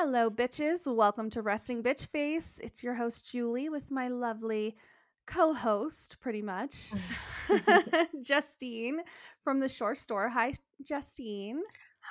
[0.00, 0.86] Hello, bitches.
[0.86, 2.60] Welcome to Resting Bitch Face.
[2.62, 4.76] It's your host, Julie, with my lovely
[5.26, 6.92] co host, pretty much,
[8.22, 9.00] Justine
[9.42, 10.28] from the Shore Store.
[10.28, 10.52] Hi,
[10.86, 11.62] Justine.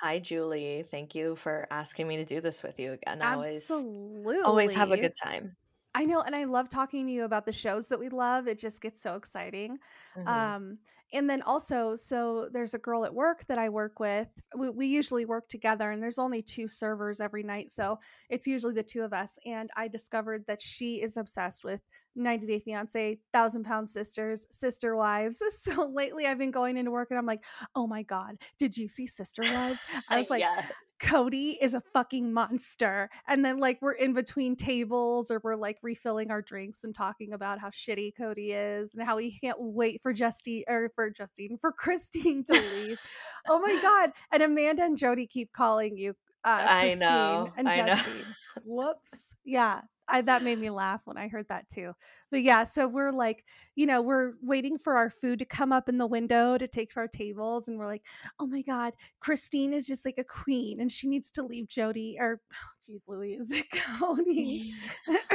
[0.02, 0.84] Hi, Julie.
[0.90, 3.22] Thank you for asking me to do this with you again.
[3.22, 4.36] I Absolutely.
[4.36, 5.56] always, always have a good time.
[5.94, 8.48] I know, and I love talking to you about the shows that we love.
[8.48, 9.78] It just gets so exciting.
[10.14, 10.26] Mhm.
[10.26, 10.78] Um,
[11.12, 14.28] and then also, so there's a girl at work that I work with.
[14.56, 17.98] We, we usually work together, and there's only two servers every night, so
[18.28, 19.38] it's usually the two of us.
[19.46, 21.80] And I discovered that she is obsessed with
[22.16, 25.40] 90 Day Fiance, Thousand Pound Sisters, Sister Wives.
[25.60, 27.42] So lately, I've been going into work, and I'm like,
[27.74, 29.80] oh my god, did you see Sister Wives?
[30.08, 30.72] I was like, Yes.
[31.00, 33.08] Kody is a fucking monster.
[33.28, 37.32] And then like we're in between tables or we're like refilling our drinks and talking
[37.34, 41.56] about how shitty Kody is and how he can't wait for Justine or for Justine
[41.60, 43.00] for Christine to leave.
[43.48, 44.10] oh my god.
[44.32, 47.52] And Amanda and Jody keep calling you uh I Christine know.
[47.56, 47.94] and I know.
[47.94, 48.34] Justine.
[48.64, 49.32] Whoops.
[49.44, 49.82] Yeah.
[50.08, 51.92] I that made me laugh when I heard that too.
[52.30, 55.88] But yeah, so we're like, you know, we're waiting for our food to come up
[55.88, 58.04] in the window to take for our tables and we're like,
[58.38, 62.16] "Oh my god, Christine is just like a queen and she needs to leave Jody
[62.18, 62.40] or
[62.84, 64.70] geez Louise Kody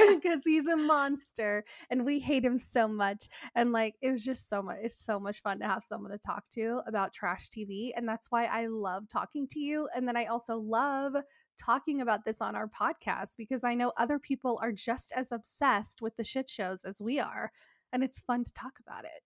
[0.10, 4.50] because he's a monster and we hate him so much and like it was just
[4.50, 7.92] so much it's so much fun to have someone to talk to about trash TV
[7.96, 11.16] and that's why I love talking to you and then I also love
[11.58, 16.02] talking about this on our podcast because I know other people are just as obsessed
[16.02, 17.52] with the shit shows as we are
[17.92, 19.24] and it's fun to talk about it.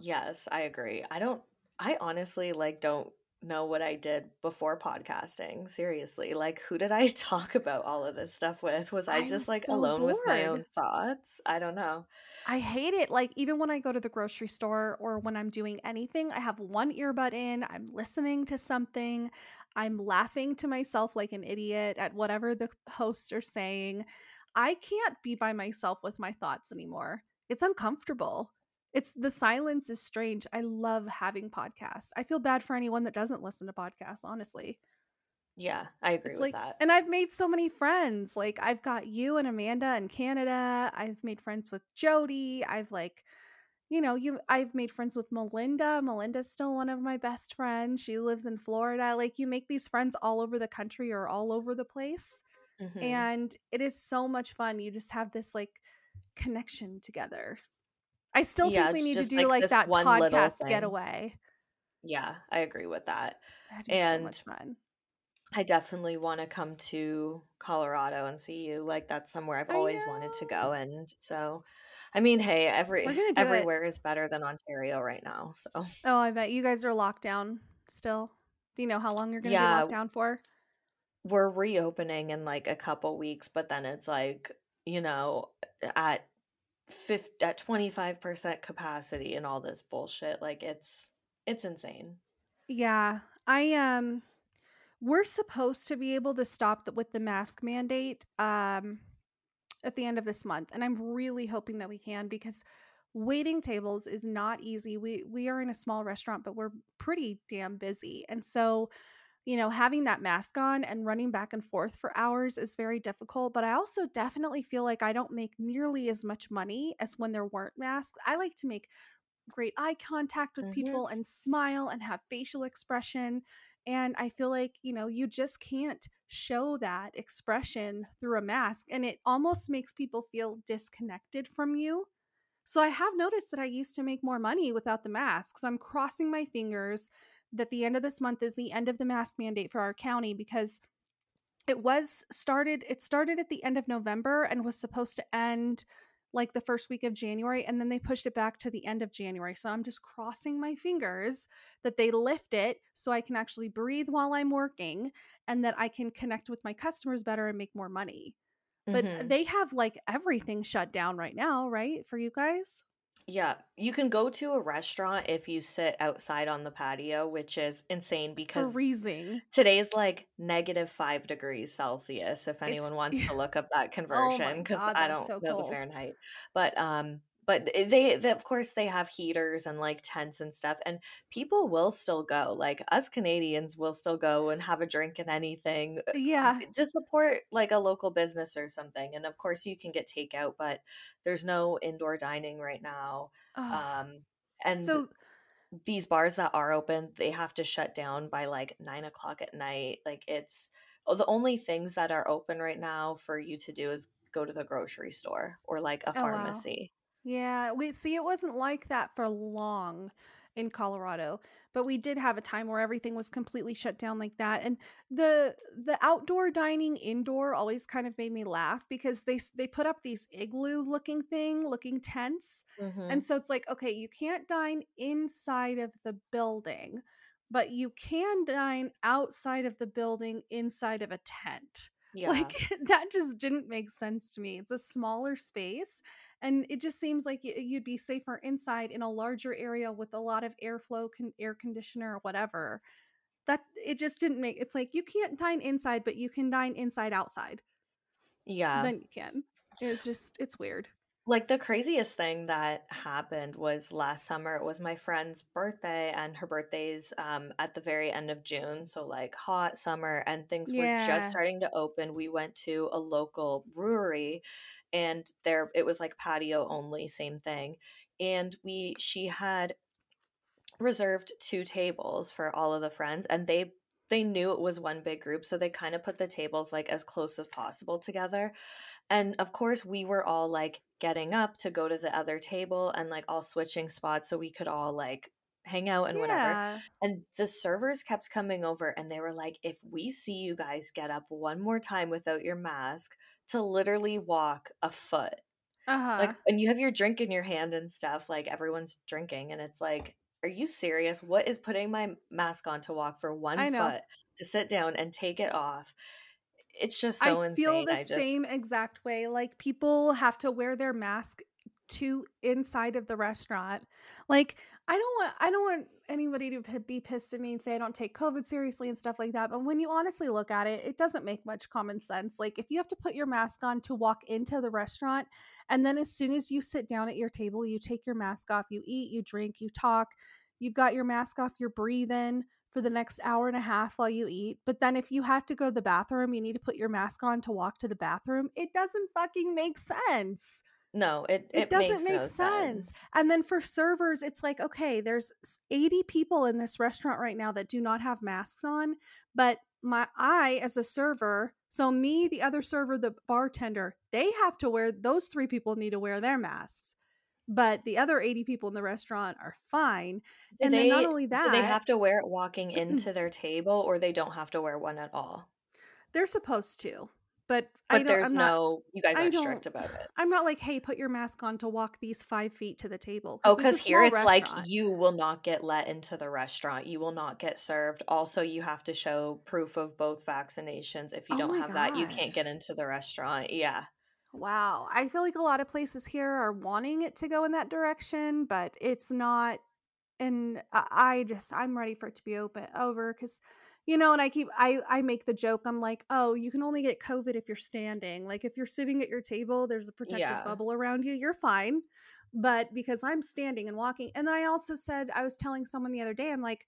[0.00, 1.04] Yes, I agree.
[1.10, 1.42] I don't,
[1.78, 3.10] I honestly like don't
[3.42, 5.68] know what I did before podcasting.
[5.68, 6.34] Seriously.
[6.34, 8.92] Like, who did I talk about all of this stuff with?
[8.92, 11.40] Was I I'm just like so alone with my own thoughts?
[11.46, 12.06] I don't know.
[12.48, 13.10] I hate it.
[13.10, 16.40] Like, even when I go to the grocery store or when I'm doing anything, I
[16.40, 19.30] have one earbud in, I'm listening to something,
[19.74, 24.04] I'm laughing to myself like an idiot at whatever the hosts are saying.
[24.54, 27.22] I can't be by myself with my thoughts anymore.
[27.50, 28.52] It's uncomfortable.
[28.92, 30.46] It's the silence is strange.
[30.52, 32.10] I love having podcasts.
[32.16, 34.80] I feel bad for anyone that doesn't listen to podcasts, honestly.
[35.56, 36.80] Yeah, I agree It's with like, that.
[36.80, 38.36] and I've made so many friends.
[38.36, 40.90] Like, I've got you and Amanda in Canada.
[40.94, 42.64] I've made friends with Jody.
[42.64, 43.24] I've like,
[43.90, 44.40] you know, you.
[44.48, 46.02] I've made friends with Melinda.
[46.02, 48.00] Melinda's still one of my best friends.
[48.02, 49.16] She lives in Florida.
[49.16, 52.44] Like, you make these friends all over the country or all over the place,
[52.80, 53.26] Mhm.
[53.26, 54.80] and it is so much fun.
[54.80, 55.80] You just have this like
[56.36, 57.58] connection together.
[58.36, 61.34] I still Yeah, think we need to do like, like that podcast getaway.
[62.02, 63.40] Yeah, I agree with that.
[63.86, 64.76] So And fun.
[65.54, 68.82] I definitely want to come to Colorado and see you.
[68.84, 70.72] Like that's somewhere I've always wanted to go.
[70.72, 71.64] And so,
[72.14, 73.38] I mean, hey, every do it.
[73.38, 75.52] everywhere is better than Ontario right now.
[75.54, 75.70] So
[76.04, 78.30] Oh, I bet you guys are locked down still.
[78.76, 80.40] Do you know how long you're going to be locked down for?
[81.24, 84.52] we're reopening in like a couple weeks, but then it's like
[84.84, 85.48] you know
[85.96, 86.26] at
[86.88, 90.40] fifth at twenty five percent capacity and all this bullshit.
[90.40, 91.12] Like it's
[91.46, 92.16] it's insane.
[92.68, 94.22] Yeah, I um
[95.00, 98.98] we're supposed to be able to stop the, with the mask mandate um
[99.84, 102.64] at the end of this month and I'm really hoping that we can because
[103.14, 104.96] waiting tables is not easy.
[104.96, 108.24] We we are in a small restaurant but we're pretty damn busy.
[108.28, 108.90] And so,
[109.46, 113.00] you know, having that mask on and running back and forth for hours is very
[113.00, 117.18] difficult, but I also definitely feel like I don't make nearly as much money as
[117.18, 118.18] when there weren't masks.
[118.26, 118.90] I like to make
[119.50, 123.42] great eye contact with hmm people and smile and have facial expression.
[123.86, 128.88] And I feel like, you know, you just can't show that expression through a mask.
[128.90, 132.06] And it almost makes people feel disconnected from you.
[132.64, 135.58] So I have noticed that I used to make more money without the mask.
[135.58, 137.10] So I'm crossing my fingers
[137.56, 139.94] that the end of this month is the end of the mask mandate for our
[139.94, 140.80] county because
[141.66, 145.84] it was started it started at the end of November and was supposed to end
[146.32, 149.02] like the first week of January and then they pushed it back to the end
[149.02, 149.54] of January.
[149.54, 151.48] So I'm just crossing my fingers
[151.82, 155.12] that they lift it so I can actually breathe while I'm working
[155.48, 158.34] and that I can connect with my customers better and make more money.
[158.92, 162.06] But hmm they have like everything shut down right now, right?
[162.06, 162.84] For you guys?
[163.28, 167.58] Yeah, you can go to a restaurant if you sit outside on the patio, which
[167.58, 169.42] is insane because Freezing.
[169.52, 172.46] today's like negative five degrees Celsius.
[172.46, 175.40] If It's anyone wants to look up that oh conversion, because god, I don't so
[175.42, 175.68] know the.
[175.68, 176.14] Fahrenheit,
[176.54, 180.78] but um, but they, they, of course they have heaters and like tents and stuff,
[180.86, 181.00] and
[181.30, 182.54] people will still go.
[182.58, 186.60] Like us Canadians will still go and have a drink and anything uh, Yeah.
[186.74, 189.12] to support like a local business or something.
[189.14, 190.80] And of course you can get takeout, but
[191.24, 193.30] there's no indoor dining right now.
[193.56, 193.86] Ugh.
[194.00, 194.24] Um,
[194.64, 195.08] and So
[195.84, 199.54] these bars that are open, they have to shut down by like nine o'clock at
[199.54, 200.00] night.
[200.06, 200.70] Like it's
[201.06, 204.44] oh, the only things that are open right now for you to do is go
[204.44, 206.66] to the grocery store or like a oh wow.
[207.26, 210.12] Yeah, we see it wasn't like that for long
[210.54, 211.40] in Colorado,
[211.74, 214.62] but we did have a time where everything was completely shut down like that.
[214.62, 214.76] And
[215.10, 219.86] the the outdoor dining indoor always kind of made me laugh because they they put
[219.88, 222.64] up these igloo looking thing, looking tents.
[222.80, 223.10] Mm-hmm.
[223.10, 227.02] And so it's like, okay, you can't dine inside of the building,
[227.50, 231.90] but you can dine outside of the building inside of a tent.
[232.14, 232.30] Yeah.
[232.30, 234.58] Like that just didn't make sense to me.
[234.58, 236.00] It's a smaller space
[236.42, 240.20] and it just seems like you'd be safer inside in a larger area with a
[240.20, 242.80] lot of airflow, con- air conditioner or whatever.
[243.46, 246.74] That it just didn't make it's like you can't dine inside, but you can dine
[246.74, 247.62] inside outside.
[248.44, 248.82] Yeah.
[248.82, 249.44] Then you can.
[249.80, 250.88] It's just it's weird.
[251.28, 254.54] Like the craziest thing that happened was last summer.
[254.54, 258.86] It was my friend's birthday, and her birthday's um, at the very end of June.
[258.86, 262.14] So, like, hot summer, and things were just starting to open.
[262.14, 264.42] We went to a local brewery,
[264.92, 267.76] and there it was like patio only, same thing.
[268.20, 269.74] And we, she had
[270.78, 273.72] reserved two tables for all of the friends, and they
[274.08, 276.88] they knew it was one big group, so they kind of put the tables like
[276.88, 278.52] as close as possible together.
[279.10, 282.90] And of course, we were all like getting up to go to the other table
[282.90, 285.30] and like all switching spots so we could all like
[285.66, 286.80] hang out and whatever.
[287.02, 290.90] And the servers kept coming over and they were like, if we see you guys
[290.94, 293.12] get up one more time without your mask,
[293.48, 295.34] to literally walk a foot.
[295.88, 296.16] Uh-huh.
[296.18, 299.60] Like, and you have your drink in your hand and stuff, like everyone's drinking, and
[299.60, 301.22] it's like, are you serious?
[301.22, 304.00] What is putting my mask on to walk for one foot
[304.38, 305.94] to sit down and take it off?
[306.80, 307.84] It's just I so feel insane.
[307.86, 309.28] the I just same exact way.
[309.28, 311.40] Like people have to wear their mask
[311.88, 313.82] to inside of the restaurant.
[314.28, 314.56] Like
[314.88, 317.78] I don't want I don't want anybody to be pissed at me and say I
[317.78, 319.50] don't take COVID seriously and stuff like that.
[319.50, 322.38] But when you honestly look at it, it doesn't make much common sense.
[322.38, 325.26] Like if you have to put your mask on to walk into the restaurant,
[325.68, 328.50] and then as soon as you sit down at your table, you take your mask
[328.50, 330.08] off, you eat, you drink, you talk,
[330.60, 332.44] you've got your mask off, you're breathing
[332.76, 334.58] for the next hour and a half while you eat.
[334.66, 336.90] But then if you have to go to the bathroom, you need to put your
[336.90, 338.50] mask on to walk to the bathroom.
[338.54, 340.62] It doesn't fucking make sense.
[340.92, 342.86] No, it It it doesn't makes make no sense.
[342.86, 342.92] sense.
[343.14, 345.32] And then for servers, it's like, okay, there's
[345.70, 348.96] 80 people in this restaurant right now that do not have masks on,
[349.34, 354.56] but my I as a server, so me, the other server, the bartender, they have
[354.58, 356.94] to wear those three people need to wear their masks.
[357.48, 360.20] But the other 80 people in the restaurant are fine.
[360.58, 363.28] Do And then not they only do they have to wear it walking into their
[363.30, 365.48] table, or they don't have to wear one at all?
[366.12, 367.08] they're supposed to.
[367.48, 370.08] But I don't there's I'm not no, you guys aren't strict about it.
[370.16, 372.98] I'm not like, hey, put your mask on to walk these five feet to the
[372.98, 373.40] table.
[373.44, 376.86] Oh, Because here it's like you will not get let into the restaurant.
[376.86, 378.02] You will not get served.
[378.08, 381.12] Also, you have to show proof of both vaccinations.
[381.12, 383.52] If you Oh don't have that, you can't get into the restaurant.
[383.52, 383.84] Yeah.
[384.32, 384.88] Wow.
[384.92, 387.70] I feel like a lot of places here are wanting it to go in that
[387.70, 389.60] direction, but it's not.
[390.18, 393.40] And I I just, I'm ready for it to be open over because,
[393.86, 395.62] you know, and I keep, I, I make the joke.
[395.64, 398.26] I'm like, oh, you can only get COVID if you're standing.
[398.26, 400.44] Like if you're sitting at your table, there's a protective Yeah.
[400.44, 401.80] bubble around you, you're fine.
[402.34, 405.92] But because I'm standing and walking, and then I also said, I was telling someone
[405.92, 406.66] the other day, I'm like,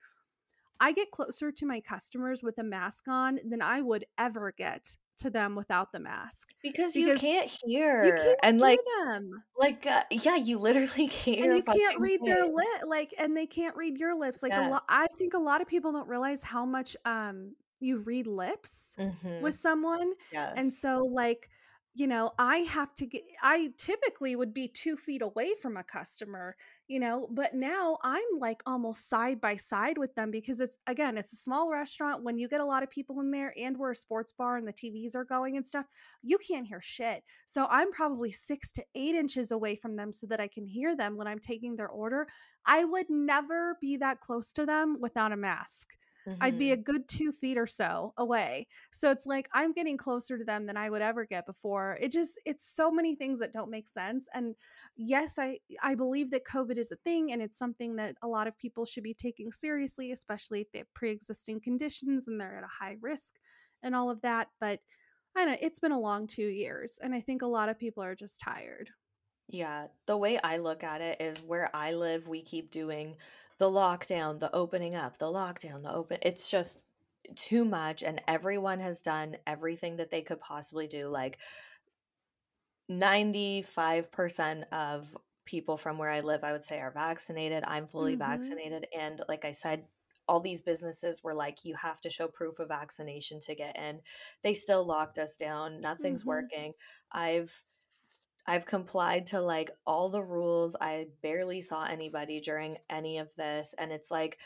[0.80, 4.94] I get closer to my customers with a mask on than I would ever get
[5.18, 7.50] to them without the mask Because you can't
[7.98, 8.14] you hear.
[8.14, 12.20] can't And hear like, them like, uh, yeah, you literally can't and you can't read
[12.25, 14.62] their lip like and they can't read your lips like a Yes.
[14.62, 18.98] lot i think a lot of people don't realize how much um you read lips
[18.98, 19.38] Mm-hmm.
[19.38, 20.12] with someone
[20.56, 21.48] and so like
[21.94, 25.84] you know i have to get i typically would be two feet away from a
[25.84, 26.56] customer
[26.88, 31.18] you know but now i'm like almost side by side with them because it's again
[31.18, 32.25] it's a small restaurant.
[32.25, 34.66] When you get a lot of people in there and we're a sports bar and
[34.66, 35.87] the tvs are going and stuff
[36.23, 37.23] you can't hear shit.
[37.47, 40.97] So i'm probably six to eight inches away from them so that i can hear
[40.97, 42.26] them when i'm taking their order.
[42.64, 45.88] I would never be that close to them without a mask
[46.26, 46.42] Mm-hmm.
[46.42, 48.66] I'd be a good two feet or so away.
[48.92, 51.98] So it's like I'm getting closer to them than I would ever get before.
[52.00, 54.26] It just it's so many things that don't make sense.
[54.34, 54.54] And
[54.96, 58.46] yes, I I believe that COVID is a thing and it's something that a lot
[58.46, 62.64] of people should be taking seriously, especially if they have pre-existing conditions and they're at
[62.64, 63.37] a high risk
[63.82, 64.48] and all of that.
[64.60, 64.80] But
[65.37, 68.02] I know it's been a long two years, and I think a lot of people
[68.02, 68.90] are just tired.
[69.48, 73.16] Yeah, the way I look at it is where I live, we keep doing
[73.59, 76.19] the lockdown, the opening up, the lockdown, the open.
[76.23, 76.79] It's just
[77.35, 81.09] too much, and everyone has done everything that they could possibly do.
[81.09, 81.38] Like
[82.91, 87.65] 95% of people from where I live, I would say, are vaccinated.
[87.67, 88.31] I'm fully mm-hmm.
[88.31, 88.87] vaccinated.
[88.97, 89.85] And like I said,
[90.29, 94.00] all these businesses were like, you have to show proof of vaccination to get in.
[94.43, 95.81] They still locked us down.
[95.81, 96.29] Nothing's mm-hmm.
[96.29, 96.73] working.
[97.11, 97.62] I've
[98.49, 100.75] I've complied to like all the rules.
[100.81, 103.75] I barely saw anybody during any of this.
[103.78, 104.38] And it's like,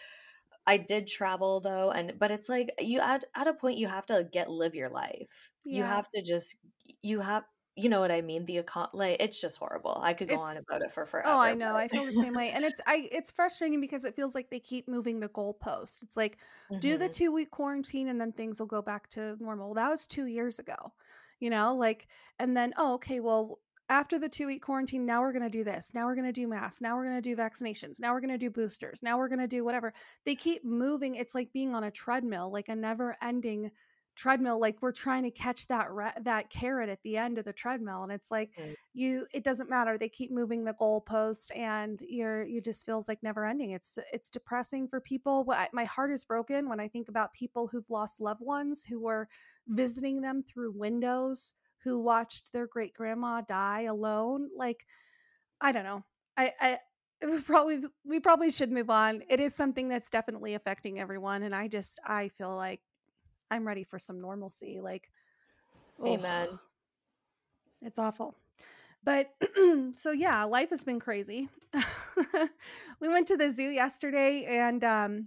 [0.67, 4.07] I did travel though, and but it's like you at at a point you have
[4.07, 5.51] to get live your life.
[5.65, 5.79] Yeah.
[5.79, 6.55] You have to just
[7.03, 7.45] you have
[7.75, 8.45] you know what I mean?
[8.45, 9.99] The econ like it's just horrible.
[10.03, 11.29] I could go it's, on about it for forever.
[11.29, 11.73] Oh, I know.
[11.73, 11.77] But...
[11.77, 14.61] I feel the same way, and it's I it's frustrating because it feels like they
[14.61, 16.03] keep moving the goalpost.
[16.03, 16.37] It's like
[16.71, 16.81] mm-hmm.
[16.81, 17.13] do the mm-hmm.
[17.13, 19.75] two week quarantine and then things will go back to normal.
[19.75, 20.93] That was two years ago,
[21.41, 21.75] you know.
[21.75, 23.59] Like, and then oh, okay, well,
[23.93, 25.93] after the two week quarantine, now we're going to do this.
[25.95, 26.81] Now we're going to do masks.
[26.81, 28.01] Now we're going to do vaccinations.
[28.01, 29.03] Now we're going to do boosters.
[29.03, 29.93] Now we're going to do whatever.
[30.25, 31.15] They keep moving.
[31.15, 33.71] It's like being on a treadmill, like a never ending
[34.15, 37.53] treadmill like we're trying to catch that re- that carrot at the end of the
[37.53, 38.75] treadmill and it's like mm.
[38.93, 43.23] you it doesn't matter they keep moving the goalpost and you're you just feels like
[43.23, 47.33] never ending it's it's depressing for people my heart is broken when i think about
[47.33, 49.27] people who've lost loved ones who were
[49.69, 54.49] visiting them through windows who watched their great grandma die alone.
[54.57, 54.87] Like,
[55.61, 56.03] I don't know.
[56.37, 56.79] I, I
[57.45, 59.23] probably we probably should move on.
[59.29, 62.81] It is something that's definitely affecting everyone, and I just I feel like
[63.51, 64.81] I'm ready for some normalcy.
[64.81, 65.11] Like,
[66.05, 66.59] amen.
[67.83, 68.35] it's awful.
[69.05, 69.31] But
[69.95, 71.49] so yeah, life has been crazy.
[73.01, 75.27] we went to the zoo yesterday and um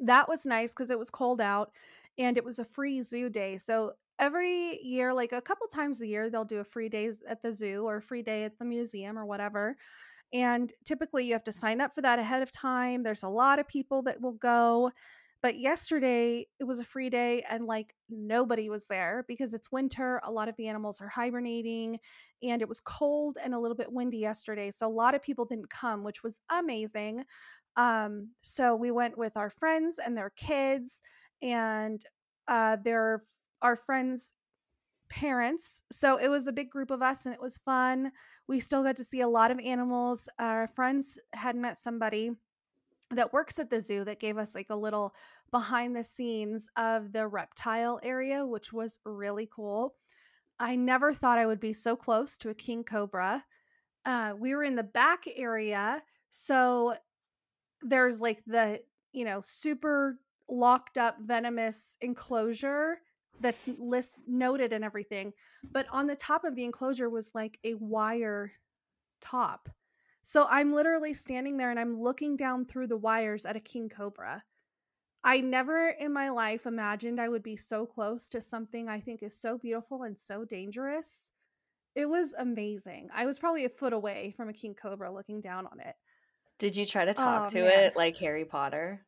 [0.00, 1.70] that was nice because it was cold out
[2.18, 3.56] and it was a free zoo day.
[3.56, 7.42] So every year, like a couple times a year, they'll do a free days at
[7.42, 9.76] the zoo or a free day at the museum or whatever.
[10.32, 13.02] And typically you have to sign up for that ahead of time.
[13.02, 14.90] There's a lot of people that will go.
[15.42, 20.18] But yesterday it was a free day and like nobody was there because it's winter.
[20.24, 21.98] A lot of the animals are hibernating
[22.42, 24.70] and it was cold and a little bit windy yesterday.
[24.70, 27.24] So a lot of people didn't come, which was amazing.
[27.76, 31.02] Um, so we went with our friends and their kids
[31.42, 32.00] and
[32.48, 33.24] uh, their
[33.62, 34.32] our friends'
[35.08, 35.82] parents.
[35.92, 38.10] So it was a big group of us and it was fun.
[38.48, 40.28] We still got to see a lot of animals.
[40.38, 42.32] Our friends had met somebody
[43.10, 45.14] that works at the zoo that gave us like a little
[45.50, 49.94] behind the scenes of the reptile area, which was really cool.
[50.58, 53.44] I never thought I would be so close to a king cobra.
[54.04, 56.94] Uh, we were in the back area, so
[57.82, 58.80] there's like the
[59.12, 60.18] you know super
[60.48, 62.98] locked up venomous enclosure
[63.40, 65.32] that's list noted and everything
[65.72, 68.52] but on the top of the enclosure was like a wire
[69.20, 69.68] top.
[70.22, 73.88] So i'm literally standing there and i'm looking down through the wires at a king
[73.88, 74.42] cobra.
[75.26, 79.22] I never in my life imagined i would be so close to something i think
[79.22, 81.30] is so beautiful and so dangerous.
[81.94, 83.08] It was amazing.
[83.14, 85.94] I was probably a foot away from a king cobra looking down on it.
[86.58, 87.84] Did you try to talk oh, to man.
[87.84, 89.04] it like harry potter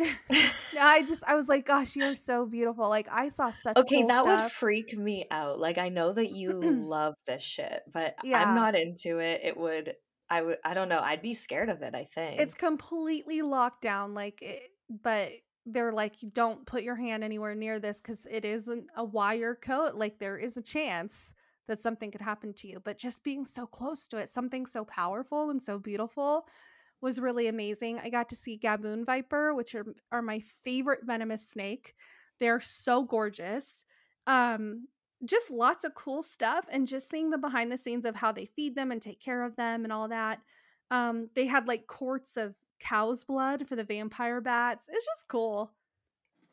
[0.80, 2.88] I just I was like, gosh, you're so beautiful.
[2.88, 4.42] Like I saw such Okay, cool that stuff.
[4.42, 5.58] would freak me out.
[5.58, 8.42] Like I know that you love this shit, but yeah.
[8.42, 9.40] I'm not into it.
[9.44, 9.94] It would
[10.28, 11.00] I would I don't know.
[11.00, 12.40] I'd be scared of it, I think.
[12.40, 14.62] It's completely locked down like it,
[15.02, 15.32] but
[15.66, 19.94] they're like don't put your hand anywhere near this cuz it isn't a wire coat.
[19.94, 21.34] Like there is a chance
[21.66, 24.84] that something could happen to you, but just being so close to it, something so
[24.84, 26.48] powerful and so beautiful
[27.00, 27.98] was really amazing.
[27.98, 31.94] I got to see Gaboon Viper, which are, are my favorite venomous snake.
[32.38, 33.84] They're so gorgeous.
[34.26, 34.86] Um,
[35.24, 38.46] just lots of cool stuff and just seeing the behind the scenes of how they
[38.46, 40.40] feed them and take care of them and all that.
[40.90, 44.88] Um, they had like quarts of cow's blood for the vampire bats.
[44.90, 45.72] It's just cool.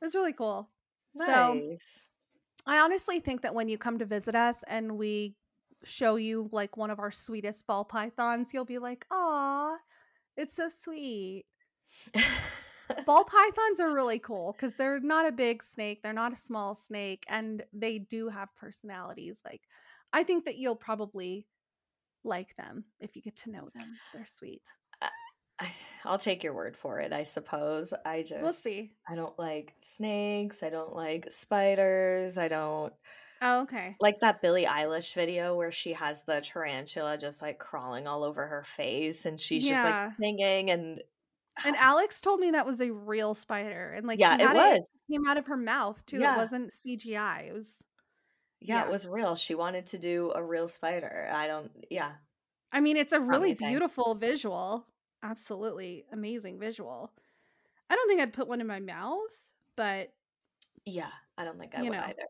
[0.02, 0.70] It's really cool.
[1.16, 2.08] Nice.
[2.66, 5.36] So I honestly think that when you come to visit us and we
[5.84, 9.47] show you like one of our sweetest ball pythons, you'll be like, "Aw,
[10.38, 11.46] it's so sweet.
[13.06, 16.76] Ball pythons are really cool because they're not a big snake, they're not a small
[16.76, 19.42] snake, and they do have personalities.
[19.44, 19.62] Like,
[20.14, 21.48] I think that you'll probably
[22.24, 23.98] like them if you get to know them.
[24.14, 24.62] They're sweet.
[25.02, 25.66] Uh,
[26.06, 27.94] I'll take your word for it, I suppose.
[28.06, 28.92] I just We'll see.
[29.10, 32.94] I don't like snakes, I don't like spiders, I don't
[33.42, 33.96] Oh, okay.
[34.00, 38.48] like that Billie Eilish video where she has the tarantula just like crawling all over
[38.48, 41.02] her face and she's just like singing and
[41.66, 44.88] And Alex told me that was a real spider, and like yeah, she it was.
[44.94, 46.22] it came out of her mouth too.
[46.22, 47.50] It wasn't CGI.
[47.50, 47.84] It was.
[48.60, 49.36] Yeah, it was real.
[49.36, 51.30] She wanted to do a real spider.
[51.34, 52.14] I don't yeah.
[52.72, 53.70] I mean, it's a really Amazing.
[53.70, 54.88] beautiful visual.
[55.24, 57.12] Absolutely amazing visual.
[57.90, 59.30] I don't think I'd put one in my mouth,
[59.76, 60.12] but
[60.86, 62.28] Yeah, I don't think I would know, either.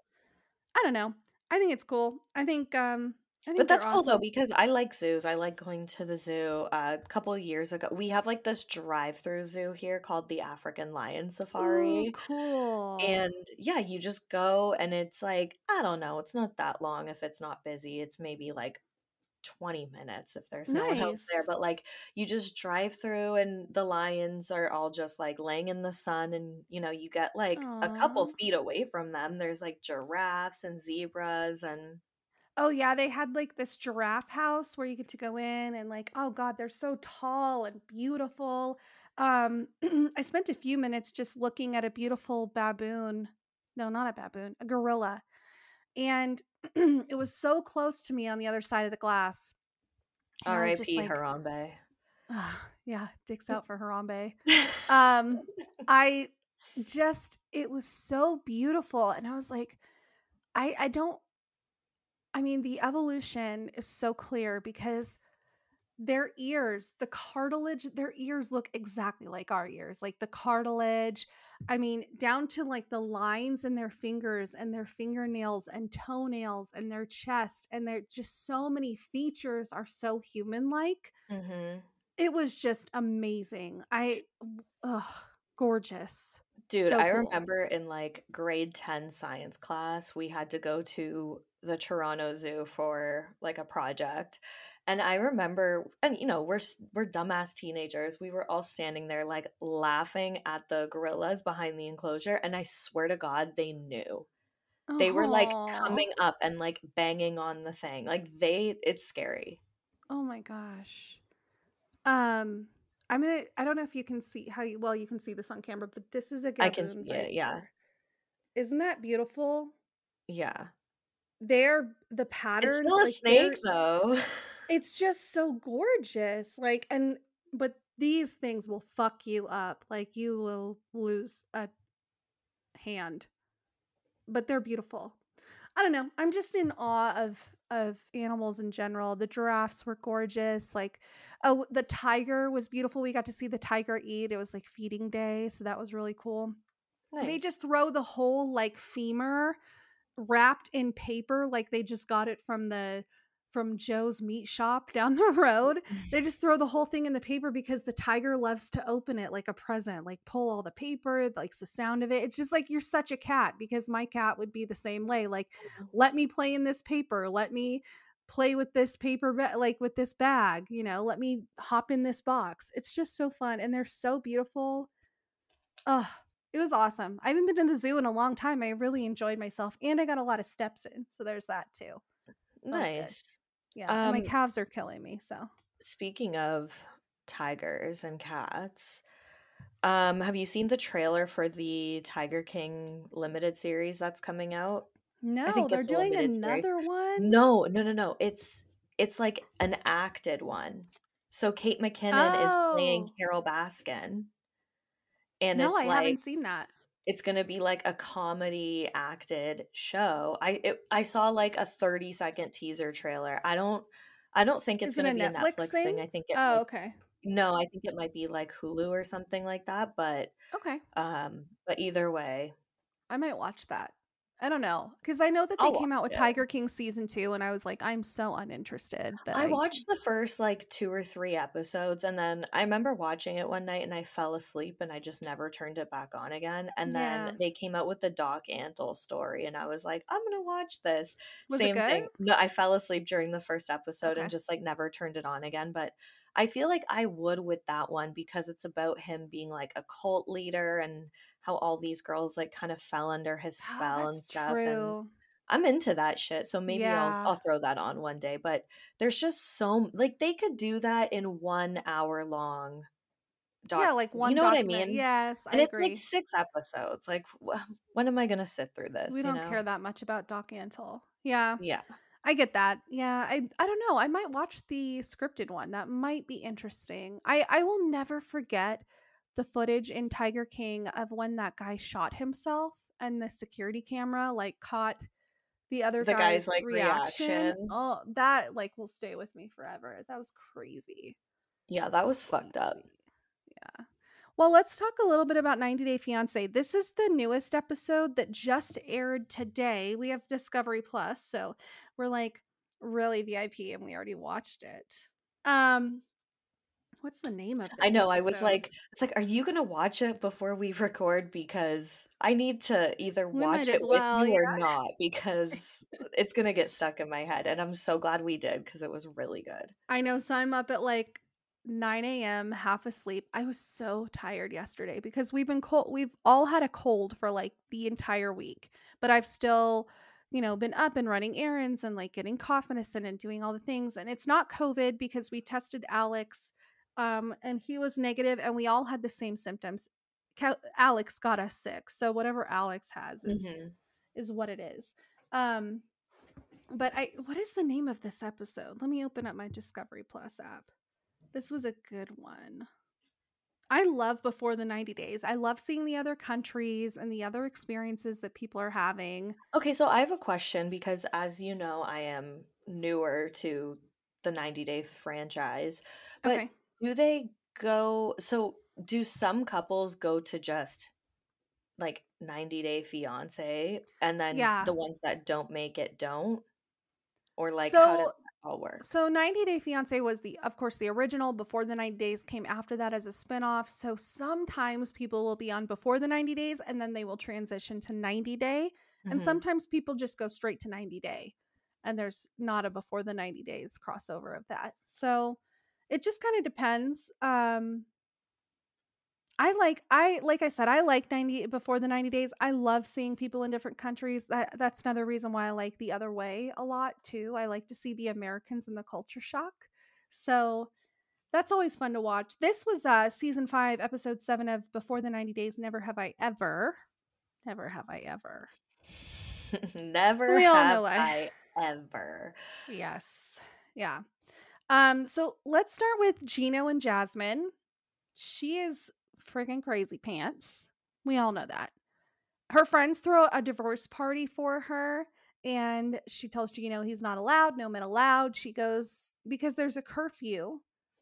[0.77, 1.13] I don't know.
[1.51, 2.19] I think it's cool.
[2.35, 3.15] I think um
[3.47, 5.25] I think But that's cool though because I like zoos.
[5.25, 6.67] I like going to the zoo.
[6.71, 10.93] Uh, a couple years ago, we have like this drive-through zoo here called the African
[10.93, 12.13] Lion Ooh, Safari.
[12.13, 13.07] cool.
[13.07, 17.09] And yeah, you just go and it's like, I don't know, it's not that long
[17.09, 18.01] if it's not busy.
[18.01, 18.81] It's maybe like
[19.59, 21.43] 20 minutes if there's no one else there.
[21.47, 21.83] But like
[22.15, 26.33] you just drive through and the lions are all just like laying in the sun
[26.33, 29.35] and you know, you get like a couple feet away from them.
[29.35, 31.99] There's like giraffes and zebras and
[32.59, 35.89] Oh yeah, they had like this giraffe house where you get to go in and
[35.89, 38.79] like, oh god, they're so tall and beautiful.
[39.17, 39.67] Um
[40.17, 43.27] I spent a few minutes just looking at a beautiful baboon.
[43.75, 45.21] No, not a baboon, a gorilla.
[45.97, 46.41] And
[46.75, 49.53] it was so close to me on the other side of the glass.
[50.45, 51.09] And I was just R.I.P.
[51.09, 51.71] like, Harambe.
[52.85, 54.33] yeah, dicks out for Harambe.
[54.89, 55.41] Um
[55.87, 56.29] I
[56.83, 59.77] just it was so beautiful and I was like
[60.55, 61.17] I I don't
[62.33, 65.19] I mean the evolution is so clear because
[65.99, 71.27] their ears, the cartilage, their ears look exactly like our ears, like the cartilage.
[71.67, 76.71] I mean, down to like the lines in their fingers and their fingernails and toenails
[76.73, 77.67] and their chest.
[77.71, 81.13] And they're just so many features are so human like.
[81.29, 81.81] hmm
[82.17, 83.83] It was just amazing.
[83.91, 84.25] I,
[84.83, 86.39] ugh, gorgeous.
[86.69, 87.31] Dude, So I cool.
[87.31, 92.65] remember in like grade 10 science class, we had to go to the Toronto Zoo
[92.65, 94.39] for like a project.
[94.87, 96.59] And I remember, and you know, we're
[96.93, 98.17] we're dumbass teenagers.
[98.21, 102.63] We were all standing there like laughing at the gorillas behind the enclosure, and I
[102.65, 104.25] swear to God, they knew.
[104.99, 108.05] They were like coming up and like banging on the thing.
[108.05, 109.59] Like they, it's scary.
[110.09, 111.19] oh my gosh.
[112.05, 112.67] Um,
[113.09, 113.41] I'm gonna.
[113.57, 114.79] I don't know if you can see how you.
[114.79, 117.33] Well, you can see this on camera, but this is a I can see it.
[117.33, 117.61] Yeah.
[118.55, 119.69] Isn't that beautiful?
[120.27, 120.67] Yeah.
[121.41, 122.27] They're the
[122.61, 123.53] It's patterns, still a like they're.
[123.53, 124.19] snake though.
[124.69, 126.57] It's just so gorgeous.
[126.57, 127.17] Like, and
[127.53, 129.85] but these things will fuck you up.
[129.89, 131.69] Like, you will lose a
[132.77, 133.27] hand.
[134.27, 135.13] But they're beautiful.
[135.75, 136.09] I don't know.
[136.17, 139.15] I'm just in awe of of animals in general.
[139.15, 140.73] The giraffes were gorgeous.
[140.73, 140.99] Like,
[141.43, 143.01] oh, the tiger was beautiful.
[143.01, 144.31] We got to see the tiger eat.
[144.31, 146.53] It was like feeding day, so that was really cool.
[147.13, 149.55] They just throw the whole like femur
[150.17, 153.03] wrapped in paper like they just got it from the
[153.51, 155.81] from Joe's meat shop down the road.
[156.11, 159.17] They just throw the whole thing in the paper because the tiger loves to open
[159.19, 162.23] it like a present, like pull all the paper, likes the sound of it.
[162.23, 165.27] It's just like you're such a cat because my cat would be the same way.
[165.27, 165.47] Like,
[165.79, 165.87] Mhm.
[165.93, 167.29] let me play in this paper.
[167.29, 167.83] Let me
[168.27, 172.03] play with this paper ba- like with this bag, you know, let me hop in
[172.03, 172.71] this box.
[172.75, 174.89] It's just so fun and they're so beautiful.
[175.85, 176.09] Oh,
[176.51, 177.19] it was awesome.
[177.23, 178.61] I haven't been to the zoo in a long time.
[178.63, 181.05] I really enjoyed myself and I got a lot of steps in.
[181.09, 182.01] So there's that too.
[182.63, 183.23] Nice.
[183.77, 183.93] Yeah.
[184.01, 185.19] and my Um, calves are killing me.
[185.21, 185.49] So
[185.81, 186.83] Speaking of
[187.27, 189.03] tigers and cats,
[189.83, 194.87] um, have you seen the trailer for the Tiger King limited series that's coming out?
[195.21, 196.65] No, I no, think they're doing limited series.
[196.65, 197.29] another one.
[197.29, 198.17] No, no, no, no.
[198.19, 198.63] It's
[198.97, 200.87] it's like an acted one.
[201.29, 204.27] So Kate McKinnon is playing Oh, Carole Baskin,
[205.41, 206.69] and no, it's I haven't seen that.
[207.07, 210.37] It's gonna be like a comedy acted show.
[210.41, 213.41] I it, I saw like a 30 second teaser trailer.
[213.45, 213.85] I don't
[214.33, 215.83] I don't think it's it gonna be a Netflix Netflix thing?
[215.83, 216.01] thing.
[216.01, 216.95] I think it Oh, might okay.
[217.25, 220.81] no, I think it might be like Hulu or something like that, but Okay.
[220.97, 222.55] um but either way,
[223.09, 223.93] I might watch that.
[224.39, 224.93] I don't know.
[225.01, 226.15] Because I know that they oh, I'll came out with it.
[226.15, 229.47] Tiger King season two, and I was like, I'm so uninterested that I I.
[229.47, 233.65] watched the first like two or three episodes and then I remember watching it one
[233.65, 236.69] night and I fell asleep and I just never turned it back on again.
[236.77, 237.25] And Yeah.
[237.27, 240.43] then they came out with the Doc Antle story and I was like, I'm gonna
[240.43, 241.15] watch this.
[241.49, 242.07] Was Same thing.
[242.19, 244.21] No, I fell asleep during the first episode Okay.
[244.21, 245.71] and just like never turned it on again.
[245.73, 245.91] But
[246.35, 249.83] I feel like I would with that one because it's about him being like a
[250.01, 251.07] cult leader and
[251.47, 254.51] how all these girls like kind of fell under his Oh, spell and that's stuff.
[254.57, 255.09] And.
[255.49, 258.37] I'm into that shit, so maybe I'll I'll throw that on one day.
[258.37, 258.65] But
[258.99, 262.83] there's just so like they could do that in one hour long
[263.65, 263.81] doc.
[263.81, 264.89] Yeah, like one you know what I mean?
[264.93, 265.89] Yes, I And it's agree.
[265.89, 267.07] like six episodes.
[267.07, 267.61] Like, wh-
[267.93, 269.13] when am I gonna sit through this?
[269.13, 269.49] we don't know?
[269.49, 271.01] care that much about Doc Antle.
[271.23, 271.81] Yeah, Yeah.
[272.23, 272.81] I get that.
[272.87, 273.97] Yeah, I I don't know.
[273.97, 275.71] I might watch the scripted one.
[275.71, 277.21] That might be interesting.
[277.25, 278.83] I I will never forget
[279.37, 284.33] the footage in Tiger King of when that guy shot himself and the security camera
[284.33, 285.01] like caught
[285.69, 287.27] the other The guy's, guy's like, reaction.
[287.29, 287.67] reaction.
[287.71, 290.03] Oh, that like will stay with me forever.
[290.09, 291.15] That was crazy.
[291.69, 292.77] Yeah, that was fucked up.
[293.55, 293.85] Yeah.
[294.37, 296.47] Well, let's talk a little bit about 90 Day Fiance.
[296.47, 299.95] This is the newest episode that just aired today.
[299.95, 301.55] We have Discovery Plus, so
[301.97, 302.41] we're like
[302.79, 304.93] really VIP and we already watched it.
[305.45, 306.01] Um
[307.01, 308.09] what's the name of this I know.
[308.09, 308.45] I was episode?
[308.45, 311.31] like, it's like, are you gonna watch it before we record?
[311.31, 315.85] Because I need to either We watch might it with well, you or not because
[316.13, 317.47] it's gonna get stuck in my head.
[317.47, 319.71] And I'm so glad we did because it was really good.
[319.89, 321.19] I know, so I'm up at like
[321.67, 323.25] 9 a.m., half asleep.
[323.33, 325.89] I was so tired yesterday because we've been cold.
[325.91, 328.69] We've all had a cold for like the entire week,
[329.01, 329.87] but I've still,
[330.31, 333.53] you know, been up and running errands and like getting cough medicine and doing all
[333.53, 333.97] the things.
[333.97, 336.51] And it's not COVID because we tested Alex,
[336.97, 339.87] um, and he was negative, and we all had the same symptoms.
[340.39, 343.71] Ca- Alex got us sick, so whatever Alex has is Mhm.
[344.15, 344.93] is what it is.
[345.31, 345.83] Um,
[346.71, 348.81] but I, what is the name of this episode?
[348.81, 350.71] Let me open up my Discovery Plus app.
[351.33, 352.67] This was a good one.
[353.69, 355.23] I love Before the 90 Days.
[355.23, 359.35] I love seeing the other countries and the other experiences that people are having.
[359.53, 363.77] Okay, so I have a question because, as you know, I am newer to
[364.23, 365.81] the 90 Day franchise.
[366.23, 366.51] But Okay.
[366.81, 368.15] Do they go?
[368.19, 370.91] So, do some couples go to just
[371.79, 374.65] like 90 Day Fiance and then Yeah.
[374.65, 376.43] the ones that don't make it don't?
[377.37, 378.83] Or like, how does So, that all work?
[378.83, 381.33] so 90 Day Fiance was the, of course, the original.
[381.33, 383.69] Before the 90 Days came after that as a spinoff.
[383.69, 387.81] So sometimes people will be on Before the 90 Days and then they will transition
[387.81, 388.71] to 90 Day.
[389.11, 389.21] And Mhm.
[389.21, 391.35] sometimes people just go straight to 90 day
[391.83, 394.75] and there's not a before the 90 days crossover of that.
[394.85, 395.39] So
[395.89, 397.11] it just kind of depends.
[397.21, 397.85] Um
[399.39, 402.33] I like I like I said I like 90 before the 90 days.
[402.41, 404.25] I love seeing people in different countries.
[404.27, 407.35] That that's another reason why I like the other way a lot too.
[407.37, 409.53] I like to see the Americans in the culture shock.
[410.09, 410.69] So
[411.31, 412.33] that's always fun to watch.
[412.41, 416.15] This was uh season 5 episode 7 of Before the 90 Days Never Have I
[416.19, 416.75] Ever.
[417.45, 418.49] Never have I ever.
[419.75, 422.33] Never We all have know I- I ever.
[422.69, 423.37] Yes.
[423.75, 423.99] Yeah.
[424.69, 427.51] Um, so let's start with Gino and Jasmine.
[428.13, 428.91] She is
[429.31, 430.67] friggin' crazy pants.
[431.05, 431.71] We all know that.
[432.49, 435.05] Her friends throw a divorce party for her,
[435.43, 438.35] and she tells Gino he's not allowed, no men allowed.
[438.35, 440.59] She goes because there's a curfew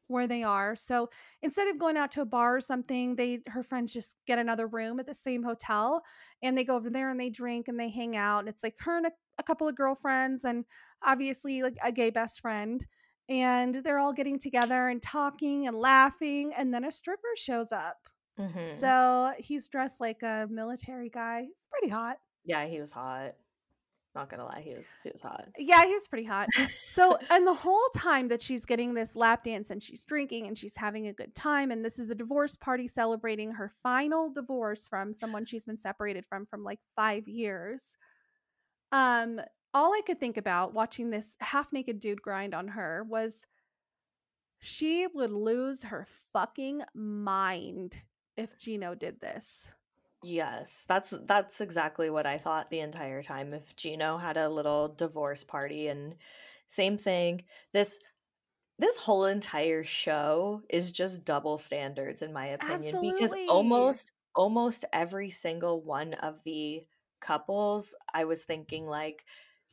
[0.07, 0.75] where they are.
[0.75, 1.09] So
[1.41, 4.67] instead of going out to a bar or something, they her friends just get another
[4.67, 6.03] room at the same hotel
[6.43, 8.39] and they go over there and they drink and they hang out.
[8.39, 10.65] And it's like her and a, a couple of girlfriends and
[11.03, 12.85] obviously like a gay best friend.
[13.29, 16.53] And they're all getting together and talking and laughing.
[16.55, 17.97] And then a stripper shows up.
[18.39, 18.65] Mhm.
[18.79, 21.43] So he's dressed like a military guy.
[21.43, 22.17] he's pretty hot.
[22.43, 23.33] yeah, he was hot.
[24.13, 25.49] Not gonna lie, he was he was hot.
[25.57, 26.47] Yeah, he was pretty hot.
[26.69, 30.57] So, and the whole time that she's getting this lap dance and she's drinking and
[30.57, 34.87] she's having a good time, and this is a divorce party celebrating her final divorce
[34.87, 37.97] from someone she's been separated from from like five years.
[38.93, 39.41] Um,
[39.75, 43.45] all I could think about watching this half naked dude grind on her was
[44.59, 47.97] she would lose her fucking mind
[48.37, 49.67] if Gino did this.
[50.23, 53.53] Yes, that's that's exactly what I thought the entire time.
[53.53, 56.15] If Gino had a little divorce party and
[56.67, 57.99] same thing, this
[58.79, 65.29] this whole entire show is just double standards in my opinion because almost almost every
[65.29, 66.85] single one of the
[67.21, 69.25] couples I was thinking like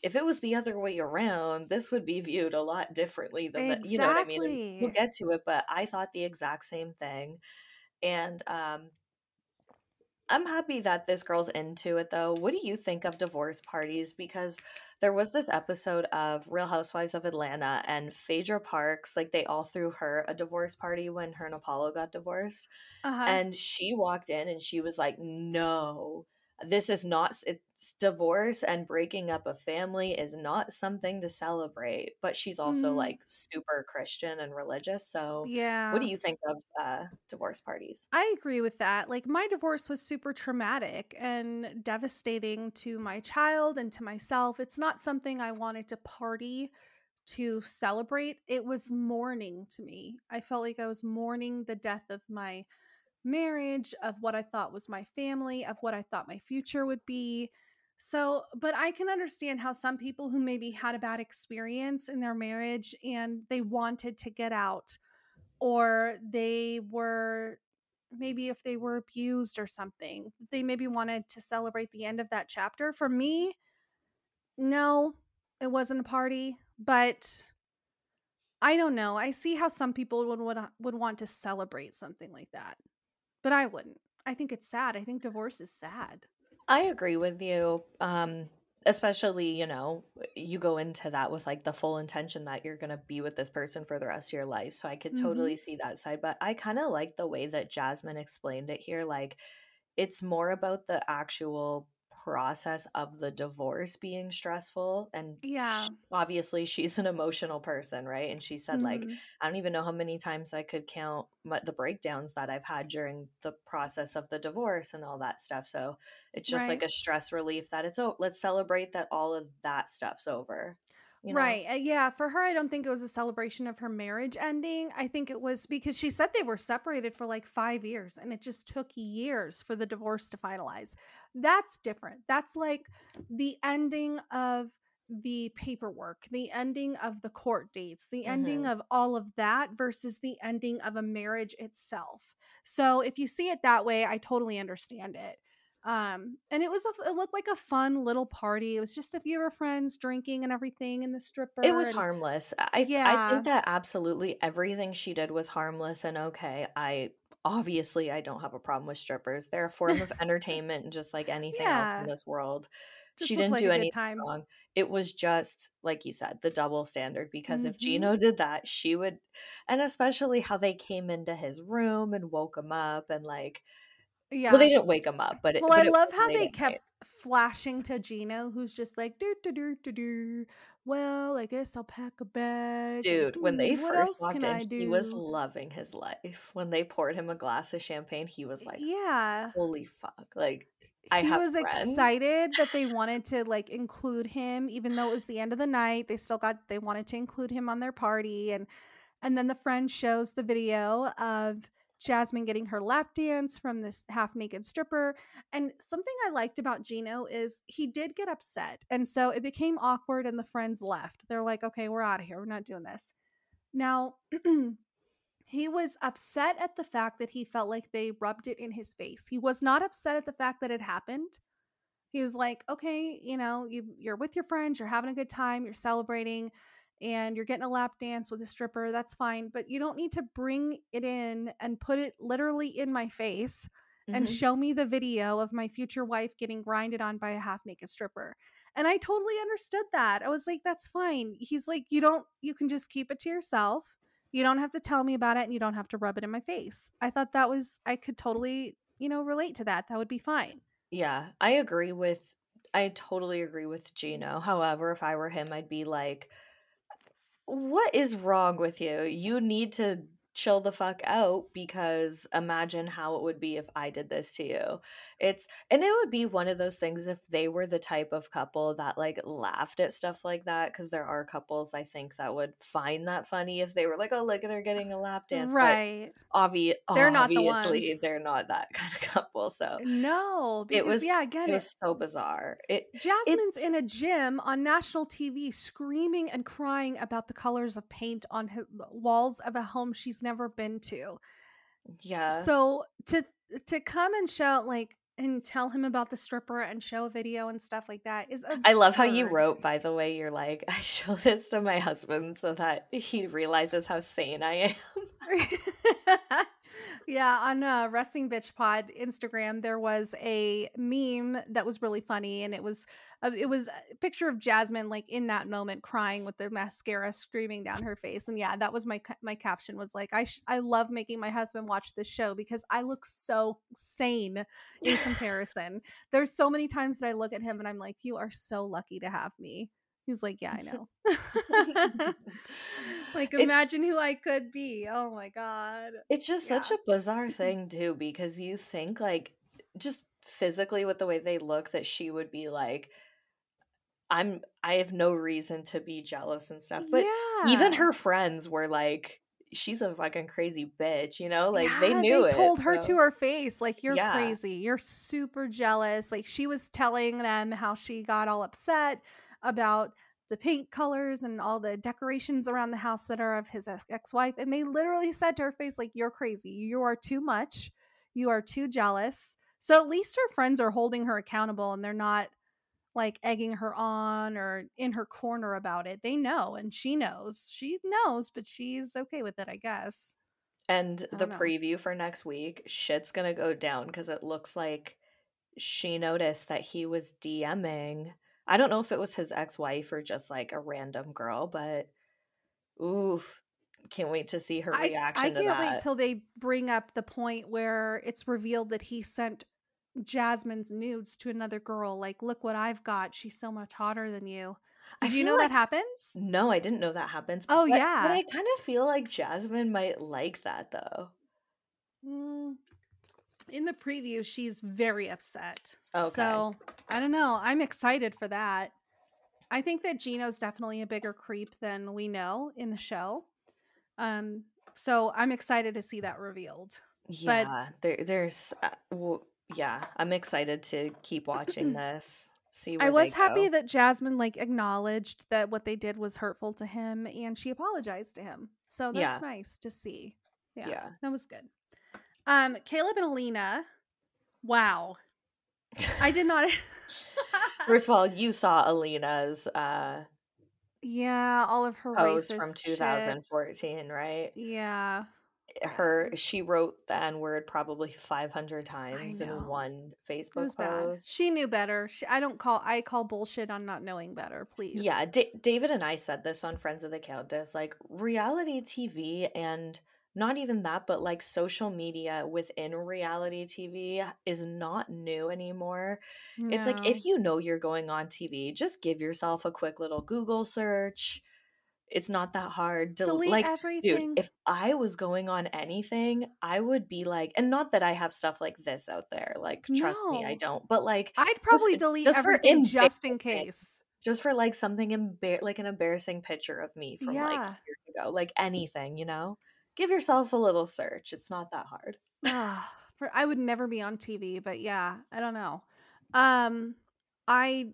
[0.03, 3.69] if it was the other way around, this would be viewed a lot differently than
[3.69, 4.45] the, you know what I mean.
[4.45, 7.39] And we'll get to it, but I thought the exact same thing.
[8.03, 8.91] And um
[10.29, 12.33] I'm happy that this girl's into it though.
[12.33, 14.15] What do you think of divorce parties?
[14.15, 14.59] Because
[15.01, 19.65] there was this episode of Real Housewives of Atlanta and Phaedra Parks, like they all
[19.65, 22.69] threw her a divorce party when her and Apollo got divorced.
[23.05, 23.25] Uh-huh.
[23.27, 26.25] And she walked in and she was like, No,
[26.69, 32.15] this is not, it's divorce and breaking up a family is not something to celebrate.
[32.23, 32.95] But she's also Mhm.
[32.95, 35.09] like super Christian and religious.
[35.11, 35.91] So, yeah.
[35.91, 38.09] what do you think of uh, divorce parties?
[38.15, 39.09] I agree with that.
[39.09, 44.61] Like my divorce was super traumatic and devastating to my child and to myself.
[44.61, 46.73] It's not something I wanted to party
[47.27, 50.19] to celebrate, it was mourning to me.
[50.31, 52.67] I felt like I was mourning the death of my
[53.25, 57.05] marriage, of what I thought was my family, of what I thought my future would
[57.07, 57.51] be.
[57.99, 62.19] So, but I can understand how some people who maybe had a bad experience in
[62.21, 64.97] their marriage and they wanted to get out,
[65.61, 67.59] or they were
[68.11, 72.29] maybe if they were abused or something, they maybe wanted to celebrate the end of
[72.31, 72.93] that chapter.
[72.93, 73.57] For me,
[74.59, 75.15] no,
[75.61, 77.43] it wasn't a party, but
[78.61, 79.17] I don't know.
[79.17, 82.77] I see how some people would would, would want to celebrate something like that.
[83.43, 84.01] But I wouldn't.
[84.27, 84.97] I think it's sad.
[84.97, 86.27] I think divorce is sad.
[86.69, 87.85] I agree with you.
[88.01, 88.51] Um
[88.85, 92.91] especially, you know, you go into that with like the full intention that you're going
[92.91, 94.73] to be with this person for the rest of your life.
[94.73, 95.15] So I could Mhm.
[95.15, 98.81] totally see that side, but I kind of like the way that Jasmine explained it
[98.81, 99.37] here like
[99.97, 101.89] it's more about the actual
[102.25, 105.89] process of the divorce being stressful and Yeah.
[105.89, 109.21] sh- obviously she's an emotional person right and she said like Mhm.
[109.41, 112.65] i don't even know how many times i could count my, the breakdowns that i've
[112.65, 115.99] had during the process of the divorce and all that stuff so
[116.33, 119.89] it's just like a stress relief that it's oh let's celebrate that all of that
[119.89, 120.79] stuff's over
[121.23, 121.67] you know Right.
[121.71, 122.11] uh, yeah.
[122.11, 124.91] For her, I don't think it was a celebration of her marriage ending.
[124.97, 128.33] I think it was because she said they were separated for like five years and
[128.33, 130.95] it just took years for the divorce to finalize.
[131.35, 132.23] That's different.
[132.27, 132.87] That's like
[133.31, 134.71] the ending of
[135.09, 139.71] the paperwork, the ending of the court dates, the ending hmm of all of that
[139.77, 142.23] versus the ending of a marriage itself.
[142.65, 145.39] So if you see it that way, I totally understand it.
[145.85, 148.77] Um, and it was a, it looked like a fun little party.
[148.77, 151.63] It was just a few of her friends drinking and everything, and the stripper.
[151.63, 156.05] it was and harmless i th- i think that absolutely everything she did was harmless
[156.05, 157.11] and okay i
[157.45, 161.15] obviously i don't have a problem with strippers they're a form of entertainment and just
[161.15, 162.69] like anything else in this world
[163.17, 164.27] she just looked didn't like do anything time.
[164.27, 167.77] wrong it was just like you said the double standard because if Mm-hmm.
[167.79, 169.19] gino did that she would
[169.69, 173.63] and especially how they came into his room and woke him up and like
[174.33, 176.49] well they didn't wake him up but it Well, I but it love how they
[176.49, 176.81] kept night
[177.23, 180.47] flashing to Gino, who's just like, do do do do do.
[180.85, 184.89] Well, I guess I'll pack a bag, Dude, when they what first walked in, he
[184.89, 186.51] was loving his life.
[186.53, 189.51] When they poured him a glass of champagne, he was like, Yeah.
[189.55, 190.27] "Holy fuck.
[190.35, 190.67] Like,
[191.13, 195.15] I he was friends." excited that they wanted to like include him even though it
[195.15, 197.81] was the end of the night they still got they wanted to include him on
[197.81, 198.67] their party and
[199.21, 201.71] and then the friend shows the video of
[202.03, 205.15] jasmine getting her lap dance from this half naked stripper
[205.53, 209.79] and something i liked about gino is he did get upset and so it became
[209.79, 211.25] awkward and the friends left.
[211.29, 213.13] They're like okay we're out of here we're not doing this.
[213.73, 214.17] Now
[215.45, 218.95] he was upset at the fact that he felt like they rubbed it in his
[218.95, 219.27] face.
[219.29, 221.39] He was not upset at the fact that it happened.
[222.11, 225.31] He was like, okay, you know, you you're with your friends, you're having a good
[225.31, 226.51] time, you're celebrating,
[227.03, 228.93] and you're getting a lap dance with a stripper.
[228.93, 232.93] That's fine, but you don't need to bring it in and put it literally in
[232.93, 233.69] my face
[234.13, 234.29] and Mhm.
[234.29, 237.89] show me the video of my future wife getting grinded on by a half naked
[237.91, 238.37] stripper.
[238.77, 240.23] And I totally understood that.
[240.23, 241.35] I was like, that's fine.
[241.39, 243.95] He's like, you don't, you can just keep it to yourself.
[244.33, 246.25] You don't have to tell me about it and you don't have to rub it
[246.25, 246.91] in my face.
[247.01, 249.87] I thought that was, I could totally, you know, relate to that.
[249.89, 250.63] That would be fine.
[250.91, 252.35] Yeah, I agree with
[252.75, 254.41] I totally agree with Gino.
[254.41, 256.31] However, if I were him, I'd be like,
[257.47, 259.03] what is wrong with you?
[259.03, 260.03] You need to
[260.35, 264.45] chill the fuck out because imagine how it would be if I did this to
[264.45, 264.81] you.
[265.19, 268.31] It's and it would be one of those things if they were the type of
[268.31, 272.35] couple that like laughed at stuff like that because there are couples I think that
[272.35, 275.25] would find that funny if they were like, "Oh, look at her getting a lap
[275.33, 276.13] uh, dance." But Right.
[276.35, 277.99] obvi- They're not the obviously ones.
[278.01, 279.51] they're not that kind of couple.
[279.51, 282.59] So No, it was yeah, again, it it was so bizarre.
[282.69, 287.89] It Jasmine's in a gym on national TV screaming and crying about the colors of
[287.89, 291.19] paint on hi- the walls of a home she's never been to.
[292.01, 292.29] yeah.
[292.29, 293.25] So to
[293.67, 297.49] to come and show like and tell him about the stripper and show a video
[297.49, 300.65] and stuff like that is I love how you wrote, by the way, you're like,
[300.69, 304.75] I show this to my husband so that he realizes how sane I am.
[307.07, 312.45] yeah, on uh, Resting Bitch Pod Instagram, there was a meme that was really funny,
[312.45, 312.87] and it was
[313.23, 317.13] uh, it was a picture of Jasmine like in that moment crying with the mascara
[317.13, 320.41] screaming down her face, and yeah, that was my my caption was like, I sh-
[320.47, 324.45] I love making my husband watch this show because I look so sane
[324.83, 325.81] in comparison.
[326.13, 328.65] There's so many times that I look at him and I'm like, you are so
[328.65, 329.71] lucky to have me.
[330.07, 330.89] He's like, yeah, I know.
[333.15, 334.89] like, it's imagine who I could be.
[334.91, 335.93] Oh my god.
[336.11, 339.33] it's just such a bizarre thing too, because you think like
[339.79, 342.91] just physically with the way they look that she would be like
[344.11, 346.85] I'm I have no reason to be jealous and stuff.
[346.91, 347.53] But yeah.
[347.53, 349.21] even her friends were like,
[349.55, 351.51] she's a fucking crazy bitch, you know?
[351.51, 352.35] Like yeah, they knew they it.
[352.35, 352.89] told her so.
[352.89, 354.13] to her face, like, you're yeah.
[354.13, 354.53] crazy.
[354.53, 356.13] You're super jealous.
[356.13, 359.01] Like she was telling them how she got all upset
[359.43, 359.93] about
[360.31, 364.35] the paint colors and all the decorations around the house that are of his ex-wife.
[364.39, 366.51] And they literally said to her face, like, you're crazy.
[366.51, 367.71] You are too much.
[368.15, 369.37] You are too jealous.
[369.59, 372.29] So at least her friends are holding her accountable and they're not
[372.95, 376.01] like egging her on or in her corner about it.
[376.03, 377.51] They know and she knows.
[377.53, 380.15] She knows, but she's okay with it, I guess.
[380.69, 381.37] And I the know.
[381.37, 384.97] preview for next week, shit's gonna go down because it looks like
[385.59, 388.13] she noticed that he was DMing.
[388.47, 391.47] I don't know if it was his ex wife or just like a random girl,
[391.47, 391.89] but
[392.83, 393.43] oof,
[393.91, 395.37] can't wait to see her reaction.
[395.37, 399.03] I, I can't wait till they bring up the point where it's revealed that he
[399.03, 399.45] sent
[400.03, 401.99] Jasmine's nudes to another girl.
[401.99, 403.15] Like, look what I've got.
[403.15, 404.57] She's so much hotter than you.
[405.01, 406.13] Did you know like, that happens?
[406.15, 407.47] No, I didn't know that happens.
[407.49, 411.09] Oh but, yeah, but I kind of feel like Jasmine might like that though.
[412.07, 412.55] Mm,
[413.49, 415.75] in the preview, she's very upset.
[415.95, 416.11] Okay.
[416.11, 416.55] So
[416.89, 417.39] I don't know.
[417.41, 418.73] I'm excited for that.
[419.51, 423.25] I think that Gino's definitely a bigger creep than we know in the show.
[423.99, 426.73] Um, so I'm excited to see that revealed.
[427.09, 428.55] Yeah, but, there, there's.
[428.63, 432.31] Uh, well, yeah, I'm excited to keep watching this.
[432.51, 436.53] See, what I was happy that Jasmine like acknowledged that what they did was hurtful
[436.55, 438.51] to him, and she apologized to him.
[438.69, 439.27] So that's yeah.
[439.27, 440.17] nice to see.
[440.55, 441.49] Yeah, yeah, that was good.
[442.27, 443.65] Um, Caleb and Alina.
[444.45, 444.97] Wow,
[446.01, 446.51] I did not.
[447.67, 450.05] First of all, you saw Alina's uh
[450.83, 453.89] yeah, all of her post from 2014, shit.
[453.89, 454.33] right?
[454.35, 455.05] Yeah
[455.63, 460.99] her she wrote the n word probably 500 times in one facebook post bad.
[461.05, 464.83] she knew better she, i don't call i call bullshit on not knowing better please
[464.83, 469.29] yeah D- david and i said this on friends of the countess like reality tv
[469.35, 469.79] and
[470.15, 475.99] not even that but like social media within reality tv is not new anymore
[476.39, 476.57] no.
[476.57, 480.01] it's like if you know you're going on tv just give yourself a quick little
[480.01, 481.23] google search
[481.91, 484.15] it's not that hard to Delete like everything.
[484.15, 487.93] dude if i was going on anything i would be like and not that i
[487.93, 490.13] have stuff like this out there like trust no.
[490.13, 494.23] me i don't but like i'd probably just, delete just everything just in case just
[494.23, 497.25] for like something embar- like an embarrassing picture of me from yeah.
[497.25, 499.39] like years ago like anything you know
[499.77, 501.97] give yourself a little search it's not that hard
[503.15, 505.63] i would never be on tv but yeah i don't know
[506.15, 506.75] um
[507.29, 507.73] i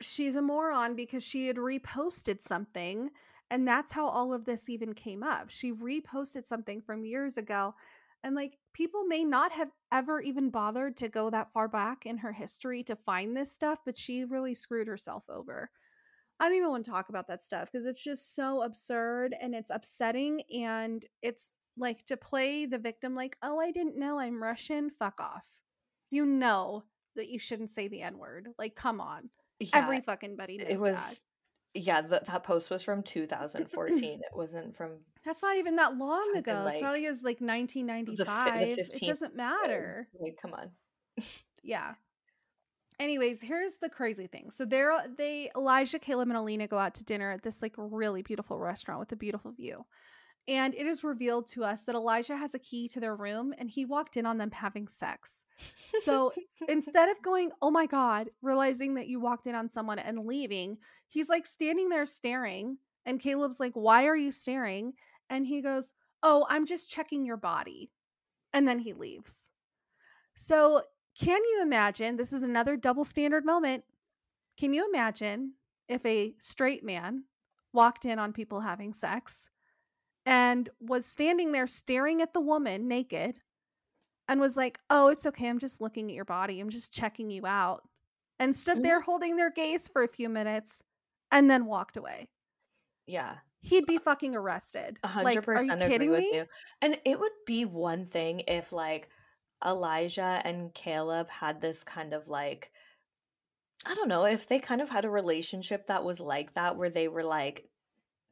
[0.00, 3.10] she's a moron because she had reposted something
[3.50, 5.50] and that's how all of this even came up.
[5.50, 7.74] She reposted something from years ago.
[8.22, 12.16] And like people may not have ever even bothered to go that far back in
[12.16, 15.70] her history to find this stuff, but she really screwed herself over.
[16.40, 19.54] I don't even want to talk about that stuff because it's just so absurd and
[19.54, 20.42] it's upsetting.
[20.52, 24.90] And it's like to play the victim, like, oh, I didn't know I'm Russian.
[24.90, 25.46] Fuck off.
[26.10, 26.84] You know
[27.16, 28.48] that you shouldn't say the N word.
[28.58, 29.30] Like, come on.
[29.60, 31.20] Yeah, Every fucking buddy knows it was that
[31.74, 34.20] yeah, the, that post was from 2014.
[34.20, 34.92] it wasn't from.
[35.24, 36.62] That's not even that long ago.
[36.64, 38.58] Like, it's not like it's like 1995.
[38.58, 40.08] The, the it doesn't matter.
[40.20, 40.70] Like, come on.
[41.62, 41.94] yeah.
[43.00, 44.50] Anyways, here's the crazy thing.
[44.50, 48.22] So there, they Elijah, Caleb, and Alina go out to dinner at this like really
[48.22, 49.84] beautiful restaurant with a beautiful view.
[50.46, 53.70] And it is revealed to us that Elijah has a key to their room and
[53.70, 55.44] he walked in on them having sex.
[56.02, 56.32] So
[56.68, 60.76] instead of going, oh my God, realizing that you walked in on someone and leaving,
[61.08, 62.76] he's like standing there staring.
[63.06, 64.92] And Caleb's like, why are you staring?
[65.30, 65.90] And he goes,
[66.22, 67.90] oh, I'm just checking your body.
[68.52, 69.50] And then he leaves.
[70.34, 70.82] So
[71.18, 72.16] can you imagine?
[72.16, 73.84] This is another double standard moment.
[74.58, 75.52] Can you imagine
[75.88, 77.24] if a straight man
[77.72, 79.48] walked in on people having sex
[80.26, 83.36] and was standing there staring at the woman naked
[84.28, 85.48] and was like, "Oh, it's okay.
[85.48, 86.60] I'm just looking at your body.
[86.60, 87.82] I'm just checking you out."
[88.38, 89.04] And stood there mm-hmm.
[89.04, 90.82] holding their gaze for a few minutes
[91.30, 92.28] and then walked away.
[93.06, 93.34] Yeah.
[93.60, 94.98] He'd be fucking arrested.
[95.04, 96.30] 100% like, are you kidding me?
[96.32, 96.46] You.
[96.82, 99.08] And it would be one thing if like
[99.64, 102.70] Elijah and Caleb had this kind of like
[103.86, 106.88] I don't know, if they kind of had a relationship that was like that where
[106.88, 107.68] they were like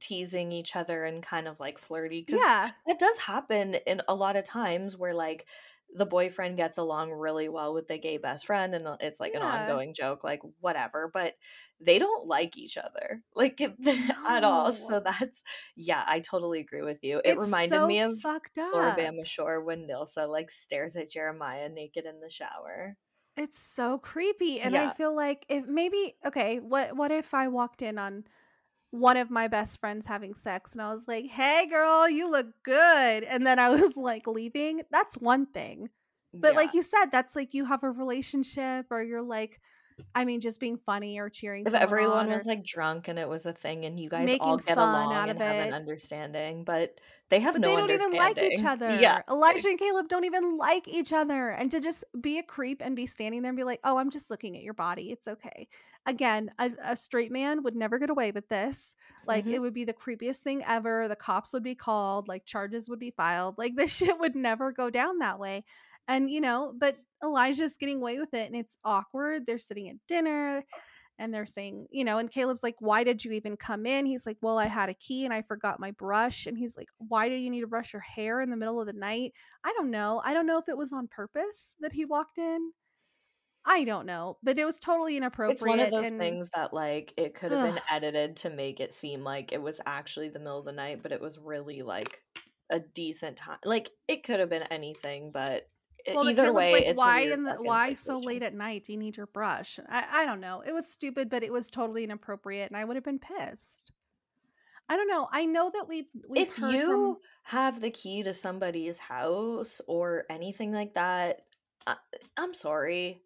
[0.01, 2.25] teasing each other and kind of like flirty.
[2.29, 2.71] Yeah.
[2.87, 5.47] It does happen in a lot of times where like
[5.95, 9.33] the boyfriend gets along really well with the gay best friend and uh, it's like
[9.35, 9.41] yeah.
[9.41, 11.35] an ongoing joke like whatever but
[11.85, 13.95] they don't like each other like no.
[14.29, 15.43] at all so that's
[15.77, 18.73] yeah i totally agree with you it it's reminded so me of fucked up.
[18.73, 22.97] Floribama Shore when Nilsa like stares at Jeremiah naked in the shower
[23.37, 24.61] It's so creepy.
[24.61, 28.25] And I feel like if maybe okay, what what if I walked in on
[28.91, 32.49] one of my best friends having sex and I was like, "Hey girl, you look
[32.65, 34.83] good." And then I was like leaving.
[34.91, 35.91] That's one thing.
[36.43, 36.57] But Yeah.
[36.57, 39.61] like you said, that's like you have a relationship or you're like
[40.15, 43.19] I mean just being funny or cheering If everyone on or was like drunk and
[43.19, 46.99] it was a thing and you guys all get along and have an understanding, but
[47.31, 49.01] they have But no they don't even like each understanding.
[49.01, 49.23] Yeah.
[49.23, 49.25] other.
[49.31, 51.51] Elijah and Caleb don't even like each other.
[51.51, 54.11] And to just be a creep and be standing there and be like, oh, I'm
[54.11, 55.11] just looking at your body.
[55.11, 55.69] It's okay.
[56.07, 58.95] Again, a, a straight man would never get away with this.
[59.27, 59.53] Like, Mhm.
[59.53, 61.09] it would be the creepiest thing ever.
[61.09, 63.57] The cops would be called, like, charges would be filed.
[63.57, 65.65] Like, this shit would never go down that way.
[66.09, 69.45] And, you know, but Elijah's getting away with it and it's awkward.
[69.47, 70.65] They're sitting at dinner
[71.19, 74.07] and they're saying, you know, and Caleb's like, why did you even come in?
[74.07, 76.47] He's like, well, I had a key and I forgot my brush.
[76.47, 78.87] And he's like, why do you need to brush your hair in the middle of
[78.87, 79.33] the night?
[79.65, 80.21] I don't know.
[80.25, 82.73] I don't know if it was on purpose that he walked in.
[83.65, 85.53] I don't know, but it was totally inappropriate.
[85.53, 88.81] It's one of those and things that like it could have been edited to make
[88.81, 91.83] it seem like it was actually the middle of the night, but it was really
[91.83, 92.21] like
[92.73, 93.59] a decent time.
[93.65, 95.69] Like it could have been anything, but
[96.09, 98.85] well, the either way, like, it's why in the why so late at night?
[98.85, 99.79] Do you need your brush?
[99.89, 100.63] I I don't know.
[100.67, 103.93] It was stupid, but it was totally inappropriate, and I would have been pissed.
[104.89, 105.29] I don't know.
[105.33, 110.25] I know that we've we've If you from have the key to somebody's house or
[110.29, 111.43] anything like that,
[111.87, 111.97] I,
[112.37, 113.23] I'm sorry.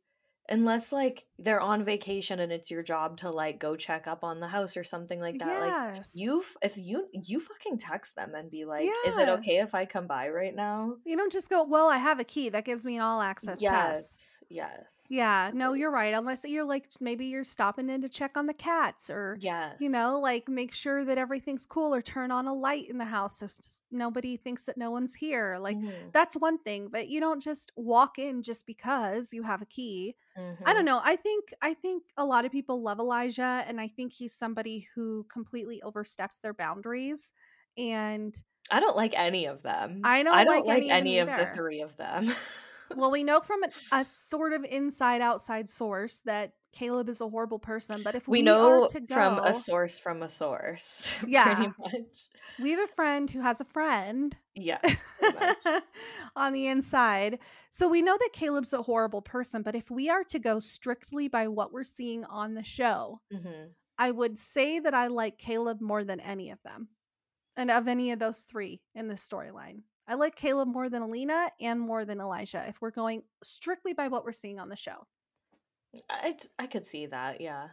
[0.49, 4.41] Unless like they're on vacation and it's your job to like go check up on
[4.41, 5.79] the house or something like that, like
[6.13, 9.85] you if you you fucking text them and be like, "Is it okay if I
[9.87, 12.85] come by right now?" You don't just go, well, I have a key that gives
[12.85, 14.11] me an all access pass.
[14.11, 14.39] Yes.
[14.49, 15.09] Yes.
[15.09, 16.15] Yeah, no, you're right.
[16.15, 19.41] Unless you're like, maybe you're stopping in to check on the cats or,
[19.79, 23.05] you know, like make sure that everything's cool or turn on a light in the
[23.05, 23.47] house so
[23.93, 25.59] nobody thinks that no one's here.
[25.61, 29.63] Like, Mhm, that's one thing, but you don't just walk in just because you have
[29.63, 30.17] a key.
[30.65, 30.75] I mhm.
[30.75, 31.01] don't know.
[31.05, 34.87] I think I think a lot of people love Elijah and I think he's somebody
[34.95, 37.33] who completely oversteps their boundaries
[37.77, 38.35] and
[38.71, 40.03] I don't like any of them.
[40.05, 42.33] I I don't don't like like any of any of the three of them.
[42.95, 47.29] Well, we know from an, a sort of inside outside source that Caleb is a
[47.29, 51.33] horrible person, but if we we know to from a source from a source, pretty
[51.33, 51.93] yeah, much.
[52.59, 54.81] We have a friend who has a friend Yeah,
[56.37, 57.39] on the inside.
[57.71, 61.29] So we know that Caleb's a horrible person, but if we are to go strictly
[61.29, 65.81] by what we're seeing on the show, hmm I would say that I like Caleb
[65.81, 66.89] more than any of them
[67.57, 69.83] and of any of those three in this storyline.
[70.09, 74.09] I like Caleb more than Alina and more than Elijah if we're going strictly by
[74.09, 75.07] what we're seeing on the show.
[76.11, 77.41] I I could see that.
[77.41, 77.71] Yeah,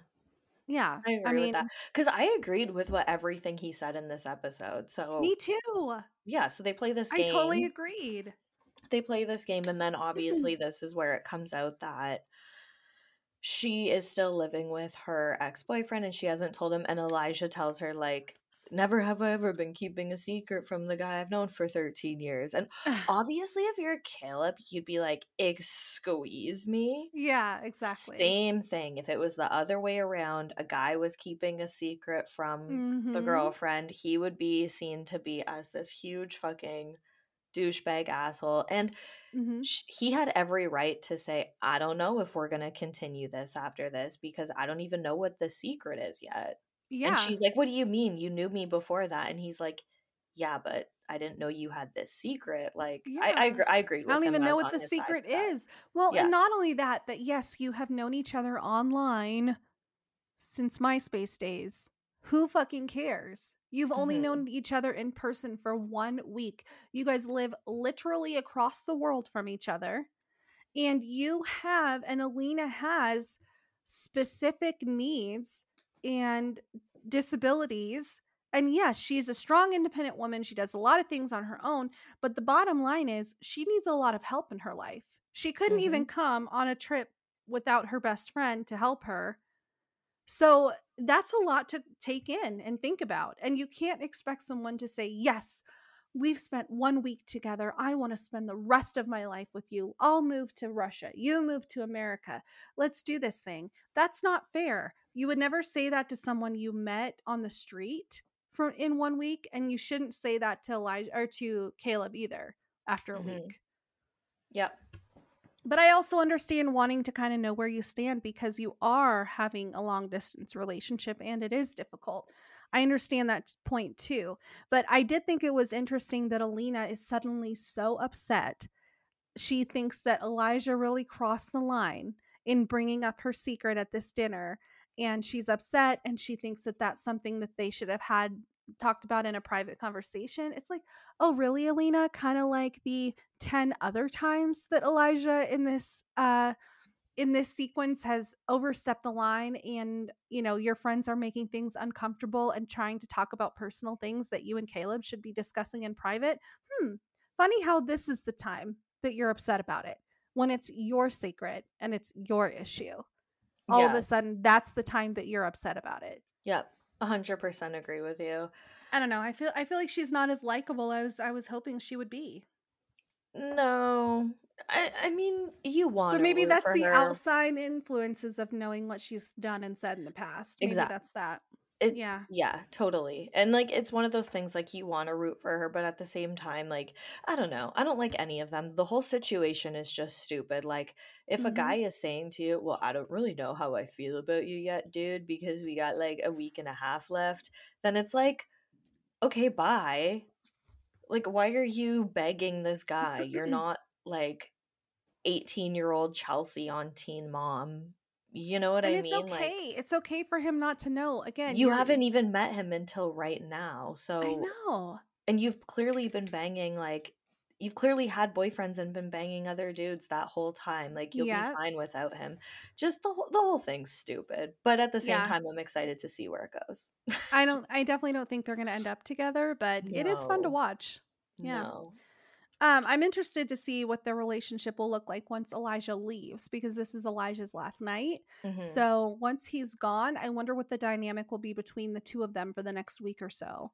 [0.67, 0.99] Yeah.
[1.05, 4.07] I I agree with that mean, because I agreed with what everything he said in
[4.07, 4.91] this episode.
[4.91, 5.97] So me too.
[6.25, 8.33] yeah, so they play this I totally agreed.
[8.89, 10.01] They play this game, and then mm-hmm.
[10.01, 12.25] obviously this is where it comes out that
[13.41, 16.85] she is still living with her ex boyfriend, and she hasn't told him.
[16.87, 18.35] And Elijah tells her like.
[18.73, 22.19] Never have I ever been keeping a secret from the guy I've known for 13
[22.19, 22.53] years.
[22.53, 22.67] And
[23.07, 27.11] obviously, if you're Caleb, you'd be like, excuse me.
[27.13, 28.19] yeah, exactly.
[28.19, 28.97] Same thing.
[28.97, 32.81] If it was the other way around, a guy was keeping a secret from
[33.13, 33.23] the Mhm.
[33.23, 36.97] girlfriend, he would be seen to be as this huge fucking
[37.55, 38.65] douchebag asshole.
[38.69, 38.95] And
[39.33, 39.63] Mhm.
[39.63, 43.29] sh- he had every right to say, I don't know if we're going to continue
[43.29, 46.61] this after this because I don't even know what the secret is yet.
[47.03, 48.17] And she's like, What do you mean?
[48.17, 49.29] You knew me before that.
[49.29, 49.81] And he's like,
[50.35, 52.73] Yeah, but I didn't know you had this secret.
[52.75, 53.51] Like, I, I, Yeah.
[53.51, 55.67] agr- I agreed I don't even know what the secret is.
[55.93, 56.19] Well, Yeah.
[56.19, 59.57] and not only that, but yes, you have known each other online
[60.37, 61.89] since MySpace days.
[62.23, 63.55] Who fucking cares?
[63.71, 66.65] You've only hmm known each other in person for one week.
[66.91, 70.09] You guys live literally across the world from each other.
[70.75, 73.39] And you have, and Alina has
[73.85, 75.65] specific needs
[76.03, 76.59] and
[77.07, 78.21] disabilities.
[78.51, 80.43] And yes, she's a strong, independent woman.
[80.43, 81.89] She does a lot of things on her own.
[82.21, 85.03] But the bottom line is, she needs a lot of help in her life.
[85.31, 87.11] She couldn't hmm even come on a trip
[87.47, 89.39] without her best friend to help her.
[90.25, 93.37] So that's a lot to take in and think about.
[93.41, 95.63] And you can't expect someone to say, Yes,
[96.13, 97.73] we've spent one week together.
[97.77, 99.95] I want to spend the rest of my life with you.
[99.99, 101.11] I'll move to Russia.
[101.15, 102.43] You move to America.
[102.77, 103.71] Let's do this thing.
[103.95, 104.95] That's not fair.
[105.13, 108.21] You would never say that to someone you met on the street
[108.53, 109.47] from in one week.
[109.53, 112.55] And you shouldn't say that to Elijah or to Caleb either
[112.87, 113.59] after a hmm week.
[114.51, 114.77] Yep.
[115.65, 119.25] But I also understand wanting to kind of know where you stand because you are
[119.25, 122.29] having a long distance relationship and it is difficult.
[122.73, 124.37] I understand that point too.
[124.69, 128.67] But I did think it was interesting that Alina is suddenly so upset.
[129.37, 134.11] She thinks that Elijah really crossed the line in bringing up her secret at this
[134.11, 134.59] dinner
[134.97, 138.35] and she's upset and she thinks that that's something that they should have had
[138.79, 140.53] talked about in a private conversation.
[140.55, 140.81] It's like,
[141.19, 142.09] oh, really, Alina?
[142.09, 146.53] Kind of like the 10 other times that Elijah in this uh
[147.17, 151.77] in this sequence has overstepped the line and you know your friends are making things
[151.79, 155.83] uncomfortable and trying to talk about personal things that you and Caleb should be discussing
[155.83, 156.39] in private.
[156.71, 156.93] Hmm.
[157.37, 159.97] Funny how this is the time that you're upset about it
[160.33, 162.95] when it's your secret and it's your issue.
[163.69, 163.89] All yeah.
[163.89, 166.21] of a sudden that's the time that you're upset about it.
[166.45, 166.69] Yep.
[167.01, 168.49] 100% agree with you.
[168.91, 169.19] I don't know.
[169.21, 172.09] I feel I feel like she's not as likable as I was hoping she would
[172.09, 172.45] be.
[173.35, 174.29] No.
[174.69, 176.93] I I mean, you want But maybe that's the her.
[176.93, 180.59] outside influences of knowing what she's done and said in the past.
[180.61, 180.93] Maybe exactly.
[180.93, 181.41] that's that.
[181.83, 182.21] It, yeah.
[182.29, 183.29] Yeah, totally.
[183.33, 185.83] And like it's one of those things like you want to root for her, but
[185.83, 186.93] at the same time, like,
[187.27, 187.73] I don't know.
[187.75, 188.75] I don't like any of them.
[188.75, 190.63] The whole situation is just stupid.
[190.63, 190.95] Like,
[191.27, 191.47] if mm-hmm.
[191.47, 194.47] a guy is saying to you, Well, I don't really know how I feel about
[194.47, 197.49] you yet, dude, because we got like a week and a half left,
[197.83, 198.45] then it's like,
[199.21, 200.23] okay, bye.
[201.09, 203.23] Like, why are you begging this guy?
[203.29, 204.51] You're not like
[205.25, 207.93] 18 year old Chelsea on Teen Mom
[208.33, 209.23] you know what and I it's mean?
[209.25, 209.67] okay.
[209.67, 211.21] Like, it's okay for him not to know.
[211.21, 213.93] Again, you haven't even met him until right now.
[213.95, 214.99] So I know.
[215.27, 217.13] And you've clearly been banging like
[217.59, 220.93] you've clearly had boyfriends and been banging other dudes that whole time.
[220.93, 221.49] Like you'll yeah.
[221.49, 222.37] be fine without him.
[222.75, 224.53] Just the whole the whole thing's stupid.
[224.63, 225.25] But at the same yeah.
[225.25, 226.91] time, I'm excited to see where it goes.
[227.31, 227.65] I don't.
[227.69, 229.55] I definitely don't think they're going to end up together.
[229.57, 229.99] But no.
[229.99, 230.99] it is fun to watch.
[231.39, 231.61] Yeah.
[231.61, 231.93] No.
[232.61, 236.75] Um, I'm interested to see what their relationship will look like once Elijah leaves because
[236.75, 238.21] this is Elijah's last night.
[238.45, 238.63] Mm-hmm.
[238.63, 242.33] So once he's gone, I wonder what the dynamic will be between the two of
[242.33, 243.71] them for the next week or so.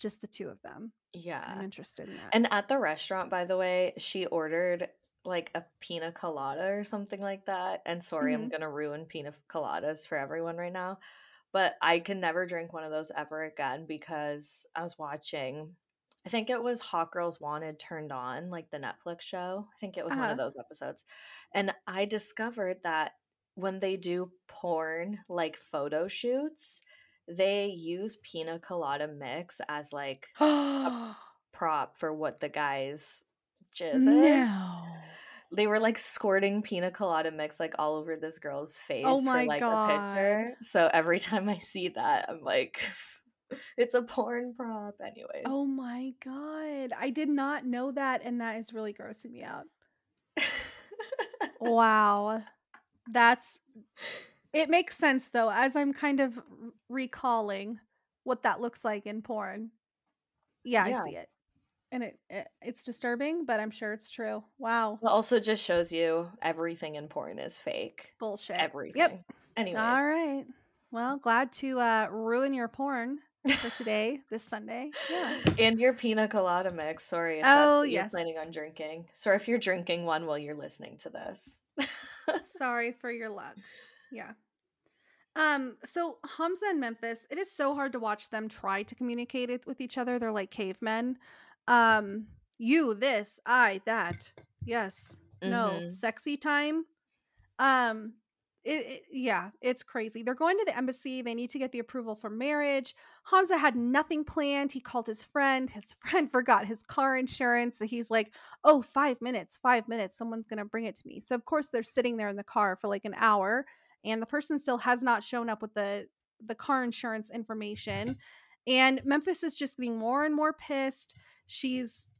[0.00, 0.90] Just the two of them.
[1.12, 1.44] Yeah.
[1.46, 2.30] I'm interested in that.
[2.32, 4.88] And at the restaurant, by the way, she ordered
[5.24, 7.82] like a pina colada or something like that.
[7.86, 8.42] And sorry, mm-hmm.
[8.42, 10.98] I'm going to ruin pina coladas for everyone right now.
[11.52, 15.76] But I can never drink one of those ever again because I was watching
[16.24, 19.66] I think it was Hot Girls Wanted turned on, like the Netflix show.
[19.74, 20.20] I think it was uh-huh.
[20.20, 20.46] one of uh-huh.
[20.46, 21.04] those episodes.
[21.52, 23.12] And I discovered that
[23.54, 26.82] when they do porn like photo shoots,
[27.28, 31.14] they use pina colada mix as like a
[31.52, 33.24] prop for what the guys
[33.76, 34.82] jizz no.
[35.54, 39.22] They were like squirting pina colada mix like all over this girl's oh face oh
[39.22, 39.90] for like God.
[39.90, 40.56] a picture.
[40.62, 42.80] So every time I see that, I'm like
[43.76, 45.42] it's a porn prop anyway.
[45.46, 46.92] Oh my god.
[46.98, 49.64] I did not know that and that is really grossing me out.
[51.60, 52.42] wow.
[53.10, 53.58] That's
[54.52, 56.38] it makes sense though as I'm kind of
[56.88, 57.78] recalling
[58.24, 59.70] what that looks like in porn.
[60.64, 61.00] Yeah, yeah.
[61.00, 61.28] I see it.
[61.90, 64.42] And it, it, it's disturbing, but I'm sure it's true.
[64.58, 64.98] Wow.
[65.02, 68.12] It also just shows you everything in porn is fake.
[68.18, 68.56] Bullshit.
[68.56, 69.00] Everything.
[69.00, 69.24] Yep.
[69.58, 69.78] Anyways.
[69.78, 70.44] All right.
[70.90, 73.18] Well, glad to uh, ruin your porn
[73.48, 74.90] for today, this Sunday.
[75.10, 75.40] Yeah.
[75.58, 77.04] And your pina colada mix.
[77.04, 77.92] Sorry if oh, yes.
[77.92, 79.06] you're planning on drinking.
[79.14, 81.62] Sorry if you're drinking one while you're listening to this.
[82.56, 83.56] Sorry for your luck.
[84.12, 84.32] Yeah.
[85.34, 89.50] Um, so Hamza and Memphis, it is so hard to watch them try to communicate
[89.50, 90.18] it with each other.
[90.18, 91.18] They're like cavemen.
[91.66, 92.26] Um,
[92.58, 94.30] you, this, I, that.
[94.64, 95.18] Yes.
[95.42, 95.78] No.
[95.80, 95.90] Mm-hmm.
[95.90, 96.84] Sexy time.
[97.58, 98.12] Um,
[98.64, 100.22] it, it, yeah, it's crazy.
[100.22, 101.20] They're going to the embassy.
[101.20, 102.94] They need to get the approval for marriage.
[103.24, 104.70] Hamza had nothing planned.
[104.70, 105.68] He called his friend.
[105.68, 107.78] His friend forgot his car insurance.
[107.78, 108.32] So he's like,
[108.62, 110.16] oh, five minutes, five minutes.
[110.16, 111.20] Someone's going to bring it to me.
[111.20, 113.66] So, of course, they're sitting there in the car for like an hour,
[114.04, 116.06] and the person still has not shown up with the,
[116.46, 118.16] the car insurance information.
[118.68, 121.16] And Memphis is just getting more and more pissed.
[121.48, 122.11] She's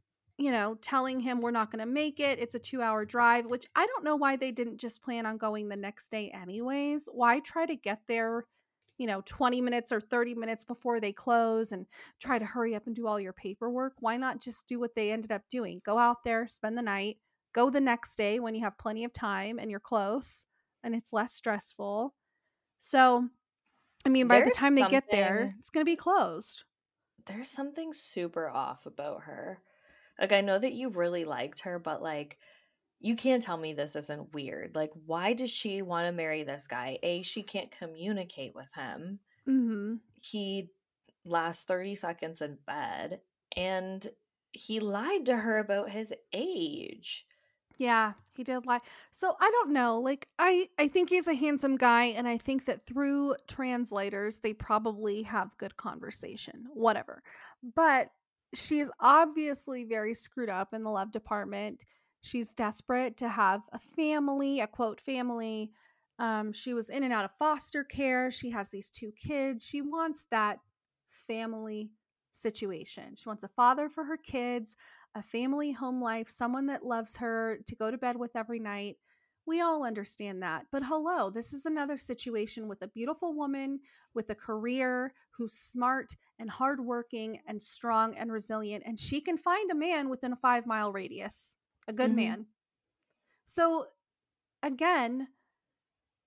[0.42, 2.40] you know, telling him we're not going to make it.
[2.40, 5.36] It's a two hour drive, which I don't know why they didn't just plan on
[5.36, 7.08] going the next day, anyways.
[7.12, 8.46] Why try to get there,
[8.98, 11.86] you know, 20 minutes or 30 minutes before they close and
[12.20, 13.92] try to hurry up and do all your paperwork?
[14.00, 15.80] Why not just do what they ended up doing?
[15.84, 17.18] Go out there, spend the night,
[17.54, 20.46] go the next day when you have plenty of time and you're close
[20.82, 22.14] and it's less stressful.
[22.80, 23.28] So,
[24.04, 26.64] I mean, by there's the time they get there, it's going to be closed.
[27.26, 29.60] There's something super off about her.
[30.20, 32.38] Like I know that you really liked her, but like
[33.00, 34.74] you can't tell me this isn't weird.
[34.74, 36.98] Like why does she want to marry this guy?
[37.02, 39.18] A, she can't communicate with him.
[39.48, 39.94] Mm-hmm.
[40.20, 40.70] He
[41.24, 43.20] lasts 30 seconds in bed
[43.56, 44.06] and
[44.52, 47.26] he lied to her about his age.
[47.78, 48.80] Yeah, he did lie.
[49.10, 49.98] So I don't know.
[49.98, 54.52] Like I I think he's a handsome guy and I think that through translators they
[54.52, 56.66] probably have good conversation.
[56.74, 57.22] Whatever.
[57.74, 58.10] But
[58.54, 61.84] she's obviously very screwed up in the love department.
[62.22, 65.72] She's desperate to have a family, a quote family.
[66.18, 68.30] Um, she was in and out of foster care.
[68.30, 69.64] She has these two kids.
[69.64, 70.58] She wants that
[71.26, 71.90] family
[72.32, 73.16] situation.
[73.16, 74.76] She wants a father for her kids,
[75.14, 78.96] a family home life, someone that loves her to go to bed with every night.
[79.46, 80.66] We all understand that.
[80.70, 83.80] But hello, this is another situation with a beautiful woman
[84.14, 88.84] with a career who's smart and hardworking and strong and resilient.
[88.86, 91.56] And she can find a man within a five mile radius,
[91.88, 92.16] a good mm-hmm.
[92.16, 92.46] man.
[93.44, 93.86] So,
[94.62, 95.28] again,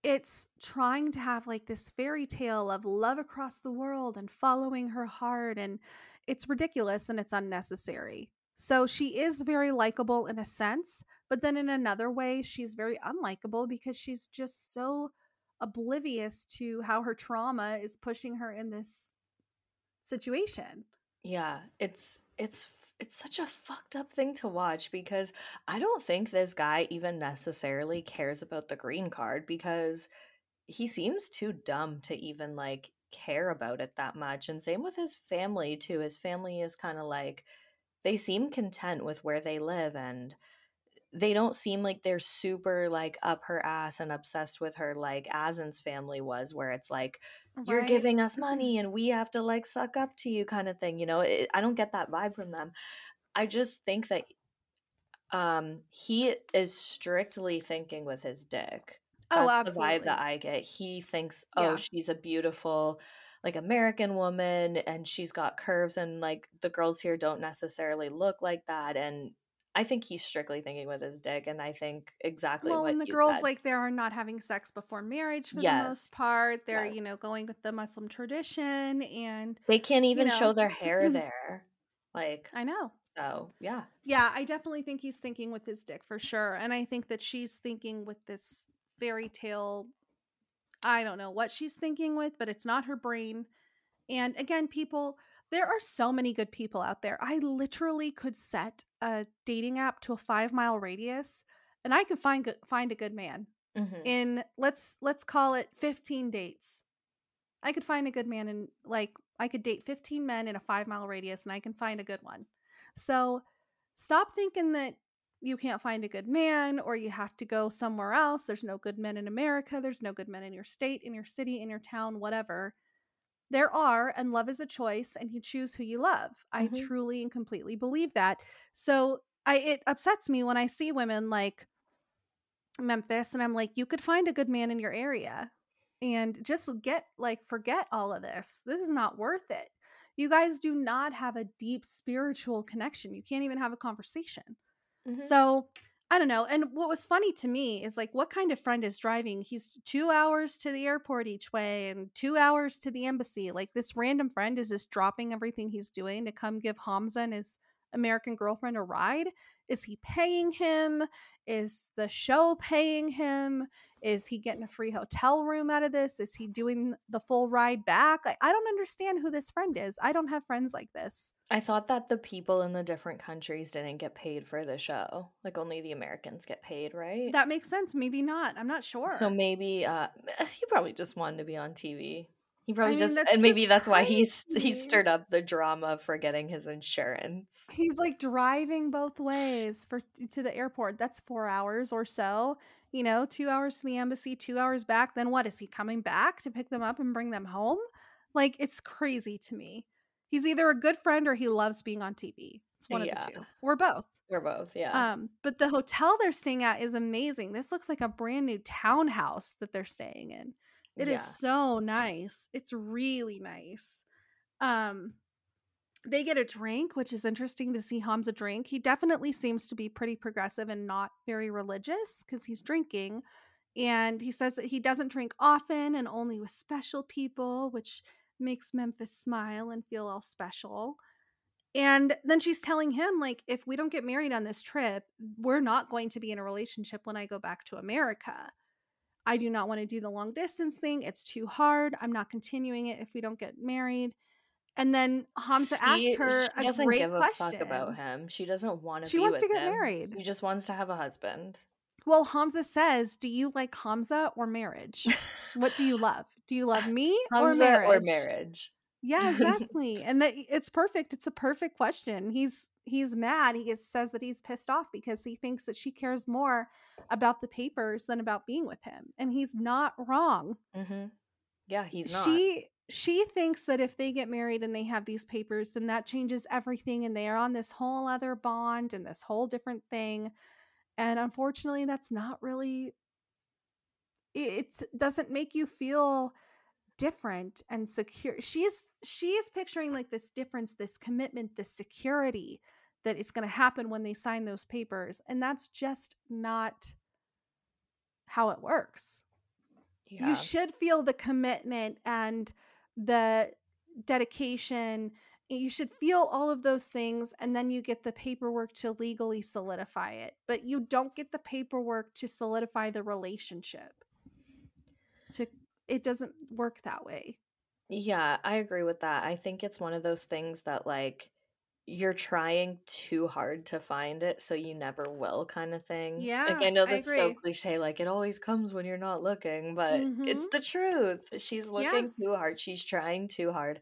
[0.04, 4.90] it's trying to have like this fairy tale of love across the world and following
[4.90, 5.58] her heart.
[5.58, 5.80] And
[6.28, 8.30] it's ridiculous and it's unnecessary.
[8.56, 13.00] So she is very likable in a sense, but then in another way, she's very
[13.06, 15.12] unlikable because she's just so
[15.62, 19.16] oblivious to how her trauma is pushing her in this
[20.04, 20.84] situation.
[21.24, 22.70] Yeah, it's it's
[23.00, 25.34] it's such a fucked up thing to watch because
[25.68, 30.08] I don't think this guy even necessarily cares about the green card because
[30.68, 34.96] he seems too dumb to even like care about it that much and same with
[34.96, 36.00] his family too.
[36.00, 37.44] His family is kind of like
[38.04, 40.36] they seem content with where they live and
[41.14, 45.28] they don't seem like they're super like up her ass and obsessed with her like
[45.32, 47.20] Asin's family was where it's like
[47.68, 50.78] you're giving us money and we have to like suck up to you kind of
[50.78, 52.72] thing you know it, I don't get that vibe from them.
[53.34, 54.24] I just think that
[55.32, 59.00] um he is strictly thinking with his dick.
[59.32, 59.98] Oh, that's absolutely.
[59.98, 60.64] the vibe that I get.
[60.64, 61.76] He thinks oh yeah.
[61.78, 63.00] she's a beautiful
[63.44, 68.42] like American woman and she's got curves and like the girls here don't necessarily look
[68.42, 69.32] like that and
[69.76, 73.06] I think he's strictly thinking with his dick, and I think exactly well, and the
[73.06, 73.44] girls said.
[73.44, 75.84] like they are not having sex before marriage for yes.
[75.84, 76.66] the most part.
[76.66, 76.96] They're yes.
[76.96, 80.70] you know going with the Muslim tradition, and they can't even you know, show their
[80.70, 81.66] hair there.
[82.14, 82.92] Like I know.
[83.18, 86.86] So yeah, yeah, I definitely think he's thinking with his dick for sure, and I
[86.86, 88.66] think that she's thinking with this
[89.00, 89.88] fairy tale
[90.86, 93.46] I don't know what she's thinking with, but it's not her brain.
[94.08, 95.18] And again, people,
[95.52, 97.18] there are so many good people out there.
[97.22, 101.44] I literally could set a dating app to a five mile radius,
[101.84, 104.06] and I could find find a good man mm-hmm.
[104.06, 106.82] in let's let's call it fifteen dates.
[107.64, 110.60] I could find a good man in like I could date fifteen men in a
[110.60, 112.46] five mile radius, and I can find a good one.
[112.96, 113.42] So
[113.96, 114.96] stop thinking that
[115.42, 118.46] you can't find a good man or you have to go somewhere else.
[118.46, 119.80] There's no good men in America.
[119.82, 122.74] There's no good men in your state, in your city, in your town, whatever.
[123.52, 126.32] There are, and love is a choice, and you choose who you love.
[126.54, 126.76] Mm-hmm.
[126.76, 128.38] I truly and completely believe that.
[128.74, 131.68] So I it upsets me when I see women like
[132.80, 135.52] Memphis, and I'm like, you could find a good man in your area
[136.02, 138.62] and just get like forget all of this.
[138.66, 139.70] This is not worth it.
[140.18, 143.14] You guys do not have a deep spiritual connection.
[143.14, 144.44] You can't even have a conversation.
[145.08, 145.28] Mm-hmm.
[145.28, 145.68] So
[146.12, 146.46] I don't know.
[146.46, 149.42] And what was funny to me is like, what kind of friend is driving?
[149.42, 153.52] He's two hours to the airport each way and two hours to the embassy.
[153.52, 157.34] Like, this random friend is just dropping everything he's doing to come give Hamza and
[157.34, 157.58] his
[157.94, 159.28] American girlfriend a ride.
[159.68, 161.04] Is he paying him?
[161.48, 163.68] Is the show paying him?
[164.02, 166.20] Is he getting a free hotel room out of this?
[166.20, 168.22] Is he doing the full ride back?
[168.26, 169.98] I, I don't understand who this friend is.
[170.02, 171.34] I don't have friends like this.
[171.50, 175.30] I thought that the people in the different countries didn't get paid for the show.
[175.44, 177.32] Like only the Americans get paid, right?
[177.32, 177.96] That makes sense.
[177.96, 178.56] Maybe not.
[178.58, 179.10] I'm not sure.
[179.10, 180.08] So maybe uh
[180.40, 182.28] he probably just wanted to be on TV.
[182.66, 183.92] He probably I mean, just and maybe just that's crazy.
[183.92, 187.68] why he's he stirred up the drama for getting his insurance.
[187.72, 190.02] He's like driving both ways for
[190.32, 190.98] to the airport.
[190.98, 192.58] That's 4 hours or so.
[192.92, 195.14] You know, 2 hours to the embassy, 2 hours back.
[195.14, 197.78] Then what is he coming back to pick them up and bring them home?
[198.34, 199.86] Like it's crazy to me.
[200.30, 202.62] He's either a good friend or he loves being on TV.
[202.78, 203.20] It's one yeah.
[203.20, 203.46] of the two.
[203.62, 204.06] Or both.
[204.30, 205.14] We're both, yeah.
[205.14, 207.52] Um, but the hotel they're staying at is amazing.
[207.52, 210.54] This looks like a brand new townhouse that they're staying in.
[210.96, 211.16] It yeah.
[211.16, 212.48] is so nice.
[212.54, 214.04] It's really nice.
[214.62, 215.14] Um
[216.08, 218.68] they get a drink, which is interesting to see Hamza drink.
[218.68, 223.24] He definitely seems to be pretty progressive and not very religious because he's drinking.
[223.76, 228.04] And he says that he doesn't drink often and only with special people, which
[228.40, 230.96] makes Memphis smile and feel all special.
[231.74, 235.04] And then she's telling him, like, if we don't get married on this trip,
[235.38, 238.52] we're not going to be in a relationship when I go back to America.
[239.26, 241.02] I do not want to do the long distance thing.
[241.04, 241.96] It's too hard.
[242.00, 244.12] I'm not continuing it if we don't get married.
[244.78, 247.52] And then Hamza See, asked her a doesn't great give a question.
[247.52, 248.28] fuck about him.
[248.28, 249.10] She doesn't want to.
[249.10, 249.72] She wants to get him.
[249.72, 250.16] married.
[250.18, 251.60] She just wants to have a husband.
[252.06, 255.08] Well, Hamza says, "Do you like Hamza or marriage?
[255.56, 256.26] what do you love?
[256.48, 258.72] Do you love me or marriage?" Or marriage.
[259.02, 260.04] Yeah, exactly.
[260.04, 261.14] and that it's perfect.
[261.14, 262.32] It's a perfect question.
[262.32, 263.56] He's he's mad.
[263.56, 266.70] He gets, says that he's pissed off because he thinks that she cares more
[267.10, 270.56] about the papers than about being with him, and he's not wrong.
[270.76, 271.06] Mm-hmm.
[271.68, 272.26] Yeah, he's not.
[272.26, 276.06] She she thinks that if they get married and they have these papers, then that
[276.06, 280.32] changes everything, and they are on this whole other bond and this whole different thing.
[280.98, 282.94] And unfortunately, that's not really.
[284.34, 286.34] It doesn't make you feel
[286.98, 288.36] different and secure.
[288.40, 292.60] She's she is picturing like this difference, this commitment, this security
[293.04, 296.92] that is going to happen when they sign those papers, and that's just not
[298.26, 299.24] how it works.
[300.08, 300.30] yeah.
[300.30, 302.52] You should feel the commitment and
[302.98, 303.52] the
[304.06, 305.12] dedication.
[305.50, 309.44] You should feel all of those things, and then you get the paperwork to legally
[309.44, 310.34] solidify it.
[310.48, 313.94] But you don't get the paperwork to solidify the relationship.
[315.34, 315.48] To
[315.88, 317.40] it doesn't work that way.
[317.90, 319.24] Yeah, I agree with that.
[319.24, 321.32] I think it's one of those things that like
[321.88, 326.26] you're trying too hard to find it, so you never will kind of thing.
[326.26, 329.22] Yeah, Like I know I that's so cliche, like it always comes when you're not
[329.24, 330.52] looking, but it's Mhm.
[330.52, 331.30] the truth.
[331.42, 332.02] She's Yeah.
[332.02, 332.60] looking too hard.
[332.60, 333.82] She's trying too hard.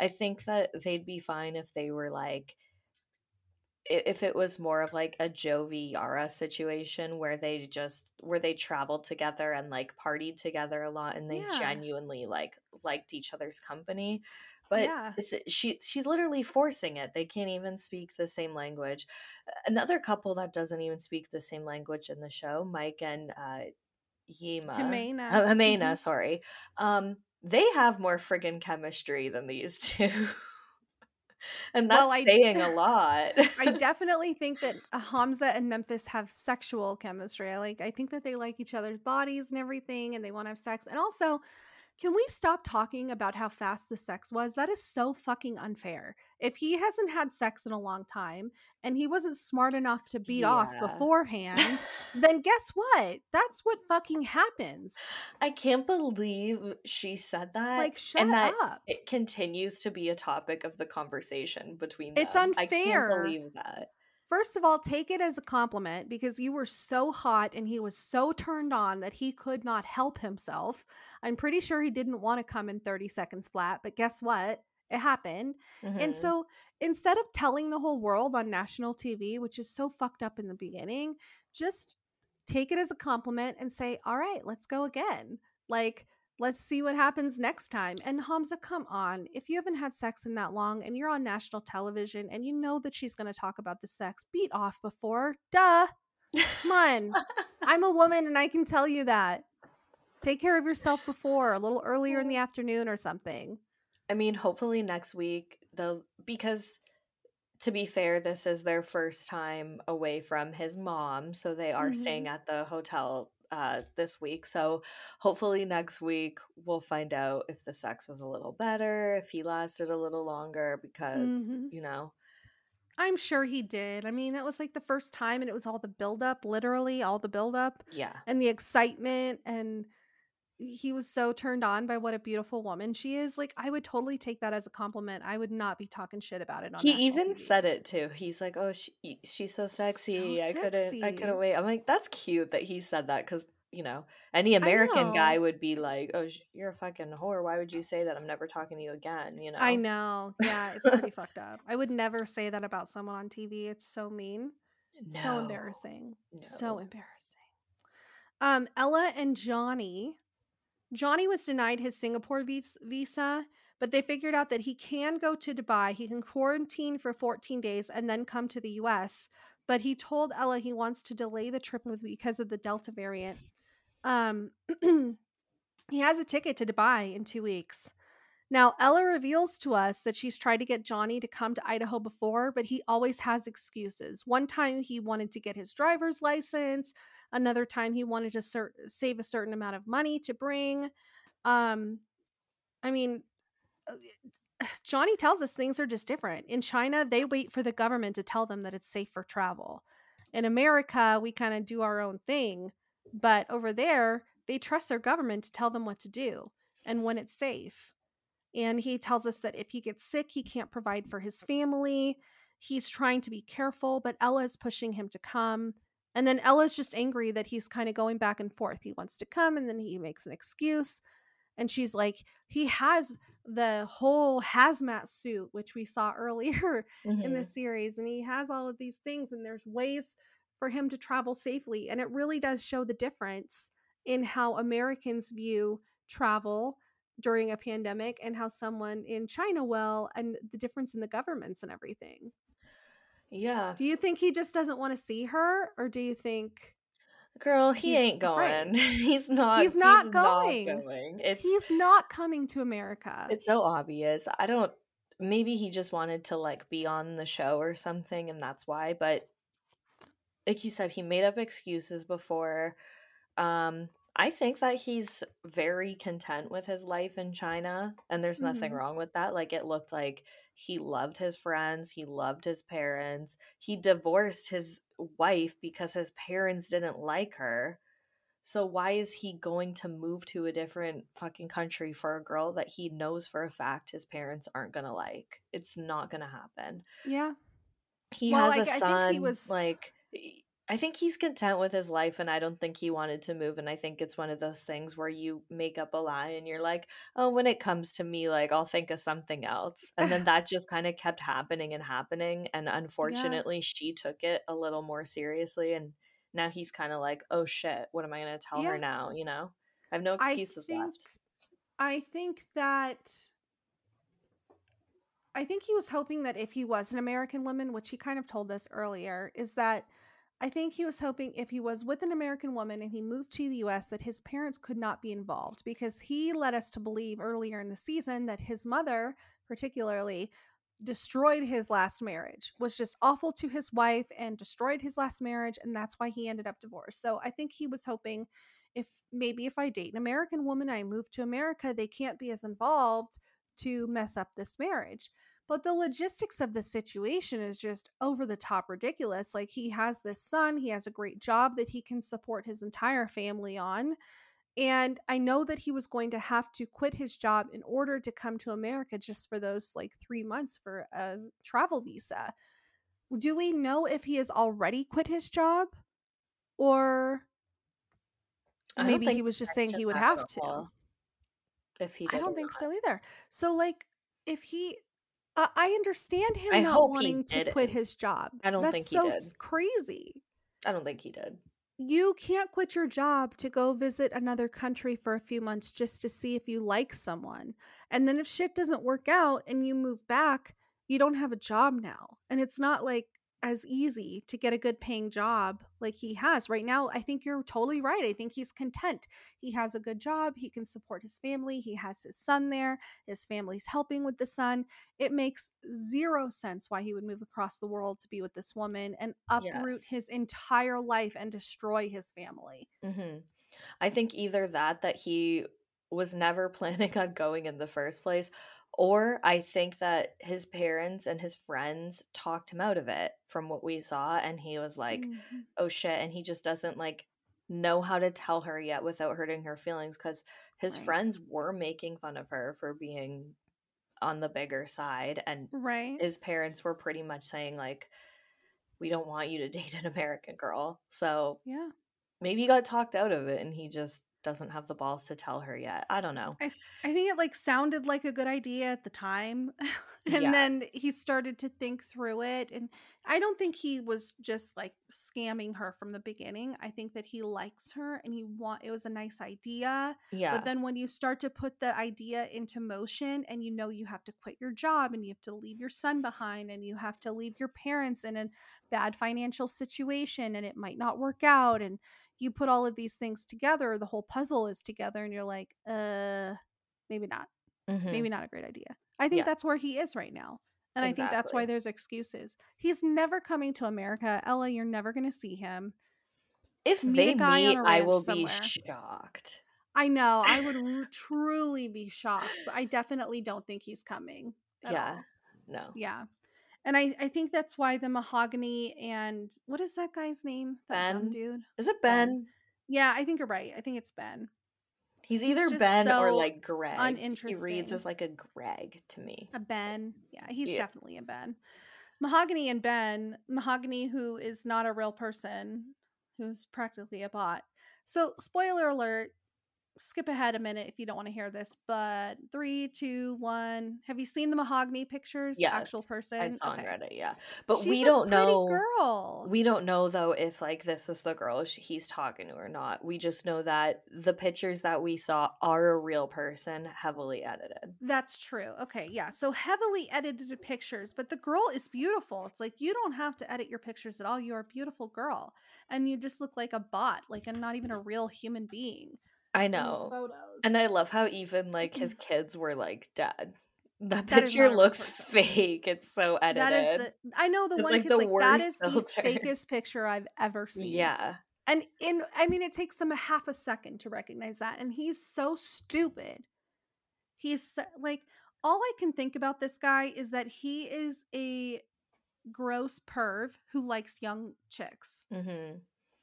[0.00, 2.67] I think that they'd be fine if they were like i-
[3.90, 8.54] if it was more of like a Jovi Yara situation where they just where they
[8.54, 11.58] traveled together and like partied together a lot and they Yeah.
[11.58, 14.22] genuinely like liked each other's company.
[14.70, 15.12] But Yeah.
[15.16, 17.12] it's she she's literally forcing it.
[17.14, 19.06] They can't even speak the same language.
[19.66, 23.60] Another couple that doesn't even speak the same language in the show, Mike and uh
[24.28, 24.74] Yima.
[24.74, 25.30] Ximena.
[25.30, 25.98] Uh, Ximena, Mhm.
[25.98, 26.42] sorry.
[26.76, 30.28] Um they have more friggin' chemistry than these two.
[31.74, 33.32] and that's Well, I saying a lot.
[33.58, 37.50] I definitely think that uh, Hamza and Memphis have sexual chemistry.
[37.50, 40.46] I like I think that they like each other's bodies and everything and they want
[40.46, 40.86] to have sex.
[40.86, 41.40] And also,
[42.00, 44.54] can we stop talking about how fast the sex was?
[44.54, 46.14] That is so fucking unfair.
[46.38, 48.52] If he hasn't had sex in a long time
[48.84, 51.82] and he wasn't smart enough to beat off beforehand,
[52.14, 53.18] then guess what?
[53.32, 54.94] That's what fucking happens.
[55.42, 57.78] I can't believe she said that.
[57.78, 58.80] Like shut and that up.
[58.86, 62.54] it continues to be a topic of the conversation between It's them.
[62.56, 63.22] I can't unfair.
[63.24, 63.88] believe that.
[64.28, 67.80] First of all, take it as a compliment because you were so hot and he
[67.80, 70.84] was so turned on that he could not help himself.
[71.22, 74.64] I'm pretty sure he didn't want to come in 30 seconds flat, but guess what?
[74.90, 75.56] It happened.
[75.98, 76.14] And Mhm.
[76.14, 76.46] so
[76.80, 80.46] instead of telling the whole world on national TV, which is so fucked up in
[80.46, 81.16] the beginning,
[81.52, 81.96] just
[82.46, 85.38] take it as a compliment and say, all right, let's go again.
[85.68, 86.06] Like,
[86.40, 87.96] let's see what happens next time.
[88.04, 89.26] And Hamza, come on.
[89.34, 92.52] If you haven't had sex in that long and you're on national television and you
[92.52, 95.34] know that she's going to talk about the sex, beat off before.
[95.52, 95.86] Duh.
[96.62, 97.12] Come on.
[97.62, 99.44] I'm a woman and I can tell you that.
[100.20, 103.58] Take care of yourself before, a little earlier in the afternoon or something.
[104.10, 106.78] I mean, hopefully next week they'll because
[107.62, 111.92] to be fair, this is their first time away from his mom, so they are
[111.92, 112.28] staying Mhm.
[112.34, 114.46] at the hotel uh this week.
[114.46, 114.82] So
[115.20, 119.42] hopefully next week we'll find out if the sex was a little better, if he
[119.42, 121.70] lasted a little longer because, Mhm.
[121.70, 122.12] you know,
[122.96, 124.04] I'm sure he did.
[124.04, 127.02] I mean, that was like the first time, and it was all the buildup, literally
[127.02, 128.20] all the buildup yeah.
[128.26, 129.40] and the excitement.
[129.46, 129.86] And
[130.58, 133.38] he was so turned on by what a beautiful woman she is.
[133.38, 135.22] Like, I would totally take that as a compliment.
[135.24, 137.36] I would not be talking shit about it on He even TV.
[137.36, 138.10] said it too.
[138.14, 138.92] He's like, "Oh, she,
[139.24, 140.42] she's so sexy.
[140.42, 143.82] I couldn't, I couldn't wait." I'm like, "That's cute that he said that," because you
[143.82, 147.42] know, any American guy would be like, "Oh, you're a fucking whore.
[147.44, 148.16] Why would you say that?
[148.16, 149.58] I'm never talking to you again." You know.
[149.60, 150.34] I know.
[150.42, 151.60] Yeah, it's pretty fucked up.
[151.68, 153.68] I would never say that about someone on TV.
[153.70, 154.52] It's so mean.
[155.06, 155.20] No.
[155.22, 156.16] So embarrassing.
[156.40, 157.04] So embarrassing.
[158.40, 160.14] Um, Ella and Johnny.
[160.92, 163.44] Johnny was denied his Singapore visa,
[163.78, 165.92] but they figured out that he can go to Dubai.
[165.92, 169.28] He can quarantine for 14 days and then come to the US.
[169.66, 173.38] But he told Ella he wants to delay the trip because of the Delta variant.
[174.02, 174.50] Um,
[175.90, 177.92] he has a ticket to Dubai in two weeks.
[178.50, 181.98] Now, Ella reveals to us that she's tried to get Johnny to come to Idaho
[181.98, 184.22] before, but he always has excuses.
[184.24, 186.94] One time he wanted to get his driver's license,
[187.32, 190.90] another time he wanted to cer- save a certain amount of money to bring.
[191.44, 192.00] Um,
[192.82, 193.22] I mean,
[193.90, 193.94] uh,
[194.84, 196.46] Johnny tells us things are just different.
[196.48, 199.82] In China, they wait for the government to tell them that it's safe for travel.
[200.32, 202.72] In America, we kind of do our own thing,
[203.12, 206.50] but over there, they trust their government to tell them what to do
[206.84, 207.94] and when it's safe.
[208.54, 212.18] And he tells us that if he gets sick, he can't provide for his family.
[212.58, 215.74] He's trying to be careful, but Ella is pushing him to come.
[216.14, 218.82] And then Ella's just angry that he's kind of going back and forth.
[218.82, 221.00] He wants to come and then he makes an excuse.
[221.56, 226.86] And she's like, he has the whole hazmat suit, which we saw earlier
[227.20, 227.44] in the Mhm.
[227.44, 227.98] series.
[227.98, 230.16] And he has all of these things, and there's ways
[230.58, 231.90] for him to travel safely.
[231.90, 233.70] And it really does show the difference
[234.04, 236.78] in how Americans view travel
[237.20, 241.62] during a pandemic and how someone in China will, and the difference in the governments
[241.62, 242.32] and everything.
[243.30, 243.76] Yeah.
[243.76, 246.74] Do you think he just doesn't want to see her, or do you think
[247.38, 248.20] Girl, he ain't afraid?
[248.20, 248.74] going.
[248.74, 250.64] He's not He's not he's not going.
[250.64, 251.20] going.
[251.20, 253.30] It's He's not coming to America.
[253.30, 254.28] it's so obvious.
[254.38, 254.72] I don't
[255.20, 258.94] maybe he just wanted to like be on the show or something and that's why,
[258.94, 259.28] but
[260.46, 262.76] like you said he made up excuses before.
[263.36, 268.72] Um I think that he's very content with his life in China and there's nothing
[268.72, 269.34] hmm wrong with that.
[269.34, 270.24] Like it looked like
[270.60, 273.36] he loved his friends, he loved his parents.
[273.60, 274.80] He divorced his
[275.16, 277.78] wife because his parents didn't like her.
[278.42, 282.54] So why is he going to move to a different fucking country for a girl
[282.54, 285.40] that he knows for a fact his parents aren't gonna like?
[285.52, 286.82] It's not gonna happen.
[287.06, 287.32] Yeah.
[288.12, 289.48] He Well, has I, a I think he son, was.
[289.48, 289.92] like
[290.70, 293.56] I think he's content with his life and I don't think he wanted to move
[293.56, 296.46] and I think it's one of those things where you make up a lie and
[296.46, 300.10] you're like, "Oh, when it comes to me, like I'll think of something else." And
[300.10, 302.76] then that just kind of kept happening and happening and yeah.
[302.76, 305.92] unfortunately she took it a little more seriously and
[306.34, 309.10] now he's kind of like, "Oh shit, what am I going to tell her now?"
[309.10, 309.50] you know?
[309.90, 310.84] I have no I excuses think.
[310.84, 311.06] left.
[311.78, 312.98] I think that.
[315.34, 318.18] I think he was hoping that if he was an American woman, which he kind
[318.18, 319.84] of told us earlier, is that
[320.40, 323.32] I think he was hoping if he was with an American woman and he moved
[323.32, 326.80] to the US that his parents could not be involved because he led us to
[326.80, 329.16] believe earlier in the season that his mother,
[329.48, 330.30] particularly,
[330.84, 335.58] destroyed his last marriage, was just awful to his wife and destroyed his last marriage.
[335.62, 337.02] And that's why he ended up divorced.
[337.02, 338.26] So I think he was hoping
[338.76, 342.30] if maybe if I date an American woman, I move to America, they can't be
[342.30, 343.18] as involved
[343.62, 345.10] to mess up this marriage.
[345.48, 349.34] But the logistics of the situation is just over the top ridiculous.
[349.34, 352.62] Like he has this son, he has a great job that he can support his
[352.62, 353.96] entire family on.
[354.58, 357.98] And I know that he was going to have to quit his job in order
[358.00, 362.34] to come to America just for those like three months for a travel visa.
[363.16, 365.68] Do we know if he has already quit his job?
[366.58, 367.20] Or
[368.76, 370.68] maybe he was just saying he would have to?
[371.80, 373.00] if he I don't think so either.
[373.30, 373.86] So, like,
[374.26, 374.78] if he,
[375.38, 378.30] I I understand him I not wanting to quit his job.
[378.42, 379.38] I don't That's think he so did.
[379.38, 380.14] crazy.
[380.66, 381.38] I don't think he did.
[381.78, 386.02] You can't quit your job to go visit another country for a few months just
[386.02, 387.54] to see if you like someone.
[387.92, 390.56] And then if shit doesn't work out and you move back,
[390.88, 392.18] you don't have a job now.
[392.30, 393.06] And it's not like
[393.42, 396.88] as easy to get a good paying job like he has right now.
[396.88, 398.04] I think you're totally right.
[398.04, 399.06] I think he's content.
[399.38, 400.34] He has a good job.
[400.36, 401.60] He can support his family.
[401.60, 402.78] He has his son there.
[403.06, 404.64] His family's helping with the son.
[404.98, 408.54] It makes zero sense why he would move across the world to be with this
[408.56, 409.86] woman and uproot Yes.
[409.86, 412.68] his entire life and destroy his family.
[412.84, 413.18] hmm
[413.80, 415.46] I think either that that he
[415.90, 418.30] was never planning on going in the first place,
[418.74, 423.48] or I think that his parents and his friends talked him out of it from
[423.48, 425.46] what we saw, and he was like, Mhm.
[425.56, 427.06] "Oh shit," and he just doesn't like
[427.48, 430.22] know how to tell her yet without hurting her feelings because
[430.58, 430.78] his Right.
[430.78, 433.34] friends were making fun of her for being
[434.02, 436.00] on the bigger side, and Right.
[436.00, 437.90] his parents were pretty much saying like,
[438.80, 441.70] "We don't want you to date an American girl," so Yeah.
[442.20, 445.14] maybe he got talked out of it and he just doesn't have the balls to
[445.16, 445.86] tell her yet.
[445.88, 446.36] I don't know.
[446.40, 446.50] I
[446.84, 449.52] I think it like sounded like a good idea at the time.
[450.06, 450.30] and Yeah.
[450.30, 452.68] then he started to think through it and
[453.04, 456.56] I don't think he was just like scamming her from the beginning.
[456.62, 459.96] I think that he likes her and he want it was a nice idea.
[460.12, 460.32] Yeah.
[460.36, 463.86] But then when you start to put the idea into motion and you know you
[463.86, 466.76] have to quit your job and you have to leave your son behind and you
[466.76, 468.26] have to leave your parents in a
[468.70, 471.78] bad financial situation and it might not work out and
[472.20, 475.54] you put all of these things together, the whole puzzle is together and you're like,
[475.66, 476.34] uh
[476.90, 477.28] maybe not.
[477.68, 477.84] Mhm.
[477.92, 478.76] Maybe not a great idea.
[478.98, 479.24] I think Yeah.
[479.24, 480.40] that's where he is right now.
[480.74, 482.36] And I think that's why there's excuses.
[482.56, 484.20] He's never coming to America.
[484.24, 485.72] Ella, you're never going to see him.
[486.64, 488.38] If Meet they meet, I will somewhere.
[488.40, 489.42] be shocked.
[489.74, 490.22] I know.
[490.24, 490.56] I would
[490.92, 492.30] truly be shocked.
[492.44, 494.96] But I definitely don't think he's coming Yeah.
[494.96, 495.04] all.
[495.48, 495.72] No.
[495.74, 496.04] Yeah.
[496.68, 500.58] And I, I think that's why the mahogany and what is that guy's name?
[500.68, 501.10] That dumb Ben?
[501.10, 501.40] dude.
[501.56, 502.08] Is it Ben.
[502.08, 502.26] Ben?
[502.68, 503.54] Yeah, I think you're right.
[503.56, 504.28] I think it's Ben.
[505.00, 506.76] He's He's either just Ben or like Greg.
[506.78, 507.42] Uninteresting.
[507.50, 509.30] He reads as like a Greg to me.
[509.32, 509.94] A Ben.
[510.12, 510.58] Yeah, he's Yeah.
[510.58, 511.36] definitely a Ben.
[512.00, 513.16] Mahogany and Ben.
[513.30, 515.74] Mahogany, who is not a real person,
[516.18, 517.44] who's practically a bot.
[517.84, 519.12] So, spoiler alert
[519.78, 523.78] skip ahead a minute if you don't want to hear this, but three, two, one.
[523.86, 525.36] Have you seen the mahogany pictures?
[525.38, 526.20] Yes, the actual person.
[526.20, 526.62] I saw okay.
[526.62, 526.88] on Reddit.
[526.92, 527.14] Yeah,
[527.46, 528.48] but She's we don't know.
[528.48, 529.26] Girl.
[529.28, 532.84] We don't know though if like this is the girl he's talking to or not.
[532.84, 537.74] We just know that the pictures that we saw are a real person, heavily edited.
[537.80, 538.52] That's true.
[538.62, 539.10] Okay, yeah.
[539.10, 542.26] So heavily edited pictures, but the girl is beautiful.
[542.26, 544.18] It's like you don't have to edit your pictures at all.
[544.18, 545.32] You're a beautiful girl,
[545.70, 548.98] and you just look like a bot, like and not even a real human being.
[549.34, 549.88] I know.
[549.88, 550.44] photos.
[550.44, 553.34] And I love how even like his kids were like, "Dad,
[553.80, 555.66] that That picture not a real looks fake.
[555.66, 558.10] It's so edited." that is the I know the It's one like because the like,
[558.18, 560.90] that worst is the fakest picture I've ever seen.
[560.90, 561.16] yeah,
[561.46, 564.72] And in I mean it takes them a half a second to recognize that and
[564.72, 566.24] he's so stupid.
[567.16, 568.04] He's so, like
[568.44, 571.62] all I can think about this guy is that he is a
[572.32, 575.60] gross perv who likes young chicks hmm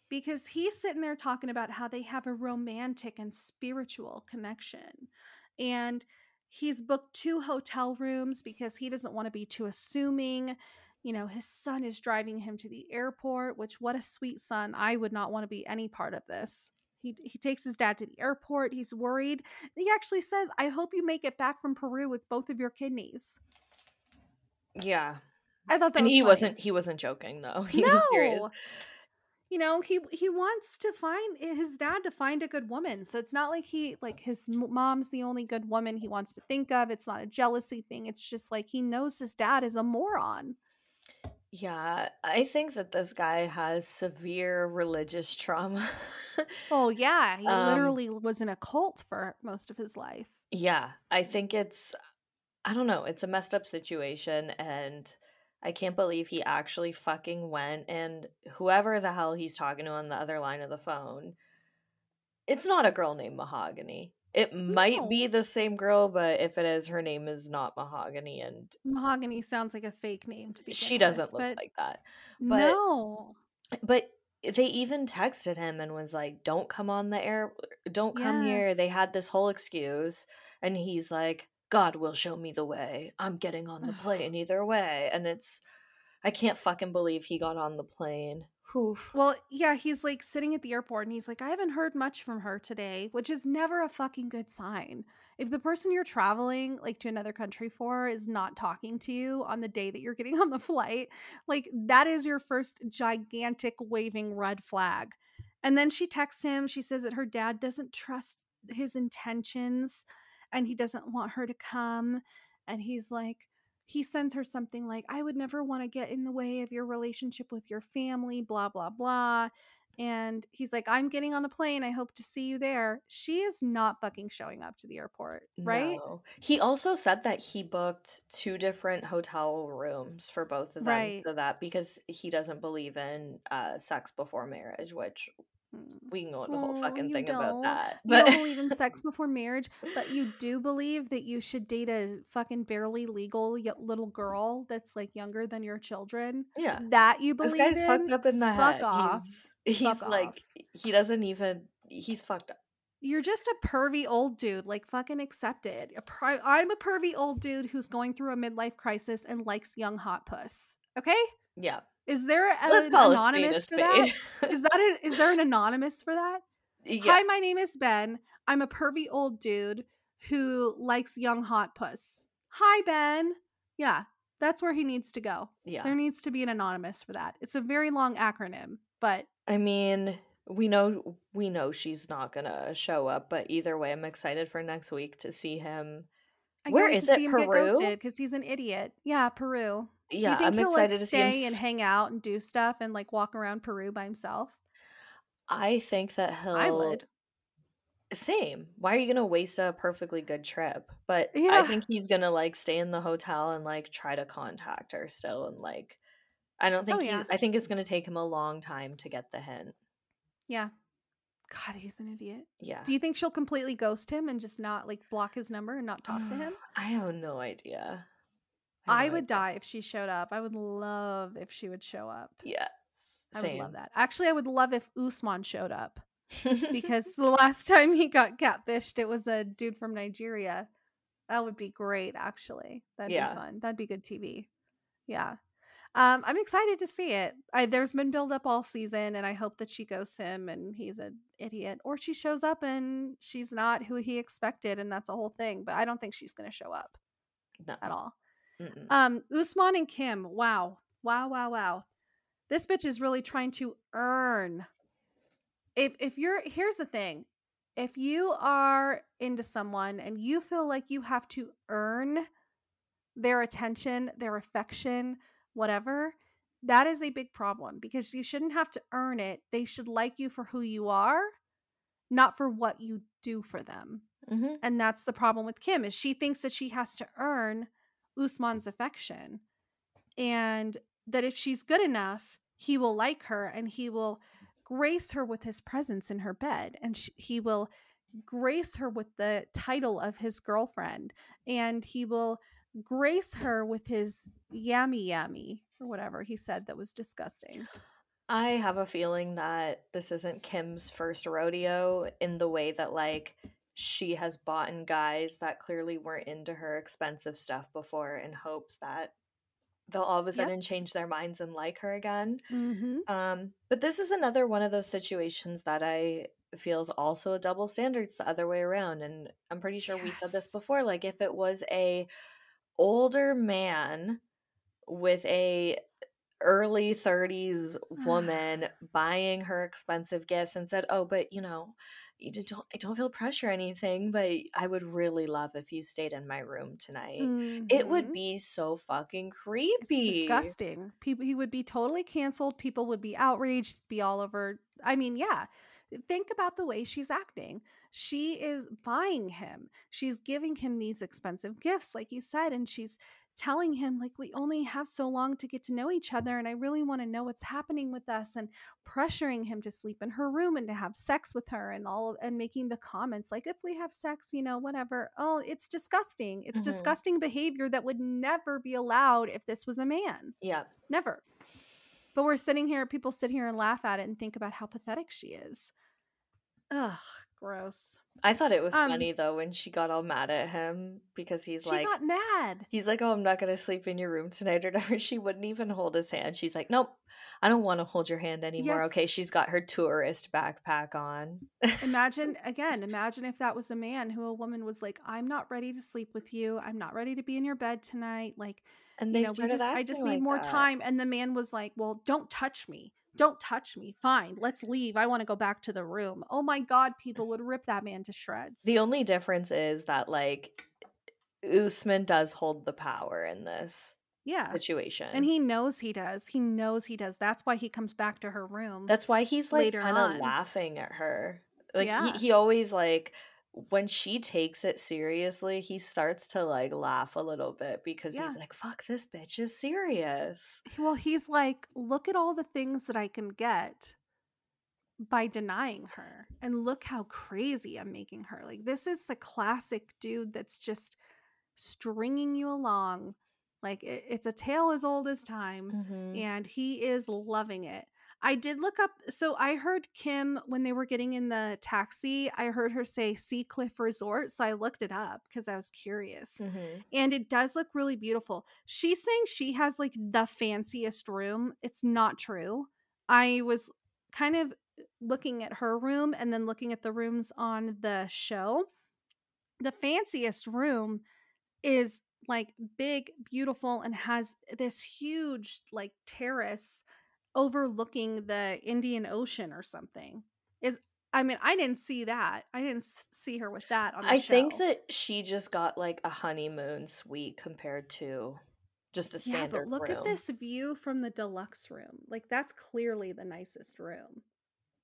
[0.09, 5.07] because he's sitting there talking about how they have a romantic and spiritual connection.
[5.59, 6.03] And
[6.47, 10.55] he's booked two hotel rooms because he doesn't want to be too assuming.
[11.03, 14.73] You know, his son is driving him to the airport, which what a sweet son.
[14.75, 16.71] I would not want to be any part of this.
[17.01, 18.73] He, he takes his dad to the airport.
[18.73, 19.43] He's worried.
[19.75, 22.71] He actually says, I hope you make it back from Peru with both of your
[22.71, 23.39] kidneys.
[24.73, 25.15] yeah.
[25.67, 26.29] I thought that And was he funny.
[26.29, 26.59] wasn't.
[26.59, 27.63] He wasn't joking though.
[27.69, 28.43] He was serious.
[29.55, 33.05] You know, he he wants to find his dad to find a good woman.
[33.05, 36.41] So it's not like he like his mom's the only good woman he wants to
[36.41, 36.91] think of.
[36.91, 38.07] It's not a jealousy thing.
[38.07, 40.57] It's just like he knows his dad is a moron.
[41.51, 45.89] Yeah, I think that this guy has severe religious trauma.
[46.69, 50.29] Oh yeah, he Um, literally was in a cult for most of his life.
[50.51, 51.93] yeah, I think it's
[52.65, 55.13] I don't know, it's a messed up situation and
[55.65, 60.09] I can't believe he actually fucking went and whoever the hell he's talking to on
[60.09, 61.33] the other line of the phone.
[62.47, 64.13] It's not a girl named Mahogany.
[64.31, 65.07] It might No.
[65.07, 69.41] be the same girl, but if it is, her name is not Mahogany and Mahogany
[69.41, 70.71] sounds like a fake name to be.
[70.73, 72.01] she doesn't look like that.
[72.39, 73.35] but- no.
[73.81, 74.11] But
[74.43, 77.53] they even texted him and was like, "Don't come on the air.
[77.91, 80.27] Don't come here." They had this whole excuse,
[80.61, 83.13] and he's like, "God will show me the way.
[83.19, 85.61] I'm getting on the plane either way." And it's,
[86.23, 88.45] I can't fucking believe he got on the plane.
[88.75, 88.97] Whew.
[89.13, 92.23] Well, yeah, he's like sitting at the airport and he's like, I haven't heard much
[92.23, 95.05] from her today, which is never a fucking good sign.
[95.37, 99.45] If the person you're traveling like to another country for is not talking to you
[99.47, 101.07] on the day that you're getting on the flight,
[101.47, 105.13] like that is your first gigantic waving red flag.
[105.63, 110.03] And then she texts him, she says that her dad doesn't trust his intentions
[110.53, 112.21] and he doesn't want her to come.
[112.67, 113.47] And he's like,
[113.85, 116.71] he sends her something like, I would never want to get in the way of
[116.71, 119.49] your relationship with your family, blah, blah, blah.
[119.97, 121.81] And he's like, I'm getting on a plane.
[121.83, 123.01] I hope to see you there.
[123.07, 125.97] She is not fucking showing up to the airport, right?
[126.05, 126.21] No.
[126.41, 131.23] He also said that he booked two different hotel rooms for both of them, Right.
[131.25, 135.29] so that because he doesn't believe in uh, sex before marriage, which.
[136.11, 137.61] We can go into a whole fucking thing about don't.
[137.63, 137.99] that.
[138.05, 141.89] You don't believe in sex before marriage, but you do believe that you should date
[141.89, 146.45] a fucking barely legal little girl that's like younger than your children.
[146.57, 146.79] yeah.
[146.89, 147.53] That you believe.
[147.53, 147.87] This guy's in?
[147.87, 148.83] fucked up in the Fuck head.
[148.83, 149.21] off.
[149.65, 150.63] He's he's Fuck like off.
[150.73, 152.57] he doesn't even he's fucked up.
[153.01, 154.65] You're just a pervy old dude.
[154.65, 155.91] Like fucking accept it.
[155.97, 156.01] A
[156.43, 160.25] I'm a pervy old dude who's going through a midlife crisis and likes young hot
[160.25, 160.75] puss.
[160.97, 161.15] Okay?
[161.55, 161.81] Yeah.
[162.07, 164.05] Is there an call a spade a anonymous for that?
[164.07, 164.61] spade.
[164.63, 166.39] That a, is there an anonymous for that?
[166.85, 167.01] yeah.
[167.03, 168.19] Hi, my name is Ben.
[168.47, 169.83] I'm a pervy old dude
[170.29, 172.21] who likes young hot puss.
[172.49, 173.33] Hi, Ben.
[173.77, 174.03] Yeah,
[174.39, 175.49] that's where he needs to go.
[175.65, 175.83] yeah.
[175.83, 177.35] There needs to be an anonymous for that.
[177.41, 182.73] It's a very long acronym, but I mean, we know we know she's not gonna
[182.75, 186.05] show up, but either way, I'm excited for next week to see him.
[186.67, 187.15] I Where is to it?
[187.17, 187.67] see him get Peru?
[187.67, 188.93] ghosted because he's an idiot.
[189.03, 189.87] Yeah, Peru.
[190.09, 191.31] Do Yeah, you think I'm he'll excited to see him.
[191.31, 194.49] stay and hang out and do stuff and like walk around Peru by himself?
[195.49, 197.05] I think that he'll I would.
[198.13, 198.67] Same.
[198.77, 200.91] Why are you gonna waste a perfectly good trip?
[201.07, 204.91] But I think he's gonna like stay in the hotel and like try to contact
[204.91, 205.97] her still and like
[206.59, 207.23] I don't oh, think Oh, he's yeah.
[207.31, 209.73] I think it's gonna take him a long time to get the hint.
[210.47, 210.69] Yeah.
[211.51, 212.41] God, he's an idiot.
[212.59, 212.81] Yeah.
[212.83, 215.85] Do you think she'll completely ghost him and just not like block his number and
[215.85, 216.53] not talk to him?
[216.75, 218.05] I have no idea.
[218.87, 220.29] Have I would die if she showed up.
[220.31, 222.31] I would love if she would show up.
[222.43, 222.69] Yes.
[223.35, 223.57] I Same.
[223.57, 223.91] would love that.
[223.95, 225.99] Actually, I would love if Usman showed up
[226.71, 230.67] because the last time he got catfished, it was a dude from Nigeria.
[231.29, 232.83] That would be great, actually.
[232.97, 233.29] That'd Yeah.
[233.29, 233.59] be fun.
[233.61, 234.47] That'd be good TV.
[235.07, 235.35] Yeah.
[235.95, 237.33] Um, I'm excited to see it.
[237.53, 240.75] I, there's been build up all season, and I hope that she ghosts him and
[240.75, 245.07] he's an idiot, or she shows up and she's not who he expected, and that's
[245.09, 245.63] a whole thing.
[245.63, 246.97] But I don't think she's going to show up
[247.65, 247.75] No.
[247.81, 248.13] at all.
[248.61, 248.85] Mm-mm.
[248.89, 250.27] Um, Usman and Kim.
[250.29, 251.83] Wow, wow, wow, wow.
[252.49, 254.65] This bitch is really trying to earn.
[255.75, 257.25] If if you're here's the thing,
[257.75, 262.19] if you are into someone and you feel like you have to earn
[263.15, 265.17] their attention, their affection,
[265.53, 266.13] whatever,
[266.63, 269.41] that is a big problem because you shouldn't have to earn it.
[269.51, 271.21] They should like you for who you are,
[272.09, 274.01] not for what you do for them.
[274.31, 274.59] Mhm.
[274.63, 277.67] And that's the problem with Kim is she thinks that she has to earn
[278.17, 279.39] Usman's affection.
[280.17, 284.19] And that if she's good enough, he will like her and he will
[284.63, 287.69] grace her with his presence in her bed and sh- he will
[288.25, 291.13] grace her with the title of his girlfriend
[291.47, 292.39] and he will
[292.83, 297.67] grace her with his yummy yummy or whatever he said that was disgusting.
[298.27, 303.35] I have a feeling that this isn't Kim's first rodeo in the way that like
[303.75, 308.77] she has bought in guys that clearly weren't into her expensive stuff before in hopes
[308.77, 309.15] that
[309.89, 310.33] they'll all of a Yep.
[310.33, 312.41] sudden change their minds and like her again.
[312.51, 312.99] Mm-hmm.
[313.07, 317.39] Um, but this is another one of those situations that I feel is also a
[317.39, 318.05] double standard.
[318.05, 319.03] It's the other way around.
[319.03, 320.83] And I'm pretty sure we said this before.
[320.83, 322.07] Like if it was a
[322.77, 324.21] older man
[324.87, 325.77] with a
[326.41, 331.75] early 30s woman buying her expensive gifts and said, "Oh, but you know,
[332.17, 335.83] you don't I don't feel pressure or anything, but I would really love if you
[335.83, 337.19] stayed in my room tonight."
[337.69, 338.13] It would Mhm.
[338.13, 340.05] be so fucking It's creepy.
[340.05, 340.91] disgusting.
[340.99, 342.57] People, he would be totally canceled.
[342.57, 344.61] People would be outraged, be all over.
[344.83, 345.47] I mean, yeah.
[346.07, 347.61] Think about the way she's acting.
[347.91, 349.69] She is buying him.
[349.91, 352.97] She's giving him these expensive gifts, like you said, and she's
[353.35, 356.47] telling him like we only have so long to get to know each other and
[356.47, 358.47] I really want to know what's happening with us and
[358.87, 362.15] pressuring him to sleep in her room and to have sex with her and all
[362.21, 365.09] and making the comments like if we have sex, you know, whatever.
[365.17, 366.43] Oh, it's disgusting.
[366.45, 366.65] It's Mhm.
[366.65, 370.33] disgusting behavior that would never be allowed if this was a man.
[370.41, 370.63] Yeah.
[370.89, 371.21] Never.
[372.13, 374.65] But we're sitting here, people sit here and laugh at it and think about how
[374.67, 375.71] pathetic she is.
[376.71, 376.97] Ugh,
[377.45, 377.97] gross.
[378.23, 381.43] I thought it was Um, funny though when she got all mad at him because
[381.43, 382.65] he's like, She like got mad.
[382.71, 384.97] he's like, "Oh, I'm not gonna sleep in your room tonight," or whatever.
[384.99, 386.35] She wouldn't even hold his hand.
[386.35, 386.89] She's like, "Nope,
[387.43, 388.85] I don't want to hold your hand anymore." Yes.
[388.87, 391.41] Okay, she's got her tourist backpack on.
[391.83, 395.51] Imagine again, imagine if that was a man who a woman was like, I'm not
[395.51, 396.57] ready to sleep with you.
[396.57, 398.33] I'm not ready to be in your bed tonight.
[398.37, 398.63] Like,
[398.97, 400.43] and you they know, we started just I just need like more that.
[400.45, 400.81] time.
[400.83, 402.93] And the man was like, Well, don't touch me.
[403.15, 403.95] Don't touch me.
[404.01, 404.97] Fine, let's leave.
[404.97, 406.23] I want to go back to the room.
[406.29, 408.63] Oh my god, people would rip that man to shreds.
[408.63, 410.67] The only difference is that like
[411.43, 413.95] Usman does hold the power in this
[414.25, 414.51] yeah.
[414.51, 415.07] situation.
[415.13, 416.27] And he knows he does.
[416.27, 417.17] He knows he does.
[417.17, 418.85] That's why he comes back to her room.
[418.87, 421.41] That's why he's like kind of laughing at her.
[421.73, 422.11] Like Yeah.
[422.13, 423.13] he, he always like
[423.69, 428.27] when she takes it seriously, he starts to like laugh a little bit because Yeah.
[428.27, 432.87] he's like, "Fuck, this bitch is serious." well, he's like, look at all the things
[432.87, 433.93] that I can get
[434.99, 436.27] by denying her.
[436.41, 438.43] And look how crazy I'm making her.
[438.45, 440.97] Like, this is the classic dude that's just
[441.55, 443.15] stringing you along.
[443.61, 445.71] Like, it, it's a tale as old as time.
[445.71, 446.17] Mhm.
[446.17, 447.85] and he is loving it.
[448.21, 452.31] I did look up, so I heard Kim when they were getting in the taxi,
[452.35, 454.31] I heard her say Sea Cliff Resort.
[454.31, 456.39] So I looked it up because I was curious.
[456.39, 456.83] Mhm.
[456.91, 458.47] And it does look really beautiful.
[458.65, 461.53] She's saying she has like the fanciest room.
[461.61, 462.67] It's not true.
[463.07, 463.69] I was
[464.11, 464.53] kind of
[465.01, 468.65] looking at her room and then looking at the rooms on the show.
[469.59, 471.01] The fanciest room
[471.61, 476.83] is like big, beautiful, and has this huge like terrace
[477.35, 480.23] overlooking the Indian Ocean or something.
[480.61, 480.79] Is
[481.13, 482.43] I mean, I didn't see that.
[482.53, 484.33] I didn't see her with that on the I show.
[484.33, 488.35] think that she just got like a honeymoon suite compared to
[488.93, 489.57] just a standard.
[489.57, 489.97] yeah, but look room.
[489.97, 491.99] at this view from the deluxe room.
[492.09, 494.23] Like that's clearly the nicest room.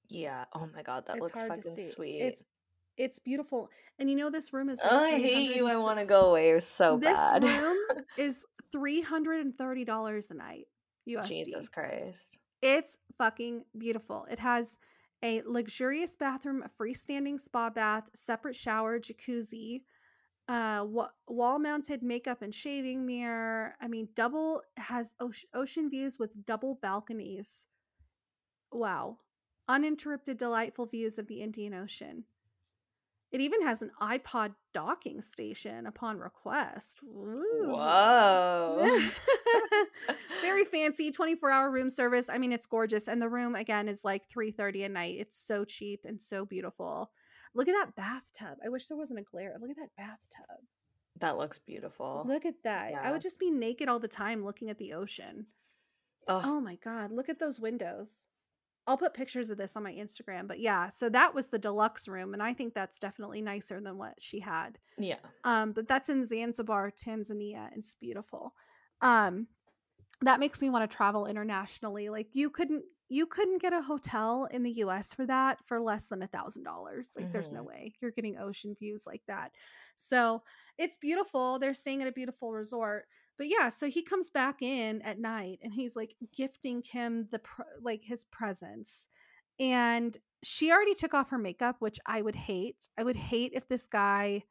[0.09, 0.45] Yeah.
[0.53, 2.21] Oh my god, that it's looks fucking sweet.
[2.21, 2.43] It's
[2.97, 3.69] it's beautiful,
[3.99, 4.79] and you know this room is.
[4.83, 5.67] Like oh, I hate you.
[5.67, 7.43] I want to go away so this bad.
[7.43, 7.77] room
[8.17, 10.67] is three hundred and thirty dollars a night.
[11.09, 11.27] USD.
[11.27, 12.37] Jesus Christ.
[12.63, 14.25] It's fucking beautiful.
[14.25, 14.79] It has
[15.21, 19.83] a luxurious bathroom, a freestanding spa bath, separate shower, jacuzzi,
[20.47, 23.75] uh, wa- wall-mounted makeup and shaving mirror.
[23.81, 27.67] I mean, double has oce- ocean views with double balconies.
[28.71, 29.19] Wow,
[29.67, 32.25] uninterrupted, delightful views of the Indian Ocean.
[33.31, 36.99] It even has an iPod docking station upon request.
[37.03, 37.67] Ooh.
[37.69, 38.99] Whoa.
[40.41, 42.29] Very fancy 24 hour room service.
[42.29, 43.07] I mean, it's gorgeous.
[43.07, 45.15] And the room again is like 3:30 a night.
[45.19, 47.11] It's so cheap and so beautiful.
[47.53, 48.57] Look at that bathtub.
[48.65, 49.55] I wish there wasn't a glare.
[49.59, 50.65] Look at that bathtub.
[51.19, 52.23] That looks beautiful.
[52.27, 52.93] Look at that.
[52.95, 55.45] I would just be naked all the time looking at the ocean.
[56.27, 58.25] Oh, Oh my god, look at those windows.
[58.87, 60.47] I'll put pictures of this on my Instagram.
[60.47, 63.97] But yeah, so that was the deluxe room and I think that's definitely nicer than
[63.97, 64.79] what she had.
[64.97, 65.19] yeah.
[65.43, 67.69] Um, but that's in Zanzibar, Tanzania.
[67.75, 68.53] It's beautiful.
[69.01, 69.47] Um,
[70.21, 72.09] that makes me want to travel internationally.
[72.09, 76.07] Like you couldn't you couldn't get a hotel in the US for that for less
[76.07, 77.11] than a thousand dollars.
[77.15, 77.67] Like there's no Mhm.
[77.67, 79.51] way you're getting ocean views like that.
[79.97, 80.43] So
[80.77, 81.59] it's beautiful.
[81.59, 83.07] They're staying at a beautiful resort.
[83.41, 87.39] But yeah, so he comes back in at night and he's like gifting Kim the
[87.39, 89.07] pr- like his presents.
[89.59, 92.87] And she already took off her makeup, which I would hate.
[92.99, 94.43] I would hate if this guy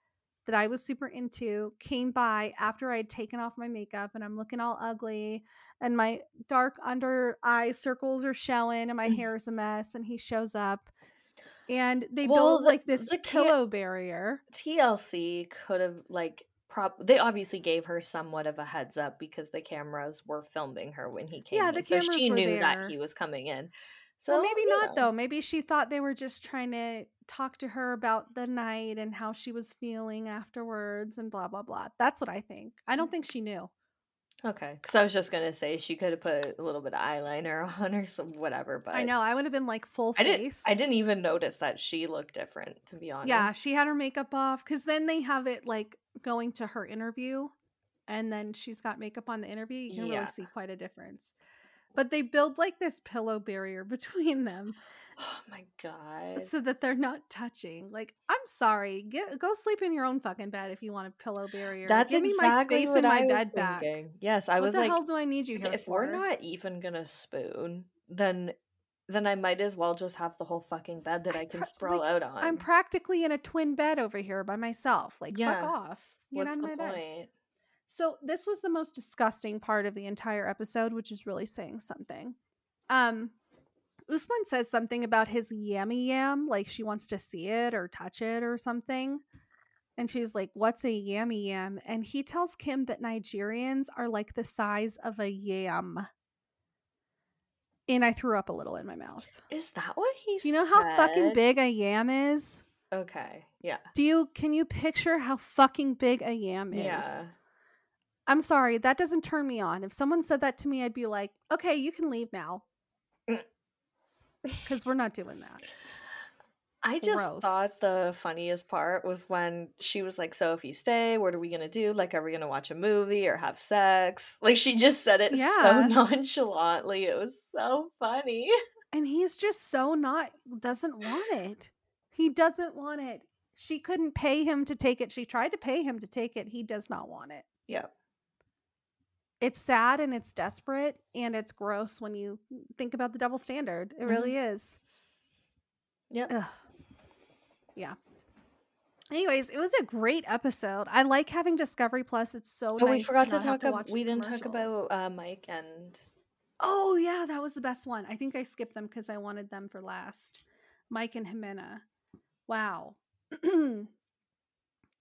[0.47, 4.37] that I was super into came by after I'd taken off my makeup and I'm
[4.37, 5.45] looking all ugly
[5.81, 6.19] and my
[6.49, 9.15] dark under eye circles are showing and my mm.
[9.15, 10.91] hair is a mess and he shows up
[11.69, 14.43] and they Well, build the- like this the pillow barrier.
[14.53, 16.97] TLC could have like prop.
[17.05, 21.11] They obviously gave her somewhat of a heads up because the cameras were filming her
[21.11, 21.59] when he came.
[21.59, 22.61] Yeah, in, the so cameras she were knew there.
[22.61, 23.71] that he was coming in.
[24.19, 25.03] So well, maybe not know.
[25.03, 25.13] though.
[25.13, 29.15] Maybe she thought they were just trying to talk to her about the night and
[29.15, 31.89] how she was feeling afterwards and blah blah blah.
[31.99, 32.75] That's what I think.
[32.87, 33.69] I don't think she knew.
[34.45, 37.01] Okay, because I was just gonna say she could have put a little bit of
[37.01, 39.21] eyeliner on or some whatever, but I know.
[39.21, 40.37] I would have been like full I face.
[40.37, 40.55] didn't.
[40.67, 42.85] I didn't even notice that she looked different.
[42.87, 43.29] To be honest.
[43.29, 46.85] Yeah, she had her makeup off because then they have it like going to her
[46.85, 47.49] interview,
[48.09, 49.79] and then she's got makeup on the interview.
[49.79, 50.15] You can Yeah.
[50.17, 51.33] really see quite a difference.
[51.95, 54.75] But they build like this pillow barrier between them
[55.19, 56.43] Oh my god.
[56.45, 57.91] so that they're not touching.
[57.91, 61.23] Like, I'm sorry, get go sleep in your own fucking bed if you want a
[61.23, 61.89] pillow barrier.
[61.89, 63.85] That's Give me my exactly space what in my bed back.
[64.21, 65.93] Yes, I what was like, What the hell do I need you here if for?
[66.07, 68.53] we're not even gonna spoon, then
[69.11, 71.61] then I might as well just have the whole fucking bed that I I can
[71.61, 72.37] pra- sprawl like, out on.
[72.39, 75.21] I'm practically in a twin bed over here by myself.
[75.21, 75.61] Like, Yeah.
[75.61, 76.11] fuck off.
[76.33, 76.95] Get What's the my bed.
[76.95, 77.29] point?
[77.89, 81.81] So this was the most disgusting part of the entire episode, which is really saying
[81.81, 82.35] something.
[82.89, 83.31] Um
[84.09, 88.23] Usman says something about his yammy yam, like she wants to see it or touch
[88.23, 89.21] it or something.
[89.99, 91.79] And she's like, What's a yammy yam?
[91.87, 96.07] And he tells Kim that Nigerians are like the size of a yam.
[97.89, 99.27] And I threw up a little in my mouth.
[99.51, 102.63] Is that what he Do you know how fucking big a yam is?
[102.93, 103.47] Okay.
[103.63, 103.79] Yeah.
[103.95, 106.85] Do you can you picture how fucking big a yam is?
[106.85, 107.25] Yeah.
[108.27, 109.83] I'm sorry, that doesn't turn me on.
[109.83, 112.63] If someone said that to me, I'd be like, okay, you can leave now.
[113.29, 113.41] Mm.
[114.43, 115.61] Because we're not doing that.
[116.83, 121.19] I just thought the funniest part was when she was like, "So if you stay,
[121.19, 121.93] what are we gonna do?
[121.93, 125.35] Like, are we gonna watch a movie or have sex?" Like, she just said it
[125.37, 127.05] so nonchalantly.
[127.05, 128.51] It was so funny.
[128.93, 131.69] And he's just so not, doesn't want it.
[132.09, 133.21] He doesn't want it.
[133.55, 135.13] She couldn't pay him to take it.
[135.13, 136.49] She tried to pay him to take it.
[136.49, 137.45] He does not want it.
[137.69, 137.87] Yeah.
[139.41, 142.39] It's sad and it's desperate and it's gross when you
[142.79, 143.93] think about the double standard.
[143.99, 144.09] It Mhm.
[144.09, 144.79] really is.
[146.11, 146.33] Yep.
[146.33, 146.45] Ugh.
[147.81, 147.95] Yeah.
[149.11, 150.87] Anyways, it was a great episode.
[150.91, 152.35] I like having Discovery Plus.
[152.35, 152.99] It's so Oh, nice.
[152.99, 153.65] we forgot to have talk.
[153.65, 155.99] ab- watch we didn't talk about uh, Mike and
[156.61, 158.05] Oh yeah, that was the best one.
[158.09, 160.45] I think I skipped them because I wanted them for last.
[160.91, 161.81] Mike and Ximena.
[162.49, 162.97] Wow.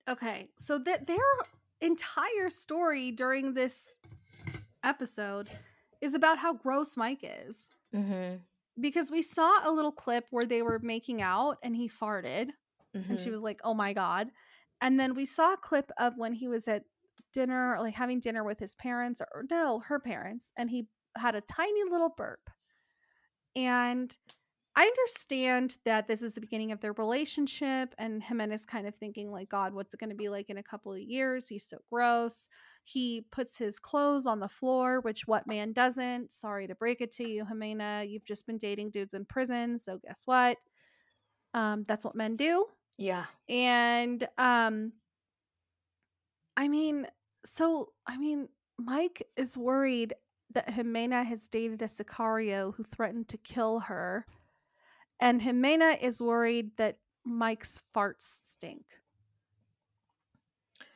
[0.10, 1.18] okay, so that their
[1.82, 3.98] entire story during this
[4.84, 5.50] episode
[6.02, 7.70] is about how gross Mike is.
[7.94, 8.36] mm-hmm.
[8.80, 12.52] Because we saw a little clip where they were making out and he farted.
[12.96, 13.12] Mm-hmm.
[13.12, 14.30] and she was like, "Oh my god!"
[14.82, 16.84] And then we saw a clip of when he was at
[17.34, 20.88] dinner, like having dinner with his parents, or no, her parents, and he
[21.18, 22.50] had a tiny little burp.
[23.56, 24.16] And
[24.76, 29.32] I understand that this is the beginning of their relationship, and Ximena's kind of thinking
[29.32, 31.78] like, "God, what's it going to be like in a couple of years?" He's so
[31.92, 32.48] gross.
[32.86, 36.32] He puts his clothes on the floor, which what man doesn't?
[36.32, 38.10] Sorry to break it to you, Ximena.
[38.10, 40.58] You've just been dating dudes in prison, so guess what?
[41.54, 42.66] Um, that's what men do
[43.00, 43.26] yeah.
[43.48, 44.92] and um
[46.56, 47.08] i mean
[47.46, 48.48] so i mean
[48.78, 50.14] mike is worried
[50.56, 54.26] that Ximena has dated a sicario who threatened to kill her
[55.20, 58.84] and Ximena is worried that mike's farts stink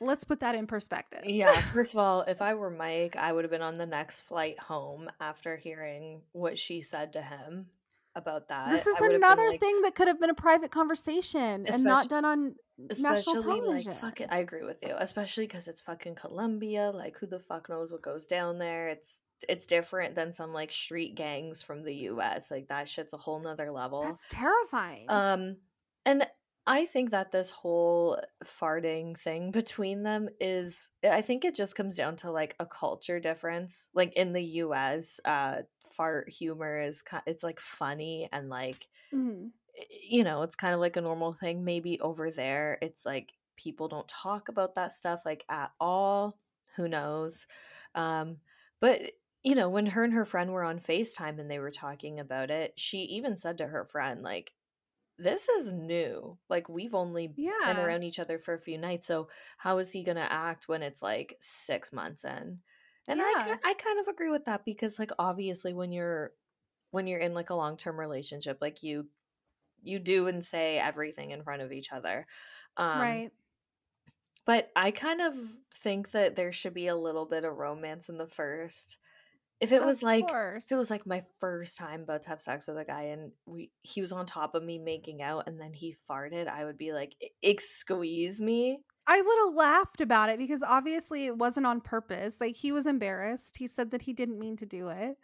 [0.01, 1.53] let's put that in perspective Yeah.
[1.61, 4.59] First of all, if I were Mike, I would have been on the next flight
[4.59, 7.67] home after hearing what she said to him.
[8.15, 8.69] About that.
[8.71, 10.71] This is I would have been another like, thing that could have been a private
[10.71, 13.91] conversation and not done on national especially like television.
[13.93, 14.95] fucking I agree with you.
[14.97, 16.91] Especially because it's fucking Colombia.
[16.93, 18.89] Like who the fuck knows what goes down there?
[18.89, 22.51] It's it's different than some like street gangs from the US.
[22.51, 24.03] Like that shit's a whole nother level.
[24.03, 25.09] That's terrifying.
[25.09, 25.57] Um,
[26.05, 26.25] and
[26.65, 31.95] I think that this whole farting thing between them is, I think it just comes
[31.95, 33.89] down to like a culture difference.
[33.93, 39.53] Like in the US, uh, fart humor is it's like funny and like, Mhm.
[39.89, 41.63] you know, it's kind of like a normal thing.
[41.63, 46.39] Maybe over there, it's like people don't talk about that stuff like at all.
[46.75, 47.47] Who knows?
[47.95, 48.39] Um,
[48.79, 49.01] but
[49.43, 52.49] you know, when her and her friend were on FaceTime and they were talking about
[52.49, 54.53] it, she even said to her friend, like,
[55.17, 56.39] this is new.
[56.49, 60.03] Like we've only been around each other for a few nights, so how is he
[60.03, 62.61] gonna act when it's like six months in?
[63.07, 63.35] And I Yeah.
[63.35, 66.33] ki- I kind of agree with that because like obviously when you're
[66.91, 69.09] when you're in like a long term relationship, like you
[69.83, 72.27] you do and say everything in front of each other.
[72.77, 73.31] Um, right.
[74.45, 75.35] but I kind of
[75.73, 78.97] think that there should be a little bit of romance in the first.
[79.63, 82.41] If it Of was like if it was like my first time about to have
[82.41, 85.59] sex with a guy and we he was on top of me making out and
[85.59, 90.29] then he farted, I would be like, "E- "Excuse me." I would have laughed about
[90.29, 92.37] it because obviously it wasn't on purpose.
[92.41, 93.57] Like he was embarrassed.
[93.57, 95.17] He said that he didn't mean to do it.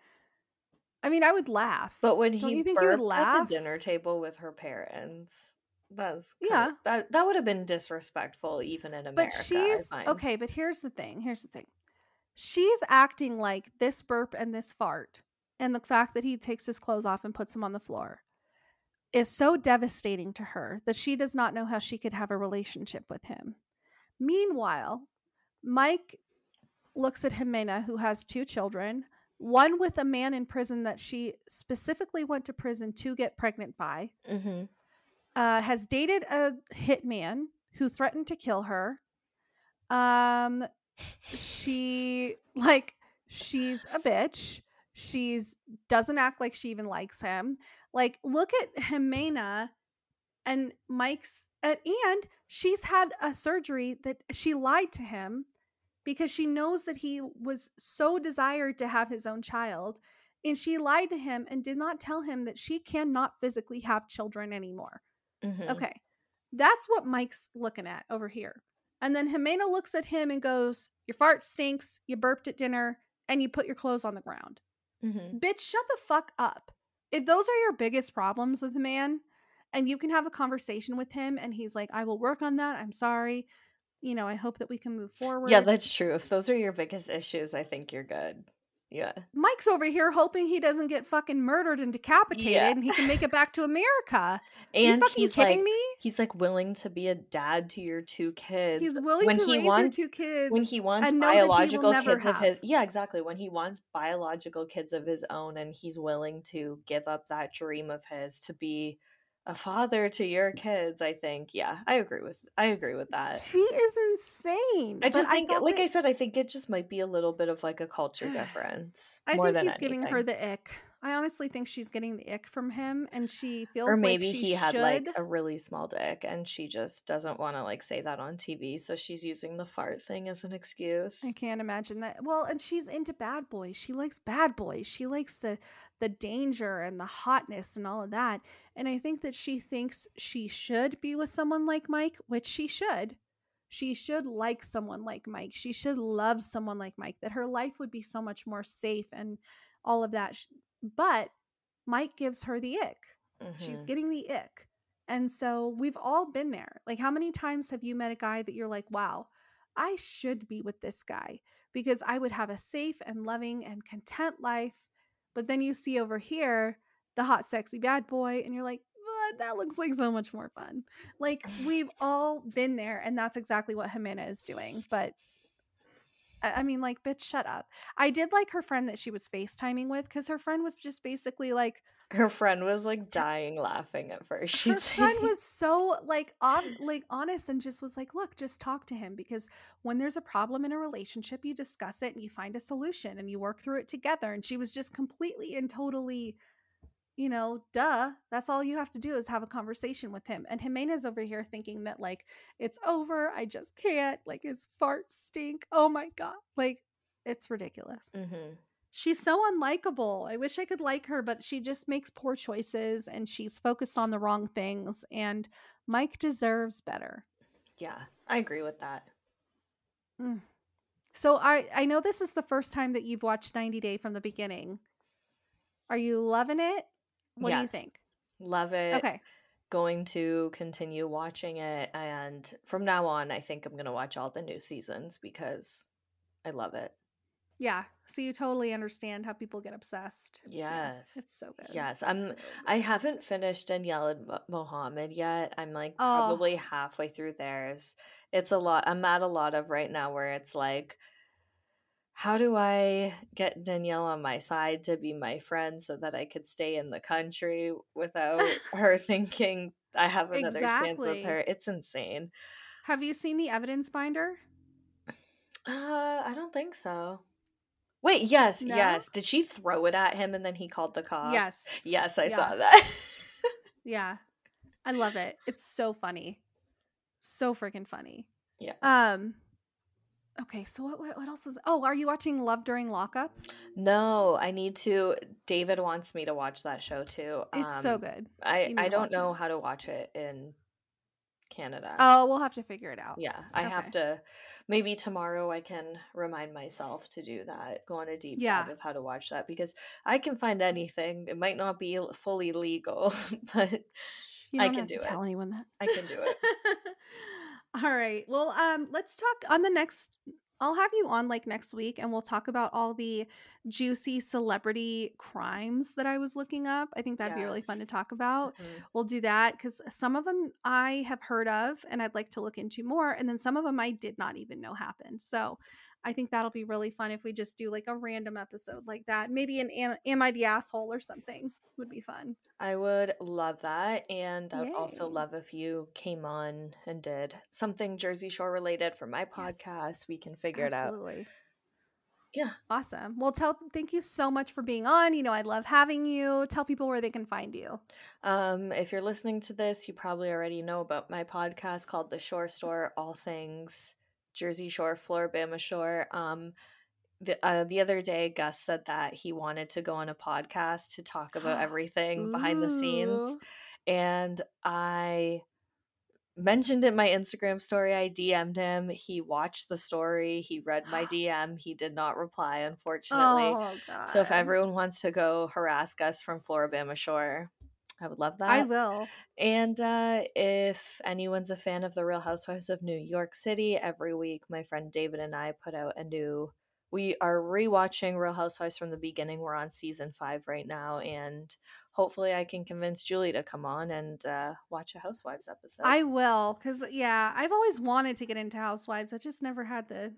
[1.04, 1.98] I mean, I would laugh.
[2.02, 4.52] But when Don't he you think you would burped at the dinner table with her
[4.52, 5.56] parents,
[5.92, 6.70] that's Yeah.
[6.70, 9.38] of, that that would have been disrespectful even in But America.
[9.40, 11.22] I she's okay, but here's the thing.
[11.22, 11.68] Here's the thing.
[12.42, 15.22] She's acting like this burp and this fart
[15.60, 18.22] and the fact that he takes his clothes off and puts them on the floor
[19.12, 22.38] is so devastating to her that she does not know how she could have a
[22.38, 23.56] relationship with him.
[24.20, 25.02] Meanwhile,
[25.64, 26.18] Mike
[26.96, 29.04] looks at Ximena, who has two children,
[29.38, 33.76] one with a man in prison that she specifically went to prison to get pregnant
[33.78, 34.64] by, hmm
[35.36, 39.00] uh, has dated a hitman who threatened to kill her.
[39.90, 40.66] Um,
[41.22, 42.96] she like
[43.28, 44.62] she's a bitch.
[44.94, 45.58] She's
[45.88, 47.58] doesn't act like she even likes him.
[47.94, 49.70] Like, look at Ximena
[50.46, 55.46] and Mike's, and, and she's had a surgery that she lied to him
[56.04, 60.00] because she knows that he was so desired to have his own child.
[60.46, 64.08] And she lied to him and did not tell him that she cannot physically have
[64.08, 65.02] children anymore.
[65.44, 65.94] hmm Okay.
[66.54, 68.64] That's what Mike's looking at over here.
[69.02, 73.00] And then Ximena looks at him and goes, Your fart stinks, you burped at dinner,
[73.28, 74.62] and you put your clothes on the ground.
[75.02, 76.72] hmm Bitch, shut the fuck up.
[77.12, 79.22] If those are your biggest problems with a man,
[79.74, 82.58] and you can have a conversation with him, and he's like, I will work on
[82.58, 82.80] that.
[82.80, 83.48] I'm sorry.
[84.02, 85.50] You know, I hope that we can move forward.
[85.50, 86.16] Yeah, that's true.
[86.16, 88.46] If those are your biggest issues, I think you're good.
[88.92, 89.12] Yeah.
[89.36, 92.72] Mike's over here hoping he doesn't get fucking murdered and decapitated Yeah.
[92.72, 94.18] and he can make it back to America.
[94.18, 94.42] Are
[94.74, 95.78] you And he's kidding like me?
[96.00, 98.82] he's like willing to be a dad to your two kids.
[98.84, 100.52] He's willing when to he raise wants your two kids.
[100.52, 104.66] when he wants know he biological kids of his yeah exactly when he wants biological
[104.66, 108.54] kids of his own and he's willing to give up that dream of his to
[108.54, 108.98] be
[109.50, 113.42] a father to your kids i think yeah i agree with i agree with that
[113.42, 115.00] She is insane.
[115.02, 117.00] i But just think thought like that- i said i think it just might be
[117.00, 120.70] a little bit of like a culture difference I think he's giving her the ick.
[121.02, 124.32] I honestly think she's getting the ick from him, and she feels or like maybe
[124.32, 124.82] she he had should.
[124.82, 128.36] like a really small dick and she just doesn't want to like say that on
[128.36, 132.18] tv so she's using the fart thing as an excuse I can't imagine that.
[132.22, 133.78] Well, and she's into bad boys.
[133.78, 134.88] She likes bad boys.
[134.88, 135.58] She likes the
[136.00, 138.42] the danger and the hotness and all of that.
[138.76, 142.68] And I think that she thinks she should be with someone like Mike, which she
[142.68, 143.16] should.
[143.70, 145.52] She should like someone like Mike.
[145.54, 147.18] She should love someone like Mike.
[147.22, 149.38] That her life would be so much more safe and
[149.86, 150.36] all of that.
[150.82, 151.30] But
[151.86, 153.16] Mike gives her the ick.
[153.58, 153.86] She's Mhm.
[153.88, 154.68] getting the ick.
[155.08, 156.82] And so we've all been there.
[156.86, 159.28] Like, how many times have you met a guy that you're like, wow,
[159.76, 161.40] I should be with this guy
[161.74, 164.74] because I would have a safe and loving and content life.
[165.34, 166.78] But then you see over here
[167.16, 170.50] the hot, sexy bad boy, and you're like, but that looks like so much more
[170.50, 170.84] fun.
[171.20, 174.84] Like, we've all been there, and that's exactly what Ximena is doing.
[174.90, 175.14] But
[176.42, 177.68] I I mean, like, bitch, shut up.
[177.98, 181.04] I did like her friend that she was FaceTiming with because her friend was just
[181.04, 185.96] basically like, her friend was like dying laughing at first her she's friend was so
[186.06, 186.34] like
[186.80, 189.48] like honest and just was like look just talk to him because
[189.84, 193.20] when there's a problem in a relationship you discuss it and you find a solution
[193.20, 196.36] and you work through it together and she was just completely and totally
[197.20, 200.46] you know duh that's all you have to do is have a conversation with him
[200.50, 202.26] and Ximena's over here thinking that like
[202.60, 206.80] it's over i just can't like his farts stink oh my god like
[207.26, 208.54] it's ridiculous hmm
[208.92, 210.30] She's so unlikable.
[210.30, 214.00] I wish I could like her, but she just makes poor choices and she's focused
[214.00, 215.06] on the wrong things.
[215.12, 215.48] And
[215.86, 217.24] Mike deserves better.
[217.78, 219.04] Yeah, I agree with that.
[220.20, 220.42] Mm.
[221.14, 224.14] So I I know this is the first time that you've watched 90 Day from
[224.14, 224.80] the beginning.
[225.90, 226.86] Are you loving it?
[227.40, 227.72] What yes.
[227.72, 228.00] do you think?
[228.40, 228.96] Love it.
[228.96, 229.22] Okay.
[229.70, 234.18] Going to continue watching it and from now on I think I'm going to watch
[234.18, 235.88] all the new seasons because
[236.46, 236.92] I love it.
[237.60, 237.84] Yeah.
[238.08, 240.40] So you totally understand how people get obsessed.
[240.46, 241.14] Yes.
[241.16, 241.68] Yeah, it's so good.
[241.74, 242.02] Yes.
[242.06, 242.36] I'm so
[242.66, 245.54] I haven't finished Danielle and Mohammed yet.
[245.58, 247.96] I'm like Oh, probably halfway through theirs.
[248.32, 248.86] It's a lot.
[248.88, 250.98] I'm at a lot of right now where it's like
[252.20, 256.26] how do I get Danielle on my side to be my friend so that I
[256.26, 258.42] could stay in the country without
[258.74, 261.40] her thinking I have another chance with her?
[261.48, 262.32] It's insane.
[262.84, 264.34] Have you seen the evidence binder?
[265.66, 265.72] Uh,
[266.26, 267.22] I don't think so.
[268.02, 268.76] Wait, yes, No?
[268.76, 269.08] yes.
[269.14, 271.32] Did she throw it at him and then he called the cops?
[271.34, 271.64] Yes.
[271.86, 272.36] Yes, I Yeah.
[272.36, 272.92] saw that.
[273.86, 274.18] Yeah.
[274.86, 275.38] I love it.
[275.48, 276.42] It's so funny.
[277.22, 278.28] So freaking funny.
[278.60, 278.74] yeah.
[278.82, 279.36] Um
[280.42, 283.32] okay, so what what, what else is Oh, are you watching Love During Lockup?
[283.76, 285.16] No, I need to.
[285.46, 287.44] David wants me to watch that show too.
[287.54, 288.28] It's so Um, good.
[288.44, 289.38] I I don't know it.
[289.38, 290.54] how to watch it in
[291.50, 291.96] Canada.
[292.00, 293.16] Oh, we'll have to figure it out.
[293.18, 294.22] Yeah, I have to.
[294.68, 297.88] Maybe tomorrow I can remind myself to do that.
[297.88, 298.62] Go on a deep Yeah.
[298.62, 299.74] dive of how to watch that because
[300.06, 301.26] I can find anything.
[301.28, 303.12] It might not be fully legal,
[303.54, 303.82] but
[304.60, 305.02] I can do it.
[305.02, 305.66] tell anyone that.
[305.82, 306.38] I can do it.
[307.76, 308.26] all right.
[308.28, 310.18] Well, um, let's talk on the next.
[310.62, 313.28] I'll have you on like next week, and we'll talk about all the
[313.68, 316.90] juicy celebrity crimes that I was looking up.
[316.96, 318.58] I think that'd be really fun to talk about.
[318.58, 318.84] Mhm.
[318.94, 322.42] We'll do that because some of them I have heard of, and I'd like to
[322.42, 325.22] look into more, and then some of them I did not even know happened.
[325.22, 325.60] So.
[326.04, 329.06] I think that'll be really fun if we just do like a random episode like
[329.08, 329.30] that.
[329.32, 332.36] Maybe an Am, Am I the Asshole or something would be fun.
[332.60, 334.04] I would love that.
[334.10, 338.96] And I would also love if you came on and did something Jersey Shore related
[338.96, 339.30] for my Yes.
[339.36, 340.08] podcast.
[340.08, 340.88] We can figure it out.
[340.88, 341.28] Absolutely.
[342.34, 342.52] Yeah.
[342.70, 343.16] Awesome.
[343.18, 345.14] Well, tell thank you so much for being on.
[345.16, 346.46] You know, I love having you.
[346.48, 347.80] Tell people where they can find you.
[348.24, 352.20] Um, if you're listening to this, you probably already know about my podcast called The
[352.20, 353.96] Shore Store, all things
[354.34, 356.08] Jersey Shore, Floribama Shore.
[356.12, 356.54] Um,
[357.22, 360.96] the uh, the other day, Gus said that he wanted to go on a podcast
[360.96, 363.36] to talk about everything behind the scenes,
[363.88, 365.42] and I
[366.40, 367.94] mentioned in my Instagram story.
[367.94, 368.90] I DM'd him.
[368.90, 370.42] He watched the story.
[370.42, 371.60] He read my DM.
[371.60, 373.44] He did not reply, unfortunately.
[373.44, 373.72] Oh
[374.06, 377.52] So if everyone wants to go harass Gus from Floribama Shore,
[378.02, 378.50] I would love that.
[378.50, 379.08] I will.
[379.38, 384.14] And uh, if anyone's a fan of The Real Housewives of New York City, every
[384.14, 386.52] week my friend David and I put out a new.
[386.92, 389.40] We are rewatching Real Housewives from the beginning.
[389.40, 391.56] We're on season five right now, and
[391.92, 395.84] hopefully I can convince Julie to come on and uh, watch a Housewives episode.
[395.86, 399.14] I will cuz yeah, I've always wanted to get into housewives.
[399.14, 400.14] I just never had the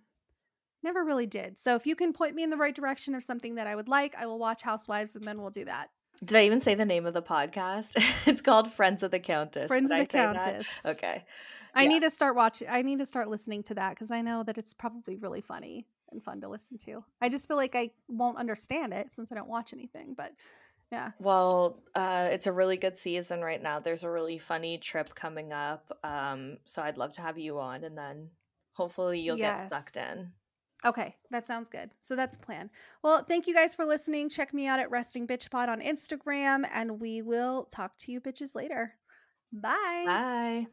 [0.84, 1.60] never really did.
[1.60, 3.88] So if you can point me in the right direction of something that I would
[3.88, 5.90] like, I will watch housewives and then we'll do that.
[6.24, 7.94] Did I even say the name of the podcast?
[8.28, 9.68] it's called Friends of the Countess.
[9.68, 10.44] Friends Did of the say that?
[10.44, 10.68] Countess.
[10.86, 11.26] Okay.
[11.74, 11.90] I Yeah.
[11.90, 14.58] need to start watching I need to start listening to that cuz I know that
[14.58, 17.04] it's probably really funny and fun to listen to.
[17.22, 20.34] I just feel like I won't understand it since I don't watch anything, but
[20.92, 21.12] yeah.
[21.20, 23.80] Well, uh, it's a really good season right now.
[23.80, 25.98] There's a really funny trip coming up.
[26.04, 28.32] Um, so I'd love to have you on, and then
[28.74, 30.34] hopefully you'll get sucked in.
[30.84, 31.92] Okay, that sounds good.
[32.00, 32.70] So that's plan.
[33.04, 34.30] Well, thank you guys for listening.
[34.30, 38.20] Check me out at Resting Bitch Pod on Instagram, and we will talk to you
[38.20, 38.94] bitches later.
[39.54, 40.04] Bye.
[40.06, 40.68] Bye.